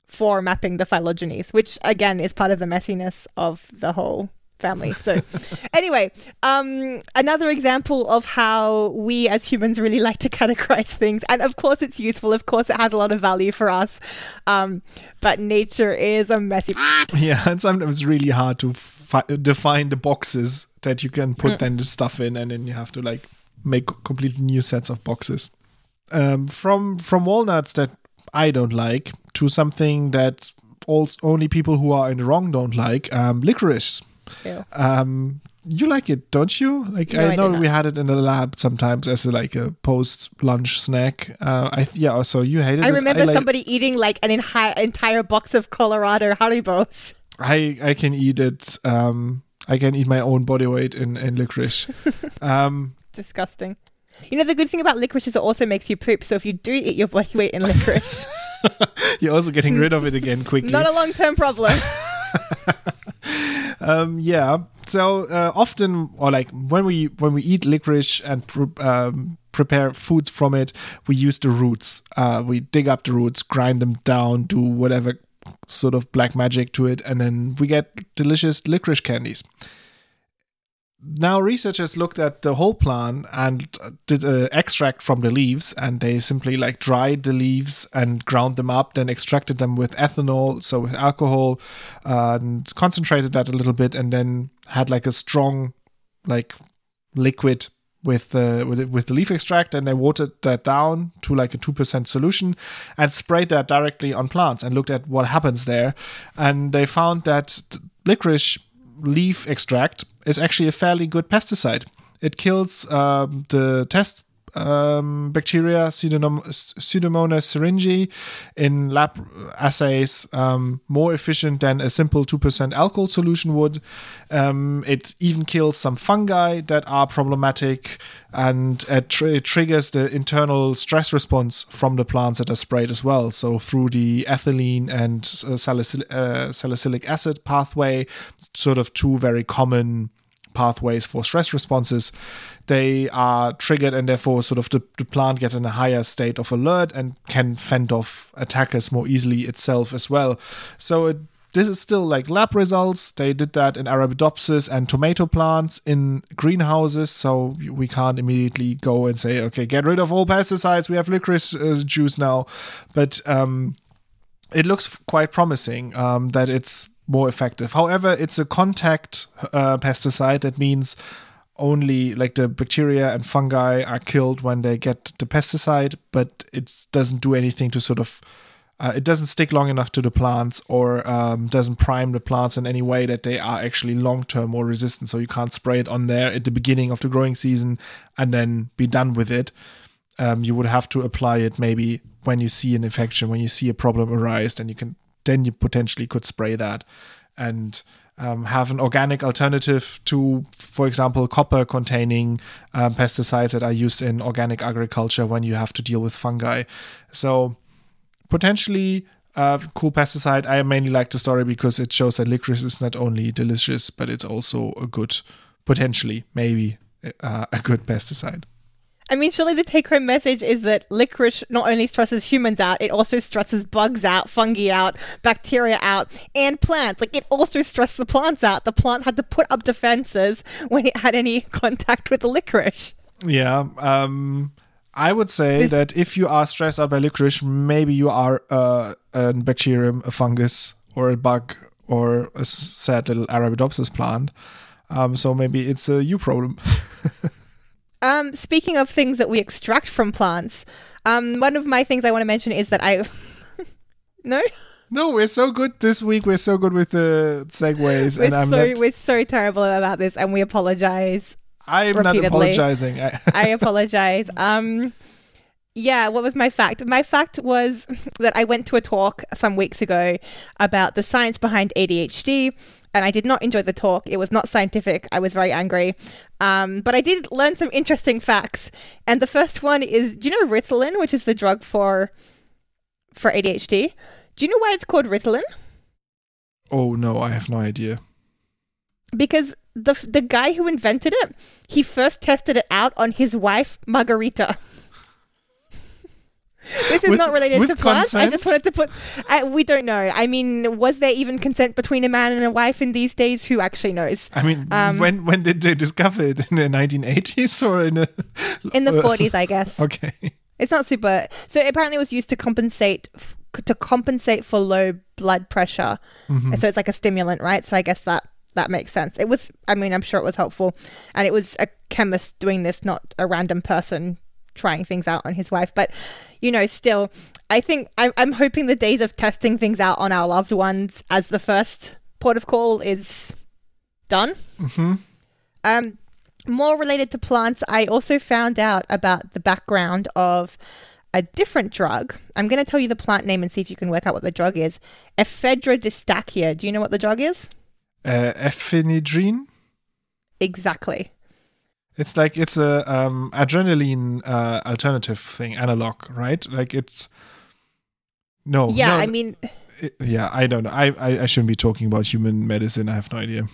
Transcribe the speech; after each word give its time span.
for 0.08 0.42
mapping 0.42 0.78
the 0.78 0.86
phylogenies, 0.86 1.52
which 1.52 1.78
again 1.82 2.18
is 2.18 2.32
part 2.32 2.50
of 2.50 2.58
the 2.58 2.64
messiness 2.64 3.26
of 3.36 3.66
the 3.72 3.92
whole 3.92 4.30
family. 4.58 4.92
So, 4.92 5.20
anyway, 5.74 6.10
um, 6.42 7.02
another 7.14 7.48
example 7.48 8.08
of 8.08 8.24
how 8.24 8.88
we 8.88 9.28
as 9.28 9.44
humans 9.44 9.78
really 9.78 10.00
like 10.00 10.18
to 10.18 10.28
categorize 10.28 10.86
things. 10.86 11.22
And 11.28 11.42
of 11.42 11.56
course, 11.56 11.82
it's 11.82 12.00
useful. 12.00 12.32
Of 12.32 12.46
course, 12.46 12.70
it 12.70 12.76
has 12.76 12.92
a 12.92 12.96
lot 12.96 13.12
of 13.12 13.20
value 13.20 13.52
for 13.52 13.70
us. 13.70 14.00
Um, 14.46 14.82
but 15.20 15.38
nature 15.38 15.92
is 15.92 16.30
a 16.30 16.40
messy. 16.40 16.74
Yeah, 17.14 17.42
and 17.46 17.60
sometimes 17.60 17.96
it's 17.96 18.04
really 18.04 18.30
hard 18.30 18.58
to 18.60 18.72
fi- 18.74 19.22
define 19.22 19.88
the 19.88 19.96
boxes 19.96 20.66
that 20.82 21.02
you 21.02 21.10
can 21.10 21.34
put 21.34 21.52
mm. 21.52 21.58
then 21.58 21.76
the 21.76 21.84
stuff 21.84 22.20
in, 22.20 22.36
and 22.36 22.50
then 22.50 22.66
you 22.66 22.74
have 22.74 22.92
to 22.92 23.02
like 23.02 23.22
make 23.64 23.86
completely 24.04 24.44
new 24.44 24.60
sets 24.60 24.90
of 24.90 25.02
boxes. 25.04 25.50
Um, 26.10 26.48
from 26.48 26.98
from 26.98 27.24
walnuts 27.24 27.72
that 27.74 27.90
I 28.32 28.50
don't 28.50 28.72
like 28.72 29.12
to 29.34 29.48
something 29.48 30.10
that 30.12 30.52
all, 30.86 31.08
only 31.22 31.48
people 31.48 31.78
who 31.78 31.92
are 31.92 32.10
in 32.10 32.18
the 32.18 32.24
wrong 32.24 32.50
don't 32.50 32.74
like 32.74 33.12
um, 33.14 33.40
licorice. 33.40 34.02
Um, 34.72 35.40
you 35.68 35.86
like 35.86 36.08
it, 36.08 36.30
don't 36.30 36.60
you? 36.60 36.84
Like 36.86 37.12
no, 37.12 37.28
I 37.28 37.36
know 37.36 37.54
I 37.54 37.58
we 37.58 37.66
had 37.66 37.86
it 37.86 37.98
in 37.98 38.06
the 38.06 38.16
lab 38.16 38.58
sometimes 38.58 39.06
as 39.06 39.26
a, 39.26 39.30
like 39.30 39.54
a 39.54 39.72
post 39.82 40.30
lunch 40.42 40.80
snack. 40.80 41.30
Uh, 41.40 41.68
I 41.72 41.88
yeah. 41.92 42.22
So 42.22 42.40
you 42.42 42.62
hated 42.62 42.84
I 42.84 42.88
it. 42.88 42.92
Remember 42.92 43.10
I 43.10 43.12
remember 43.12 43.34
somebody 43.34 43.70
eating 43.70 43.96
like 43.96 44.18
an 44.22 44.30
entire 44.30 44.72
entire 44.76 45.22
box 45.22 45.54
of 45.54 45.70
Colorado 45.70 46.32
Haribos. 46.34 47.14
I 47.38 47.78
I 47.82 47.94
can 47.94 48.14
eat 48.14 48.38
it. 48.38 48.78
Um, 48.84 49.42
I 49.66 49.78
can 49.78 49.94
eat 49.94 50.06
my 50.06 50.20
own 50.20 50.44
body 50.44 50.66
weight 50.66 50.94
in 50.94 51.16
in 51.16 51.36
licorice. 51.36 51.86
um, 52.42 52.94
Disgusting. 53.12 53.76
You 54.30 54.38
know 54.38 54.44
the 54.44 54.54
good 54.54 54.70
thing 54.70 54.80
about 54.80 54.98
licorice 54.98 55.28
is 55.28 55.36
it 55.36 55.42
also 55.42 55.66
makes 55.66 55.88
you 55.88 55.96
poop. 55.96 56.24
So 56.24 56.34
if 56.34 56.44
you 56.44 56.52
do 56.52 56.72
eat 56.72 56.96
your 56.96 57.08
body 57.08 57.30
weight 57.34 57.52
in 57.52 57.62
licorice. 57.62 58.26
You're 59.20 59.34
also 59.34 59.50
getting 59.50 59.78
rid 59.78 59.92
of 59.92 60.06
it 60.06 60.14
again 60.14 60.44
quickly. 60.44 60.70
Not 60.70 60.88
a 60.88 60.92
long 60.92 61.12
term 61.12 61.36
problem. 61.36 61.72
um, 63.80 64.18
yeah. 64.20 64.58
So 64.86 65.24
uh, 65.24 65.52
often, 65.54 66.10
or 66.18 66.30
like 66.30 66.50
when 66.50 66.84
we 66.84 67.06
when 67.06 67.34
we 67.34 67.42
eat 67.42 67.64
licorice 67.64 68.20
and 68.20 68.44
um, 68.80 69.38
prepare 69.52 69.92
foods 69.92 70.30
from 70.30 70.54
it, 70.54 70.72
we 71.06 71.14
use 71.14 71.38
the 71.38 71.50
roots. 71.50 72.02
Uh, 72.16 72.42
we 72.44 72.60
dig 72.60 72.88
up 72.88 73.04
the 73.04 73.12
roots, 73.12 73.42
grind 73.42 73.80
them 73.80 73.94
down, 74.04 74.44
do 74.44 74.60
whatever 74.60 75.14
sort 75.66 75.94
of 75.94 76.10
black 76.12 76.34
magic 76.34 76.72
to 76.72 76.86
it, 76.86 77.00
and 77.02 77.20
then 77.20 77.54
we 77.58 77.66
get 77.66 78.14
delicious 78.14 78.66
licorice 78.66 79.00
candies 79.00 79.42
now 81.00 81.40
researchers 81.40 81.96
looked 81.96 82.18
at 82.18 82.42
the 82.42 82.56
whole 82.56 82.74
plant 82.74 83.26
and 83.32 83.78
did 84.06 84.24
an 84.24 84.48
extract 84.50 85.00
from 85.00 85.20
the 85.20 85.30
leaves 85.30 85.72
and 85.74 86.00
they 86.00 86.18
simply 86.18 86.56
like 86.56 86.80
dried 86.80 87.22
the 87.22 87.32
leaves 87.32 87.86
and 87.94 88.24
ground 88.24 88.56
them 88.56 88.68
up 88.68 88.94
then 88.94 89.08
extracted 89.08 89.58
them 89.58 89.76
with 89.76 89.94
ethanol 89.96 90.62
so 90.62 90.80
with 90.80 90.94
alcohol 90.94 91.60
uh, 92.04 92.38
and 92.40 92.74
concentrated 92.74 93.32
that 93.32 93.48
a 93.48 93.52
little 93.52 93.72
bit 93.72 93.94
and 93.94 94.12
then 94.12 94.50
had 94.66 94.90
like 94.90 95.06
a 95.06 95.12
strong 95.12 95.72
like 96.26 96.54
liquid 97.14 97.68
with 98.04 98.30
the 98.30 98.64
with, 98.68 98.80
with 98.88 99.06
the 99.06 99.14
leaf 99.14 99.30
extract 99.30 99.74
and 99.74 99.86
they 99.86 99.94
watered 99.94 100.30
that 100.42 100.64
down 100.64 101.12
to 101.22 101.34
like 101.34 101.54
a 101.54 101.58
2% 101.58 102.06
solution 102.06 102.56
and 102.96 103.12
sprayed 103.12 103.48
that 103.48 103.68
directly 103.68 104.12
on 104.12 104.28
plants 104.28 104.62
and 104.62 104.74
looked 104.74 104.90
at 104.90 105.08
what 105.08 105.26
happens 105.26 105.64
there. 105.64 105.94
And 106.36 106.72
they 106.72 106.86
found 106.86 107.24
that 107.24 107.62
licorice 108.06 108.58
leaf 109.00 109.48
extract 109.48 110.04
is 110.26 110.38
actually 110.38 110.68
a 110.68 110.72
fairly 110.72 111.06
good 111.06 111.28
pesticide. 111.28 111.86
It 112.20 112.36
kills 112.36 112.90
um, 112.90 113.46
the 113.48 113.86
test 113.88 114.22
um, 114.54 115.30
bacteria 115.32 115.88
Pseudomonas 115.88 117.44
syringae 117.44 118.10
in 118.56 118.90
lab 118.90 119.18
assays 119.60 120.26
um, 120.32 120.80
more 120.88 121.14
efficient 121.14 121.60
than 121.60 121.80
a 121.80 121.90
simple 121.90 122.24
2% 122.24 122.72
alcohol 122.72 123.08
solution 123.08 123.54
would. 123.54 123.80
Um, 124.30 124.84
it 124.86 125.14
even 125.20 125.44
kills 125.44 125.76
some 125.76 125.96
fungi 125.96 126.60
that 126.62 126.84
are 126.86 127.06
problematic 127.06 127.98
and 128.32 128.84
it, 128.88 129.08
tr- 129.08 129.38
triggers 129.38 129.90
the 129.90 130.14
internal 130.14 130.74
stress 130.74 131.12
response 131.12 131.64
from 131.68 131.96
the 131.96 132.04
plants 132.04 132.38
that 132.38 132.50
are 132.50 132.56
sprayed 132.56 132.90
as 132.90 133.02
well. 133.02 133.30
So, 133.30 133.58
through 133.58 133.90
the 133.90 134.24
ethylene 134.28 134.90
and 134.90 135.24
uh, 135.46 136.14
uh, 136.14 136.52
salicylic 136.52 137.08
acid 137.08 137.44
pathway, 137.44 138.06
sort 138.54 138.78
of 138.78 138.92
two 138.92 139.18
very 139.18 139.44
common 139.44 140.10
pathways 140.54 141.06
for 141.06 141.24
stress 141.24 141.52
responses, 141.52 142.12
they 142.66 143.08
are 143.10 143.52
triggered 143.54 143.94
and 143.94 144.08
therefore 144.08 144.42
sort 144.42 144.58
of 144.58 144.68
the, 144.70 144.82
the 144.98 145.04
plant 145.04 145.40
gets 145.40 145.54
in 145.54 145.64
a 145.64 145.70
higher 145.70 146.02
state 146.02 146.38
of 146.38 146.52
alert 146.52 146.92
and 146.92 147.16
can 147.28 147.56
fend 147.56 147.92
off 147.92 148.32
attackers 148.36 148.92
more 148.92 149.08
easily 149.08 149.42
itself 149.42 149.92
as 149.92 150.08
well. 150.10 150.38
So 150.76 151.06
it 151.06 151.18
this 151.54 151.68
is 151.68 151.80
still 151.80 152.04
like 152.04 152.28
lab 152.28 152.54
results. 152.54 153.10
They 153.10 153.32
did 153.32 153.52
that 153.54 153.76
in 153.76 153.86
Arabidopsis 153.86 154.70
and 154.70 154.88
tomato 154.88 155.26
plants 155.26 155.80
in 155.86 156.22
greenhouses, 156.36 157.10
so 157.10 157.56
we 157.70 157.88
can't 157.88 158.18
immediately 158.18 158.74
go 158.76 159.06
and 159.06 159.18
say, 159.18 159.40
okay, 159.40 159.64
get 159.66 159.84
rid 159.84 159.98
of 159.98 160.12
all 160.12 160.26
pesticides. 160.26 160.88
We 160.88 160.96
have 160.96 161.08
licorice 161.08 161.54
uh, 161.54 161.82
juice 161.84 162.18
now, 162.18 162.46
but 162.94 163.20
um, 163.26 163.76
it 164.52 164.66
looks 164.66 164.96
quite 165.06 165.32
promising 165.32 165.96
um, 165.96 166.28
that 166.30 166.48
it's 166.48 166.88
more 167.08 167.28
effective. 167.28 167.72
However, 167.72 168.14
it's 168.18 168.38
a 168.38 168.44
contact 168.44 169.26
uh, 169.52 169.78
pesticide. 169.78 170.42
That 170.42 170.58
means 170.58 170.94
only 171.56 172.14
like 172.14 172.36
the 172.36 172.46
bacteria 172.46 173.12
and 173.12 173.26
fungi 173.26 173.82
are 173.82 173.98
killed 173.98 174.42
when 174.42 174.62
they 174.62 174.78
get 174.78 175.12
the 175.18 175.26
pesticide, 175.26 175.96
but 176.12 176.44
it 176.52 176.86
doesn't 176.92 177.20
do 177.20 177.34
anything 177.34 177.70
to 177.72 177.80
sort 177.80 177.98
of 177.98 178.20
uh, 178.80 178.92
it 178.94 179.02
doesn't 179.02 179.26
stick 179.26 179.52
long 179.52 179.68
enough 179.68 179.90
to 179.90 180.00
the 180.00 180.10
plants 180.10 180.62
or 180.68 181.08
um, 181.08 181.48
doesn't 181.48 181.76
prime 181.76 182.12
the 182.12 182.20
plants 182.20 182.56
in 182.56 182.64
any 182.64 182.80
way 182.80 183.06
that 183.06 183.24
they 183.24 183.36
are 183.36 183.58
actually 183.58 183.94
long 183.94 184.22
term 184.22 184.50
more 184.50 184.66
resistant. 184.66 185.08
So 185.08 185.18
you 185.18 185.26
can't 185.26 185.52
spray 185.52 185.80
it 185.80 185.88
on 185.88 186.06
there 186.06 186.32
at 186.32 186.44
the 186.44 186.52
beginning 186.52 186.92
of 186.92 187.00
the 187.00 187.08
growing 187.08 187.34
season 187.34 187.78
and 188.16 188.32
then 188.32 188.70
be 188.76 188.86
done 188.86 189.14
with 189.14 189.32
it. 189.32 189.50
Um, 190.20 190.44
you 190.44 190.54
would 190.54 190.66
have 190.66 190.88
to 190.90 191.00
apply 191.00 191.38
it 191.38 191.58
maybe 191.58 192.00
when 192.22 192.38
you 192.38 192.48
see 192.48 192.76
an 192.76 192.84
infection, 192.84 193.28
when 193.28 193.40
you 193.40 193.48
see 193.48 193.68
a 193.68 193.74
problem 193.74 194.12
arise, 194.12 194.60
and 194.60 194.68
you 194.68 194.76
can 194.76 194.94
then 195.28 195.44
you 195.44 195.52
potentially 195.52 196.06
could 196.06 196.24
spray 196.24 196.56
that 196.56 196.84
and 197.36 197.82
um, 198.18 198.46
have 198.46 198.70
an 198.70 198.80
organic 198.80 199.22
alternative 199.22 200.00
to, 200.06 200.44
for 200.56 200.86
example, 200.86 201.28
copper 201.28 201.64
containing 201.64 202.40
um, 202.74 202.94
pesticides 202.94 203.52
that 203.52 203.62
are 203.62 203.72
used 203.72 204.02
in 204.02 204.20
organic 204.20 204.62
agriculture 204.62 205.24
when 205.24 205.42
you 205.44 205.54
have 205.54 205.72
to 205.74 205.82
deal 205.82 206.00
with 206.00 206.14
fungi. 206.14 206.64
So 207.12 207.56
potentially 208.28 209.06
uh, 209.36 209.58
cool 209.74 209.92
pesticide. 209.92 210.46
I 210.46 210.62
mainly 210.62 210.90
like 210.90 211.10
the 211.10 211.18
story 211.18 211.44
because 211.44 211.78
it 211.78 211.92
shows 211.92 212.16
that 212.16 212.26
licorice 212.26 212.64
is 212.64 212.80
not 212.80 212.96
only 212.96 213.30
delicious, 213.30 213.90
but 213.90 214.10
it's 214.10 214.24
also 214.24 214.72
a 214.72 214.86
good, 214.86 215.20
potentially, 215.64 216.24
maybe 216.34 216.78
uh, 217.20 217.46
a 217.52 217.60
good 217.60 217.86
pesticide. 217.86 218.44
I 219.10 219.16
mean, 219.16 219.30
surely 219.30 219.54
the 219.54 219.64
take 219.64 219.88
home 219.88 220.06
message 220.06 220.42
is 220.42 220.62
that 220.62 220.84
licorice 220.90 221.42
not 221.48 221.68
only 221.68 221.86
stresses 221.86 222.26
humans 222.26 222.60
out, 222.60 222.80
it 222.80 222.90
also 222.90 223.18
stresses 223.20 223.64
bugs 223.64 224.04
out, 224.04 224.28
fungi 224.28 224.70
out, 224.70 224.96
bacteria 225.22 225.78
out, 225.80 226.18
and 226.34 226.60
plants. 226.60 227.00
Like, 227.00 227.16
it 227.16 227.24
also 227.30 227.62
stressed 227.62 227.96
the 227.96 228.06
plants 228.06 228.44
out. 228.44 228.64
The 228.64 228.72
plant 228.72 229.04
had 229.04 229.16
to 229.16 229.22
put 229.22 229.46
up 229.50 229.64
defenses 229.64 230.44
when 230.68 230.86
it 230.86 230.96
had 230.98 231.14
any 231.14 231.40
contact 231.52 232.10
with 232.10 232.20
the 232.20 232.28
licorice. 232.28 232.94
Yeah. 233.26 233.68
Um, 233.78 234.52
I 234.94 235.12
would 235.12 235.30
say 235.30 235.62
this- 235.62 235.70
that 235.70 235.96
if 235.96 236.16
you 236.16 236.28
are 236.28 236.46
stressed 236.46 236.78
out 236.78 236.90
by 236.90 236.98
licorice, 236.98 237.42
maybe 237.42 237.94
you 237.94 238.10
are 238.10 238.42
uh, 238.50 238.94
a 239.14 239.32
bacterium, 239.32 240.02
a 240.04 240.10
fungus, 240.10 240.74
or 240.94 241.10
a 241.10 241.16
bug, 241.16 241.54
or 241.86 242.30
a 242.34 242.44
sad 242.44 243.08
little 243.08 243.26
Arabidopsis 243.26 243.92
plant. 243.92 244.30
Um, 244.90 245.16
so 245.16 245.34
maybe 245.34 245.68
it's 245.68 245.88
a 245.88 246.02
you 246.02 246.18
problem. 246.18 246.58
um, 248.02 248.32
speaking 248.32 248.76
of 248.76 248.88
things 248.88 249.18
that 249.18 249.28
we 249.28 249.38
extract 249.38 249.88
from 249.88 250.12
plants, 250.12 250.64
um, 251.04 251.40
one 251.40 251.56
of 251.56 251.66
my 251.66 251.84
things 251.84 252.04
I 252.04 252.10
want 252.10 252.22
to 252.22 252.26
mention 252.26 252.52
is 252.52 252.68
that 252.70 252.82
I. 252.82 253.04
no? 254.24 254.42
No, 254.90 255.12
we're 255.12 255.26
so 255.26 255.50
good 255.50 255.78
this 255.80 256.02
week. 256.02 256.24
We're 256.24 256.38
so 256.38 256.56
good 256.56 256.72
with 256.72 256.90
the 256.90 257.44
segues, 257.48 258.18
we're 258.18 258.24
and 258.24 258.34
I'm 258.34 258.50
so, 258.50 258.66
not... 258.66 258.78
we're 258.78 258.92
so 258.92 259.22
terrible 259.24 259.64
about 259.64 259.98
this, 259.98 260.16
and 260.16 260.32
we 260.32 260.40
apologize. 260.40 261.36
I'm 261.66 261.96
repeatedly. 261.96 262.20
not 262.20 262.26
apologizing. 262.28 263.00
I 263.34 263.48
apologize. 263.48 264.30
Um, 264.36 264.94
yeah, 265.78 266.08
what 266.08 266.22
was 266.22 266.34
my 266.34 266.50
fact? 266.50 266.84
My 266.86 267.02
fact 267.02 267.38
was 267.38 267.86
that 268.18 268.36
I 268.36 268.44
went 268.44 268.66
to 268.66 268.76
a 268.76 268.80
talk 268.80 269.22
some 269.34 269.56
weeks 269.56 269.80
ago 269.80 270.18
about 270.58 270.94
the 270.94 271.02
science 271.02 271.38
behind 271.38 271.72
ADHD, 271.76 272.52
and 272.92 273.04
I 273.04 273.10
did 273.10 273.24
not 273.24 273.42
enjoy 273.42 273.62
the 273.62 273.72
talk. 273.72 274.08
It 274.08 274.18
was 274.18 274.32
not 274.32 274.48
scientific. 274.48 275.06
I 275.12 275.20
was 275.20 275.32
very 275.32 275.52
angry. 275.52 275.94
Um, 276.40 276.80
but 276.80 276.94
I 276.94 277.00
did 277.00 277.28
learn 277.30 277.56
some 277.56 277.70
interesting 277.72 278.20
facts. 278.20 278.70
And 279.06 279.22
the 279.22 279.26
first 279.26 279.62
one 279.62 279.82
is 279.82 280.14
do 280.14 280.28
you 280.28 280.40
know 280.40 280.50
Ritalin, 280.52 280.98
which 280.98 281.14
is 281.14 281.24
the 281.24 281.34
drug 281.34 281.62
for 281.62 282.10
for 283.14 283.30
ADHD? 283.30 283.94
Do 284.36 284.44
you 284.44 284.50
know 284.50 284.58
why 284.58 284.72
it's 284.72 284.84
called 284.84 285.06
Ritalin? 285.06 285.42
Oh 286.70 286.92
no, 286.92 287.18
I 287.18 287.30
have 287.30 287.48
no 287.48 287.58
idea. 287.58 288.00
Because 289.16 289.54
the 289.74 289.94
the 290.08 290.20
guy 290.20 290.52
who 290.52 290.66
invented 290.66 291.14
it, 291.16 291.34
he 291.68 291.82
first 291.82 292.20
tested 292.20 292.56
it 292.56 292.66
out 292.70 292.92
on 292.96 293.12
his 293.12 293.36
wife 293.36 293.78
Margarita. 293.86 294.56
this 296.88 297.04
is 297.04 297.10
with, 297.10 297.18
not 297.18 297.32
related 297.32 297.60
to. 297.66 297.76
Consent? 297.76 298.14
I 298.14 298.30
just 298.30 298.44
wanted 298.44 298.64
to 298.64 298.72
put. 298.72 298.90
I, 299.28 299.44
we 299.44 299.64
don't 299.64 299.84
know. 299.84 300.10
I 300.14 300.26
mean, 300.26 300.78
was 300.78 300.98
there 300.98 301.12
even 301.12 301.38
consent 301.38 301.76
between 301.76 302.04
a 302.04 302.08
man 302.08 302.32
and 302.32 302.44
a 302.44 302.50
wife 302.50 302.82
in 302.82 302.92
these 302.92 303.14
days? 303.14 303.44
Who 303.46 303.60
actually 303.60 303.92
knows? 303.92 304.30
I 304.34 304.42
mean, 304.42 304.68
um, 304.70 304.98
when 304.98 305.24
when 305.24 305.42
did 305.42 305.60
they 305.60 305.74
discover 305.74 306.22
it 306.22 306.50
in 306.50 306.56
the 306.56 306.68
1980s 306.68 307.66
or 307.66 307.84
in 307.84 307.94
the 307.94 308.08
in 308.74 308.84
the 308.84 308.92
40s? 309.02 309.34
I 309.34 309.46
guess. 309.46 309.78
Okay. 309.80 310.12
It's 310.58 310.72
not 310.72 310.86
super. 310.86 311.26
So 311.46 311.66
apparently, 311.66 311.96
it 311.96 312.00
was 312.00 312.12
used 312.12 312.28
to 312.30 312.36
compensate 312.36 313.08
f- 313.14 313.36
to 313.64 313.74
compensate 313.74 314.44
for 314.44 314.58
low 314.58 314.94
blood 315.16 315.48
pressure. 315.48 315.98
Mm-hmm. 316.28 316.54
So 316.54 316.68
it's 316.68 316.76
like 316.76 316.88
a 316.88 316.92
stimulant, 316.92 317.40
right? 317.40 317.64
So 317.64 317.76
I 317.76 317.82
guess 317.82 318.02
that 318.02 318.28
that 318.54 318.70
makes 318.70 318.92
sense. 318.92 319.16
It 319.18 319.28
was, 319.28 319.50
I 319.68 319.74
mean, 319.74 319.92
I'm 319.92 320.02
sure 320.02 320.18
it 320.18 320.24
was 320.24 320.36
helpful. 320.36 320.76
And 321.14 321.26
it 321.26 321.32
was 321.32 321.54
a 321.60 321.68
chemist 321.90 322.38
doing 322.38 322.64
this, 322.64 322.84
not 322.84 323.14
a 323.18 323.26
random 323.26 323.62
person 323.62 324.18
trying 324.58 324.84
things 324.84 325.08
out 325.08 325.22
on 325.24 325.34
his 325.34 325.50
wife. 325.50 325.72
But, 325.74 325.90
you 326.40 326.50
know, 326.50 326.66
still, 326.66 327.10
I 327.48 327.60
think 327.60 327.88
I'm, 327.96 328.12
I'm 328.16 328.32
hoping 328.32 328.66
the 328.66 328.76
days 328.76 329.00
of 329.00 329.16
testing 329.16 329.56
things 329.56 329.80
out 329.80 329.98
on 329.98 330.12
our 330.12 330.28
loved 330.28 330.52
ones 330.52 331.02
as 331.08 331.28
the 331.28 331.38
first 331.38 331.96
port 332.20 332.36
of 332.36 332.46
call 332.46 332.80
is 332.80 333.32
done. 334.08 334.30
Mm-hmm. 334.30 334.94
Um, 335.64 335.98
more 336.46 336.78
related 336.78 337.10
to 337.12 337.18
plants, 337.18 337.62
I 337.68 337.86
also 337.86 338.18
found 338.18 338.58
out 338.58 338.84
about 338.90 339.32
the 339.32 339.40
background 339.40 340.08
of 340.14 340.58
a 341.14 341.22
different 341.22 341.72
drug. 341.72 342.14
I'm 342.36 342.48
going 342.48 342.62
to 342.62 342.70
tell 342.70 342.80
you 342.80 342.88
the 342.88 342.96
plant 342.96 343.24
name 343.24 343.42
and 343.42 343.50
see 343.50 343.62
if 343.62 343.70
you 343.70 343.76
can 343.76 343.88
work 343.88 344.06
out 344.06 344.14
what 344.14 344.22
the 344.22 344.30
drug 344.30 344.56
is. 344.56 344.78
Ephedra 345.16 345.80
distachya. 345.80 346.56
Do 346.56 346.66
you 346.66 346.72
know 346.72 346.80
what 346.80 346.90
the 346.90 346.98
drug 346.98 347.20
is? 347.20 347.48
uh, 348.04 348.32
epinephrine. 348.36 349.46
Exactly. 350.40 351.10
It's 351.98 352.16
like 352.16 352.36
it's 352.36 352.56
a 352.56 352.90
um, 352.90 353.32
adrenaline 353.34 354.22
uh, 354.24 354.60
alternative 354.64 355.18
thing, 355.18 355.56
analog, 355.56 356.08
right? 356.08 356.46
Like 356.48 356.72
it's 356.72 357.08
no. 358.46 358.70
Yeah, 358.70 358.96
no, 358.96 359.02
I 359.02 359.06
mean, 359.06 359.36
it, 359.80 359.96
yeah, 360.00 360.30
I 360.32 360.46
don't 360.46 360.62
know. 360.62 360.70
I, 360.70 360.94
I 360.98 361.22
I 361.22 361.26
shouldn't 361.26 361.48
be 361.48 361.56
talking 361.56 361.88
about 361.88 362.06
human 362.06 362.46
medicine. 362.46 362.88
I 362.88 362.94
have 362.94 363.12
no 363.12 363.18
idea. 363.18 363.48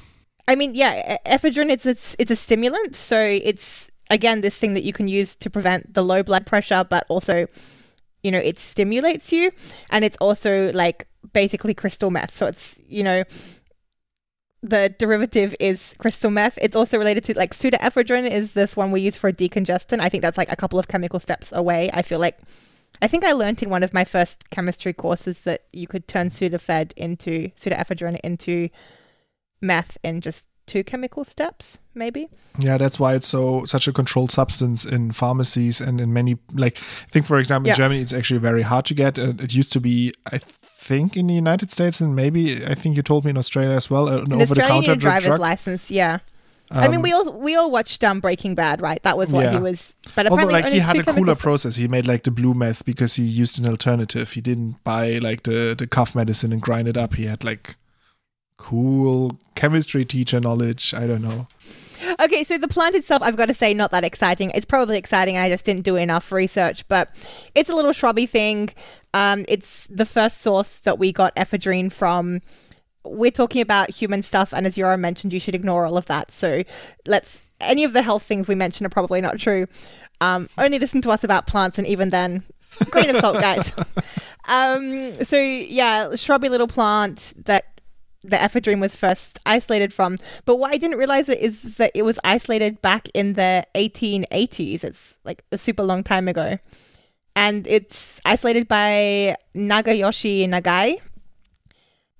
I 0.46 0.56
mean, 0.56 0.74
yeah, 0.74 1.16
ephedrine. 1.24 1.70
It's 1.70 1.86
it's 1.86 2.14
it's 2.18 2.30
a 2.30 2.36
stimulant, 2.36 2.94
so 2.94 3.18
it's 3.18 3.88
again 4.10 4.42
this 4.42 4.58
thing 4.58 4.74
that 4.74 4.82
you 4.82 4.92
can 4.92 5.08
use 5.08 5.34
to 5.36 5.48
prevent 5.48 5.94
the 5.94 6.02
low 6.02 6.22
blood 6.22 6.44
pressure, 6.44 6.84
but 6.84 7.06
also, 7.08 7.46
you 8.22 8.30
know, 8.30 8.38
it 8.38 8.58
stimulates 8.58 9.32
you, 9.32 9.52
and 9.88 10.04
it's 10.04 10.18
also 10.20 10.70
like 10.72 11.08
basically 11.32 11.72
crystal 11.72 12.10
meth. 12.10 12.36
So 12.36 12.46
it's 12.46 12.76
you 12.86 13.02
know 13.02 13.24
the 14.64 14.94
derivative 14.98 15.54
is 15.60 15.94
crystal 15.98 16.30
meth. 16.30 16.58
It's 16.60 16.74
also 16.74 16.96
related 16.98 17.22
to 17.24 17.34
like 17.38 17.52
pseudoephedrine 17.54 18.28
is 18.30 18.54
this 18.54 18.76
one 18.76 18.90
we 18.90 19.02
use 19.02 19.16
for 19.16 19.30
decongestant. 19.30 20.00
I 20.00 20.08
think 20.08 20.22
that's 20.22 20.38
like 20.38 20.50
a 20.50 20.56
couple 20.56 20.78
of 20.78 20.88
chemical 20.88 21.20
steps 21.20 21.52
away. 21.52 21.90
I 21.92 22.00
feel 22.02 22.18
like 22.18 22.38
I 23.02 23.08
think 23.08 23.24
I 23.24 23.32
learned 23.32 23.62
in 23.62 23.68
one 23.68 23.82
of 23.82 23.92
my 23.92 24.04
first 24.04 24.48
chemistry 24.50 24.94
courses 24.94 25.40
that 25.40 25.64
you 25.72 25.86
could 25.86 26.08
turn 26.08 26.30
Sudafed 26.30 26.92
into 26.96 27.50
pseudoephedrine 27.50 28.18
into 28.24 28.70
meth 29.60 29.98
in 30.02 30.20
just 30.22 30.46
two 30.66 30.82
chemical 30.82 31.24
steps 31.24 31.78
maybe 31.94 32.26
yeah 32.58 32.78
that's 32.78 32.98
why 32.98 33.14
it's 33.14 33.28
so 33.28 33.66
such 33.66 33.86
a 33.86 33.92
controlled 33.92 34.30
substance 34.30 34.86
in 34.86 35.12
pharmacies 35.12 35.78
and 35.78 36.00
in 36.00 36.10
many 36.12 36.38
like 36.54 36.78
i 36.78 37.10
think 37.10 37.26
for 37.26 37.38
example 37.38 37.66
Yeah. 37.66 37.74
in 37.74 37.76
germany 37.76 38.00
it's 38.00 38.14
actually 38.14 38.40
very 38.40 38.62
hard 38.62 38.86
to 38.86 38.94
get 38.94 39.18
uh, 39.18 39.34
it 39.38 39.52
used 39.52 39.72
to 39.74 39.80
be 39.80 40.12
i 40.32 40.40
think 40.88 41.16
in 41.16 41.26
the 41.26 41.34
united 41.44 41.70
states 41.70 42.00
and 42.02 42.14
maybe 42.14 42.42
i 42.66 42.74
think 42.74 42.96
you 42.96 43.02
told 43.02 43.24
me 43.24 43.30
in 43.30 43.38
australia 43.38 43.74
as 43.82 43.88
well 43.92 44.04
uh, 44.08 44.22
an 44.22 44.32
over 44.32 44.54
the 44.54 44.60
counter 44.62 44.94
driver's 44.94 45.24
drug 45.24 45.40
license. 45.40 45.90
Yeah, 45.90 46.18
I 46.70 46.88
mean 46.88 46.96
Um, 46.96 47.02
we 47.02 47.12
all 47.12 47.26
we 47.46 47.52
all 47.56 47.70
watched 47.70 48.02
um, 48.04 48.20
Breaking 48.20 48.54
Bad, 48.54 48.80
right? 48.88 49.00
That 49.02 49.16
was 49.20 49.28
what 49.32 49.44
Yeah. 49.44 49.52
he 49.56 49.58
was. 49.68 49.94
But 50.16 50.26
Although, 50.30 50.46
like 50.58 50.66
he 50.76 50.80
had 50.88 50.98
a 50.98 51.04
cooler 51.16 51.34
process. 51.46 51.76
He 51.76 51.88
made 51.88 52.06
like 52.12 52.22
the 52.24 52.30
blue 52.30 52.54
meth 52.62 52.84
because 52.84 53.12
he 53.20 53.24
used 53.42 53.58
an 53.60 53.66
alternative. 53.74 54.26
He 54.32 54.40
didn't 54.40 54.72
buy 54.84 55.04
like 55.28 55.40
the 55.42 55.74
the 55.80 55.86
cough 55.86 56.14
medicine 56.20 56.52
and 56.54 56.62
grind 56.62 56.86
it 56.88 56.96
up. 56.96 57.14
He 57.20 57.26
had 57.32 57.44
like 57.44 57.76
cool 58.56 59.38
chemistry 59.54 60.04
teacher 60.04 60.40
knowledge. 60.40 60.94
I 60.94 61.06
don't 61.06 61.22
know. 61.22 61.48
Okay, 62.24 62.42
so 62.42 62.56
the 62.56 62.68
plant 62.68 62.94
itself, 62.94 63.20
I've 63.22 63.36
got 63.36 63.48
to 63.48 63.54
say, 63.54 63.74
not 63.74 63.90
that 63.90 64.02
exciting. 64.02 64.50
It's 64.54 64.64
probably 64.64 64.96
exciting. 64.96 65.36
I 65.36 65.50
just 65.50 65.66
didn't 65.66 65.82
do 65.82 65.96
enough 65.96 66.32
research, 66.32 66.88
but 66.88 67.14
it's 67.54 67.68
a 67.68 67.74
little 67.74 67.92
shrubby 67.92 68.24
thing. 68.24 68.70
Um, 69.12 69.44
it's 69.46 69.86
the 69.88 70.06
first 70.06 70.40
source 70.40 70.76
that 70.80 70.98
we 70.98 71.12
got 71.12 71.36
ephedrine 71.36 71.92
from 71.92 72.40
we're 73.04 73.30
talking 73.30 73.60
about 73.60 73.90
human 73.90 74.22
stuff, 74.22 74.54
and 74.54 74.66
as 74.66 74.76
Yoram 74.76 75.00
mentioned, 75.00 75.34
you 75.34 75.40
should 75.40 75.54
ignore 75.54 75.84
all 75.84 75.98
of 75.98 76.06
that. 76.06 76.32
So 76.32 76.64
let's 77.06 77.42
any 77.60 77.84
of 77.84 77.92
the 77.92 78.00
health 78.00 78.22
things 78.22 78.48
we 78.48 78.54
mentioned 78.54 78.86
are 78.86 78.90
probably 78.90 79.20
not 79.20 79.38
true. 79.38 79.66
Um, 80.22 80.48
only 80.56 80.78
listen 80.78 81.02
to 81.02 81.10
us 81.10 81.24
about 81.24 81.46
plants, 81.46 81.76
and 81.76 81.86
even 81.86 82.08
then, 82.08 82.42
grain 82.90 83.10
of 83.10 83.20
salt, 83.20 83.36
guys. 83.36 83.74
um, 84.48 85.22
so 85.24 85.36
yeah, 85.38 86.14
shrubby 86.16 86.48
little 86.48 86.68
plant 86.68 87.34
that 87.44 87.73
the 88.24 88.36
ephedrine 88.36 88.80
was 88.80 88.96
first 88.96 89.38
isolated 89.46 89.92
from. 89.92 90.18
But 90.44 90.56
what 90.56 90.72
I 90.72 90.78
didn't 90.78 90.98
realize 90.98 91.28
is 91.28 91.76
that 91.76 91.92
it 91.94 92.02
was 92.02 92.18
isolated 92.24 92.80
back 92.82 93.08
in 93.14 93.34
the 93.34 93.66
1880s. 93.74 94.82
It's 94.84 95.14
like 95.24 95.44
a 95.52 95.58
super 95.58 95.82
long 95.82 96.02
time 96.02 96.28
ago. 96.28 96.58
And 97.36 97.66
it's 97.66 98.20
isolated 98.24 98.68
by 98.68 99.36
Nagayoshi 99.54 100.48
Nagai. 100.48 101.00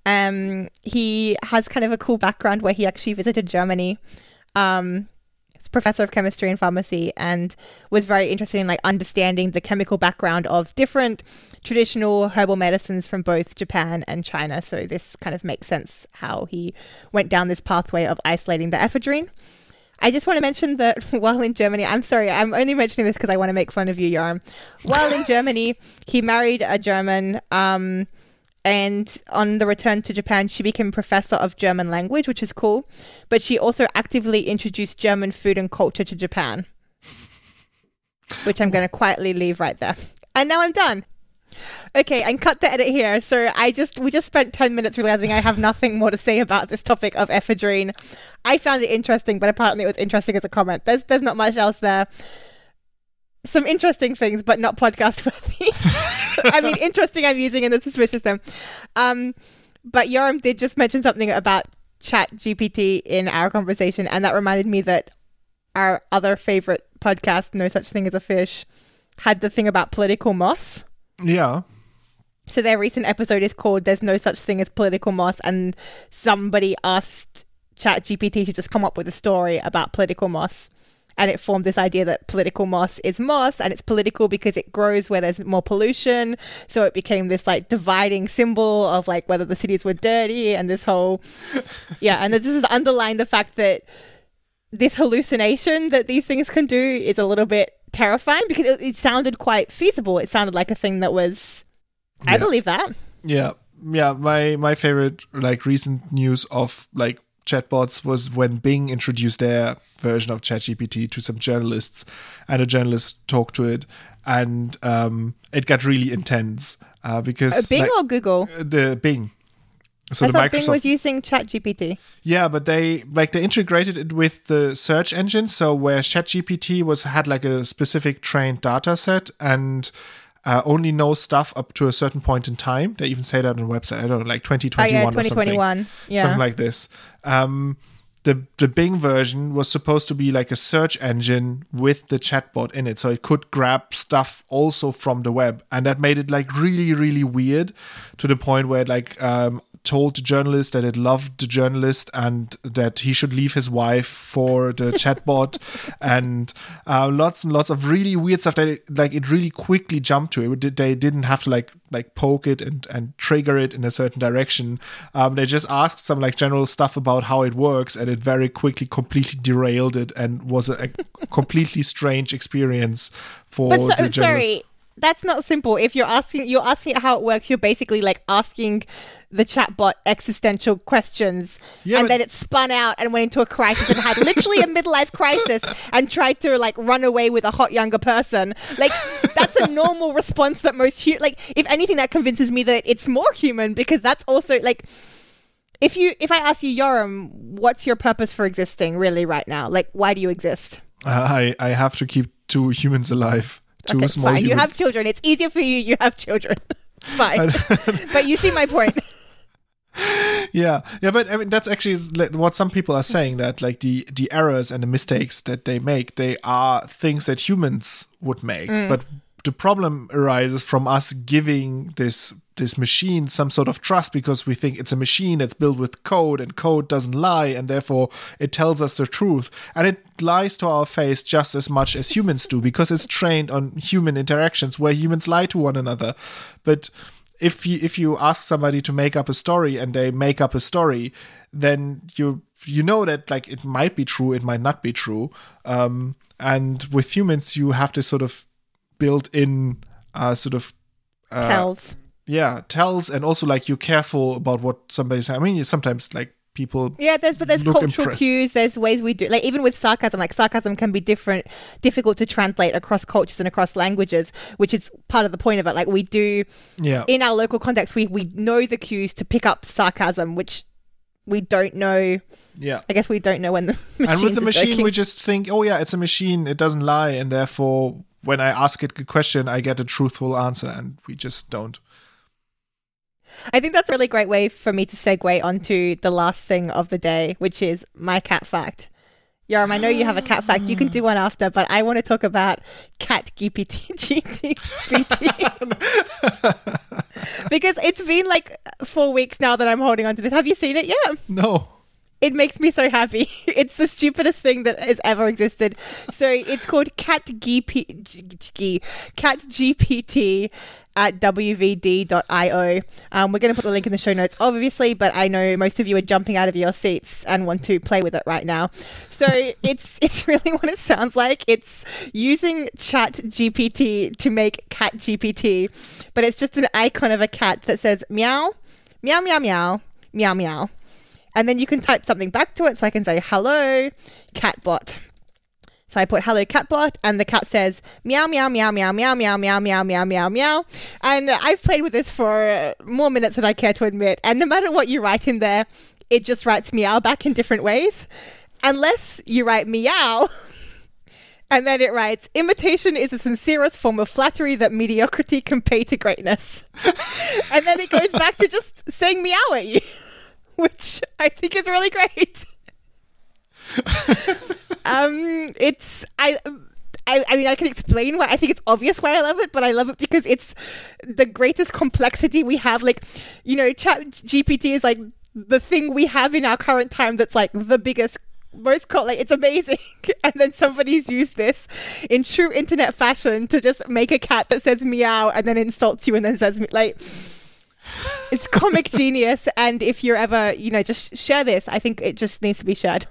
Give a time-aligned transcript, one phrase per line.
[0.06, 3.98] Um, he has kind of a cool background where he actually visited Germany.
[4.54, 5.08] Um,
[5.74, 7.54] professor of chemistry and pharmacy and
[7.90, 11.22] was very interested in like understanding the chemical background of different
[11.64, 14.62] traditional herbal medicines from both Japan and China.
[14.62, 16.72] So this kind of makes sense how he
[17.12, 19.28] went down this pathway of isolating the ephedrine.
[19.98, 23.16] I just want to mention that while in Germany, I'm sorry, I'm only mentioning this
[23.16, 24.40] because I want to make fun of you, Yoram.
[24.84, 27.40] While in Germany, he married a German.
[27.50, 28.06] Um,
[28.64, 32.88] and on the return to Japan, she became professor of German language, which is cool.
[33.28, 36.64] But she also actively introduced German food and culture to Japan,
[38.44, 39.94] which I'm going to quietly leave right there.
[40.34, 41.04] And now I'm done.
[41.94, 43.20] Okay, and cut the edit here.
[43.20, 46.40] So I just we just spent ten minutes realizing I have nothing more to say
[46.40, 47.94] about this topic of ephedrine.
[48.44, 50.84] I found it interesting, but apparently it was interesting as a comment.
[50.84, 52.08] There's there's not much else there
[53.44, 55.72] some interesting things, but not podcast worthy.
[56.52, 57.24] I mean, interesting.
[57.24, 58.40] I'm using in the suspicious them.
[58.96, 59.34] Um,
[59.84, 61.66] but Yoram did just mention something about
[62.00, 65.10] Chat GPT in our conversation, and that reminded me that
[65.74, 68.64] our other favorite podcast, No Such Thing as a Fish,
[69.18, 70.84] had the thing about political moss.
[71.22, 71.62] Yeah.
[72.46, 75.76] So their recent episode is called "There's No Such Thing as Political Moss," and
[76.10, 77.44] somebody asked
[77.76, 80.68] Chat GPT to just come up with a story about political moss
[81.16, 84.72] and it formed this idea that political moss is moss and it's political because it
[84.72, 86.36] grows where there's more pollution.
[86.68, 90.68] So it became this like dividing symbol of like whether the cities were dirty and
[90.68, 91.22] this whole
[92.00, 93.82] yeah and it just underlined the fact that
[94.72, 98.96] this hallucination that these things can do is a little bit terrifying because it, it
[98.96, 100.18] sounded quite feasible.
[100.18, 101.64] It sounded like a thing that was
[102.26, 102.92] i believe that.
[103.22, 103.52] Yeah.
[103.86, 109.76] Yeah, my my favorite like recent news of like chatbots was when Bing introduced their
[109.98, 112.04] version of ChatGPT to some journalists,
[112.48, 113.86] and a journalist talked to it,
[114.26, 118.98] and um, it got really intense uh, uh, because bing like, or google uh, the
[119.00, 119.30] Bing.
[120.12, 121.98] So i the thought bing Microsoft, was using ChatGPT.
[122.22, 125.48] yeah, but they like they integrated it with the search engine.
[125.48, 129.90] So where ChatGPT was had like a specific trained data set and
[130.44, 132.94] uh, only knows stuff up to a certain point in time.
[132.98, 133.98] They even say that on the website.
[133.98, 136.88] I don't know, like oh 2021 yeah or something 2021 yeah something like this.
[137.24, 137.76] Um,
[138.24, 142.72] the the Bing version was supposed to be like a search engine with the chatbot
[142.72, 146.30] in it, so it could grab stuff also from the web, and that made it
[146.30, 147.72] like really really weird
[148.18, 152.10] to the point where it like um, told the journalist that it loved the journalist
[152.14, 155.58] and that he should leave his wife for the chatbot,
[156.00, 156.52] and
[156.86, 160.32] uh, lots and lots of really weird stuff that it, like it really quickly jumped
[160.34, 160.52] to.
[160.52, 163.90] It they didn't have to like like poke it and and trigger it in a
[163.90, 164.80] certain direction.
[165.14, 168.48] Um, they just asked some like general stuff about how it works, and it very
[168.48, 170.88] quickly completely derailed it and was a,
[171.20, 173.10] a completely strange experience
[173.46, 174.48] for But so, the journalist.
[174.48, 174.62] sorry,
[174.96, 175.76] that's not simple.
[175.76, 177.50] If you're asking, you're asking how it works.
[177.50, 178.84] You're basically like asking
[179.34, 183.46] the chatbot existential questions, Yeah, and but- then it spun out and went into a
[183.46, 185.60] crisis and had literally a midlife crisis
[185.92, 188.54] and tried to like run away with a hot younger person.
[188.78, 188.92] Like
[189.34, 191.38] that's a normal response that most hu- like.
[191.56, 194.84] If anything, that convinces me that it's more human because that's also like.
[195.80, 199.68] If you, if I ask you, Yoram, what's your purpose for existing really right now?
[199.68, 200.80] Like, why do you exist?
[201.04, 204.36] Uh, I I have to keep two humans alive, two okay, small fine.
[204.36, 204.50] humans.
[204.50, 205.06] You have children.
[205.06, 205.76] It's easier for you.
[205.76, 206.54] You have children.
[207.02, 207.50] fine.
[208.12, 208.96] but you see my point.
[210.52, 210.82] yeah.
[211.02, 211.96] Yeah but i mean that's actually
[212.32, 215.78] what some people are saying that like the the errors and the mistakes that they
[215.78, 218.70] make they are things that humans would make.
[218.70, 218.88] Mm.
[218.88, 219.04] But
[219.44, 224.54] the problem arises from us giving this this machine some sort of trust because we
[224.54, 228.52] think it's a machine that's built with code and code doesn't lie and therefore it
[228.52, 229.50] tells us the truth.
[229.74, 233.50] And it lies to our face just as much as humans do because it's trained
[233.50, 236.14] on human interactions where humans lie to one another.
[236.62, 236.90] But
[237.40, 240.54] if you if you ask somebody to make up a story and they make up
[240.54, 241.12] a story
[241.52, 245.30] then you you know that like it might be true it might not be true
[245.64, 248.46] um, and with humans you have this sort of
[248.98, 249.78] built in
[250.14, 250.72] uh, sort of
[251.30, 251.96] uh, Tells.
[252.26, 256.33] yeah tells and also like you're careful about what somebody's i mean you sometimes like
[256.54, 258.18] people Yeah, there's but there's cultural impressed.
[258.18, 258.52] cues.
[258.52, 260.18] There's ways we do like even with sarcasm.
[260.20, 261.46] Like sarcasm can be different,
[261.82, 265.66] difficult to translate across cultures and across languages, which is part of the point of
[265.66, 265.74] it.
[265.74, 266.44] Like we do
[266.80, 270.64] yeah in our local context, we we know the cues to pick up sarcasm, which
[271.26, 272.20] we don't know.
[272.58, 272.82] Yeah.
[272.88, 275.62] I guess we don't know when the and with the machine, we just think, oh
[275.62, 276.46] yeah, it's a machine.
[276.46, 280.36] It doesn't lie, and therefore, when I ask it a question, I get a truthful
[280.36, 281.78] answer, and we just don't.
[283.52, 286.70] I think that's a really great way for me to segue onto the last thing
[286.70, 288.90] of the day, which is my cat fact.
[289.48, 290.64] Yoram, I know you have a cat fact.
[290.64, 292.60] You can do one after, but I want to talk about
[292.98, 293.92] cat GPT.
[293.94, 295.34] GPT.
[297.50, 300.32] because it's been like four weeks now that I'm holding on to this.
[300.32, 301.18] Have you seen it yet?
[301.28, 301.68] No.
[302.22, 303.28] It makes me so happy.
[303.46, 305.76] It's the stupidest thing that has ever existed.
[306.10, 308.80] So it's called Cat GPT,
[309.16, 310.50] Cat GPT
[310.96, 312.82] at wvd.io.
[313.12, 315.56] Um, we're going to put the link in the show notes, obviously, but I know
[315.56, 318.22] most of you are jumping out of your seats and want to play with it
[318.26, 318.70] right now.
[319.10, 319.26] So
[319.62, 321.44] it's it's really what it sounds like.
[321.46, 327.28] It's using Chat GPT to make Cat GPT, but it's just an icon of a
[327.28, 328.52] cat that says meow,
[329.02, 329.80] meow, meow, meow,
[330.12, 330.70] meow, meow.
[331.34, 332.78] And then you can type something back to it.
[332.78, 333.90] So I can say, hello,
[334.34, 334.96] catbot.
[335.94, 339.36] So I put hello catbot and the cat says meow meow meow meow meow meow
[339.36, 340.64] meow meow meow meow meow.
[341.02, 344.20] And I've played with this for more minutes than I care to admit.
[344.24, 345.66] And no matter what you write in there,
[346.10, 348.08] it just writes meow back in different ways.
[348.64, 350.28] Unless you write meow.
[351.48, 355.84] And then it writes, imitation is the sincerest form of flattery that mediocrity can pay
[355.84, 356.64] to greatness.
[357.52, 359.80] and then it goes back to just saying meow at you,
[360.56, 362.44] which I think is really great
[364.84, 366.38] um, it's I.
[367.06, 369.52] I, I mean, I can explain why I think it's obvious why I love it,
[369.52, 370.54] but I love it because it's
[371.02, 372.82] the greatest complexity we have.
[372.82, 373.04] Like,
[373.42, 374.98] you know, Chat GPT is like
[375.34, 378.16] the thing we have in our current time that's like the biggest
[378.56, 379.78] most co- like it's amazing
[380.24, 381.66] and then somebody's used this
[382.08, 386.06] in true internet fashion to just make a cat that says meow and then insults
[386.06, 386.94] you and then says me- like
[388.30, 392.14] it's comic genius and if you're ever you know just share this i think it
[392.14, 393.06] just needs to be shared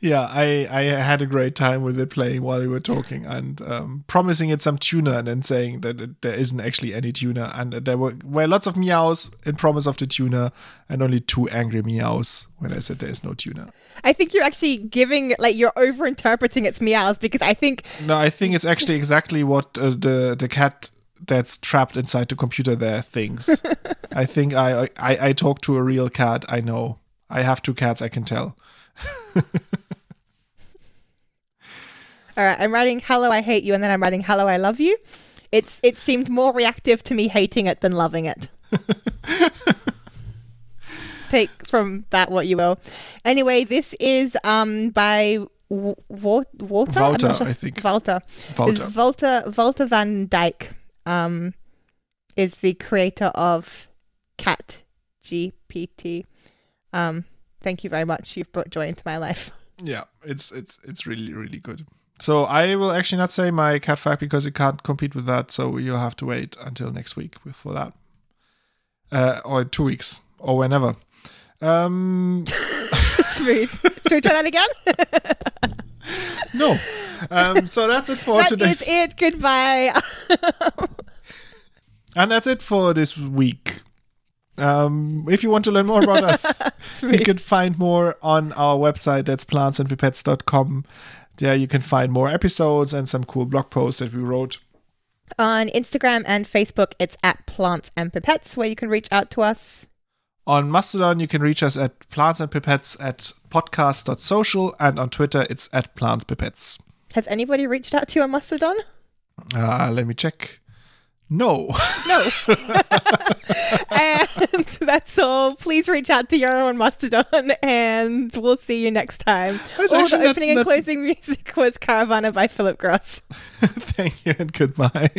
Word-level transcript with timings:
yeah, 0.00 0.28
I, 0.30 0.66
I 0.70 0.82
had 0.82 1.22
a 1.22 1.26
great 1.26 1.54
time 1.54 1.82
with 1.82 1.98
it 1.98 2.10
playing 2.10 2.42
while 2.42 2.60
we 2.60 2.66
were 2.66 2.80
talking 2.80 3.24
and 3.24 3.60
um, 3.62 4.04
promising 4.06 4.50
it 4.50 4.60
some 4.60 4.78
tuna 4.78 5.18
and 5.18 5.28
then 5.28 5.42
saying 5.42 5.80
that 5.80 6.00
it, 6.00 6.22
there 6.22 6.34
isn't 6.34 6.60
actually 6.60 6.94
any 6.94 7.12
tuna. 7.12 7.50
And 7.54 7.72
there 7.72 7.96
were, 7.96 8.16
were 8.24 8.46
lots 8.46 8.66
of 8.66 8.76
meows 8.76 9.30
in 9.46 9.56
promise 9.56 9.86
of 9.86 9.96
the 9.96 10.06
tuna 10.06 10.52
and 10.88 11.02
only 11.02 11.20
two 11.20 11.48
angry 11.48 11.82
meows 11.82 12.46
when 12.58 12.72
I 12.72 12.78
said 12.78 12.98
there 12.98 13.10
is 13.10 13.24
no 13.24 13.34
tuna. 13.34 13.72
I 14.02 14.12
think 14.12 14.34
you're 14.34 14.44
actually 14.44 14.78
giving, 14.78 15.34
like, 15.38 15.56
you're 15.56 15.72
over 15.76 16.06
interpreting 16.06 16.66
its 16.66 16.80
meows 16.80 17.18
because 17.18 17.42
I 17.42 17.54
think. 17.54 17.84
No, 18.04 18.16
I 18.16 18.30
think 18.30 18.54
it's 18.54 18.64
actually 18.64 18.96
exactly 18.96 19.44
what 19.44 19.78
uh, 19.78 19.90
the, 19.90 20.36
the 20.38 20.48
cat 20.48 20.90
that's 21.26 21.56
trapped 21.58 21.96
inside 21.96 22.28
the 22.28 22.36
computer 22.36 22.74
there 22.74 23.00
thinks. 23.00 23.62
I 24.12 24.24
think 24.26 24.54
I, 24.54 24.88
I, 24.98 25.28
I 25.28 25.32
talk 25.32 25.60
to 25.62 25.76
a 25.76 25.82
real 25.82 26.10
cat. 26.10 26.44
I 26.48 26.60
know. 26.60 26.98
I 27.30 27.42
have 27.42 27.62
two 27.62 27.74
cats, 27.74 28.02
I 28.02 28.08
can 28.08 28.24
tell. 28.24 28.56
All 32.36 32.44
right, 32.44 32.58
I'm 32.58 32.72
writing 32.72 33.00
"Hello, 33.04 33.30
I 33.30 33.42
hate 33.42 33.62
you," 33.64 33.74
and 33.74 33.82
then 33.82 33.90
I'm 33.90 34.02
writing 34.02 34.22
"Hello, 34.22 34.46
I 34.48 34.56
love 34.56 34.80
you." 34.80 34.96
It's 35.52 35.78
it 35.82 35.96
seemed 35.96 36.28
more 36.28 36.52
reactive 36.52 37.02
to 37.04 37.14
me 37.14 37.28
hating 37.28 37.66
it 37.66 37.80
than 37.80 37.92
loving 37.92 38.26
it. 38.26 38.48
Take 41.30 41.66
from 41.66 42.04
that 42.10 42.30
what 42.30 42.46
you 42.46 42.56
will. 42.56 42.78
Anyway, 43.24 43.64
this 43.64 43.94
is 44.00 44.36
um 44.44 44.90
by 44.90 45.38
w- 45.70 45.94
Walter. 46.08 47.00
Walter, 47.00 47.34
sure. 47.34 47.46
I 47.46 47.52
think. 47.52 47.82
Walter. 47.84 48.20
Walter. 48.58 48.88
Walter. 48.94 49.52
Walter 49.56 49.86
van 49.86 50.26
Dyke. 50.26 50.72
Um, 51.06 51.54
is 52.36 52.56
the 52.56 52.74
creator 52.74 53.26
of 53.34 53.88
Cat 54.38 54.82
GPT. 55.22 56.24
Um, 56.92 57.24
thank 57.64 57.82
you 57.82 57.90
very 57.90 58.04
much. 58.04 58.36
You've 58.36 58.52
brought 58.52 58.70
joy 58.70 58.86
into 58.86 59.02
my 59.04 59.16
life. 59.16 59.50
Yeah, 59.82 60.04
it's 60.22 60.52
it's 60.52 60.78
it's 60.84 61.04
really 61.04 61.32
really 61.32 61.58
good. 61.58 61.84
So 62.20 62.44
I 62.44 62.76
will 62.76 62.92
actually 62.92 63.18
not 63.18 63.32
say 63.32 63.50
my 63.50 63.80
cat 63.80 63.98
fact 63.98 64.20
because 64.20 64.46
it 64.46 64.54
can't 64.54 64.80
compete 64.84 65.16
with 65.16 65.26
that. 65.26 65.50
So 65.50 65.78
you'll 65.78 65.98
have 65.98 66.14
to 66.18 66.26
wait 66.26 66.56
until 66.64 66.92
next 66.92 67.16
week 67.16 67.34
for 67.52 67.72
that, 67.72 67.92
uh, 69.10 69.40
or 69.44 69.64
two 69.64 69.82
weeks 69.82 70.20
or 70.38 70.56
whenever. 70.56 70.94
Um, 71.60 72.44
Smooth. 72.48 73.68
Should 74.06 74.12
we 74.12 74.20
try 74.20 74.42
that 74.42 74.46
again? 74.46 75.74
no. 76.54 76.78
Um, 77.32 77.66
so 77.66 77.88
that's 77.88 78.08
it 78.08 78.18
for 78.18 78.38
that 78.38 78.48
today. 78.50 78.66
That 78.66 78.70
is 78.70 78.88
it. 78.88 79.16
Goodbye. 79.16 79.92
and 82.14 82.30
that's 82.30 82.46
it 82.46 82.62
for 82.62 82.94
this 82.94 83.18
week. 83.18 83.82
Um, 84.56 85.26
if 85.28 85.42
you 85.42 85.50
want 85.50 85.64
to 85.64 85.72
learn 85.72 85.86
more 85.86 86.02
about 86.02 86.24
us, 86.24 86.62
you 87.02 87.18
can 87.20 87.38
find 87.38 87.78
more 87.78 88.16
on 88.22 88.52
our 88.52 88.76
website. 88.76 89.26
That's 89.26 89.44
plantsandpipettes.com. 89.44 90.84
There 91.36 91.54
you 91.54 91.66
can 91.66 91.80
find 91.80 92.12
more 92.12 92.28
episodes 92.28 92.94
and 92.94 93.08
some 93.08 93.24
cool 93.24 93.46
blog 93.46 93.70
posts 93.70 93.98
that 93.98 94.14
we 94.14 94.22
wrote. 94.22 94.58
On 95.38 95.68
Instagram 95.68 96.22
and 96.26 96.46
Facebook, 96.46 96.92
it's 96.98 97.16
at 97.22 97.46
Plants 97.46 97.90
and 97.96 98.12
Pipettes, 98.12 98.56
where 98.56 98.68
you 98.68 98.76
can 98.76 98.88
reach 98.88 99.08
out 99.10 99.30
to 99.32 99.42
us. 99.42 99.86
On 100.46 100.70
Mastodon, 100.70 101.20
you 101.20 101.26
can 101.26 101.42
reach 101.42 101.62
us 101.62 101.76
at 101.76 102.06
plants 102.10 102.38
and 102.38 102.50
pipettes 102.50 103.02
at 103.02 103.32
podcast.social, 103.48 104.74
and 104.78 104.98
on 104.98 105.08
Twitter, 105.08 105.46
it's 105.48 105.70
at 105.72 105.96
plantspipettes. 105.96 106.80
Has 107.14 107.26
anybody 107.28 107.66
reached 107.66 107.94
out 107.94 108.08
to 108.08 108.18
you 108.18 108.22
on 108.24 108.30
Mastodon? 108.30 108.76
Uh, 109.54 109.90
let 109.92 110.06
me 110.06 110.14
check. 110.14 110.60
No. 111.30 111.74
No. 112.06 112.26
and 113.90 114.28
that's 114.80 115.18
all. 115.18 115.54
Please 115.56 115.88
reach 115.88 116.10
out 116.10 116.28
to 116.28 116.36
your 116.36 116.52
own 116.52 116.76
Mastodon 116.76 117.52
and 117.62 118.30
we'll 118.36 118.56
see 118.56 118.84
you 118.84 118.90
next 118.90 119.18
time. 119.18 119.58
Oh, 119.78 119.86
the 119.86 120.28
opening 120.28 120.50
not, 120.50 120.58
and 120.58 120.64
closing 120.66 121.02
music 121.04 121.52
was 121.56 121.78
Caravana 121.78 122.32
by 122.32 122.46
Philip 122.46 122.78
Gross. 122.78 123.22
Thank 123.30 124.26
you 124.26 124.34
and 124.38 124.52
goodbye. 124.52 125.10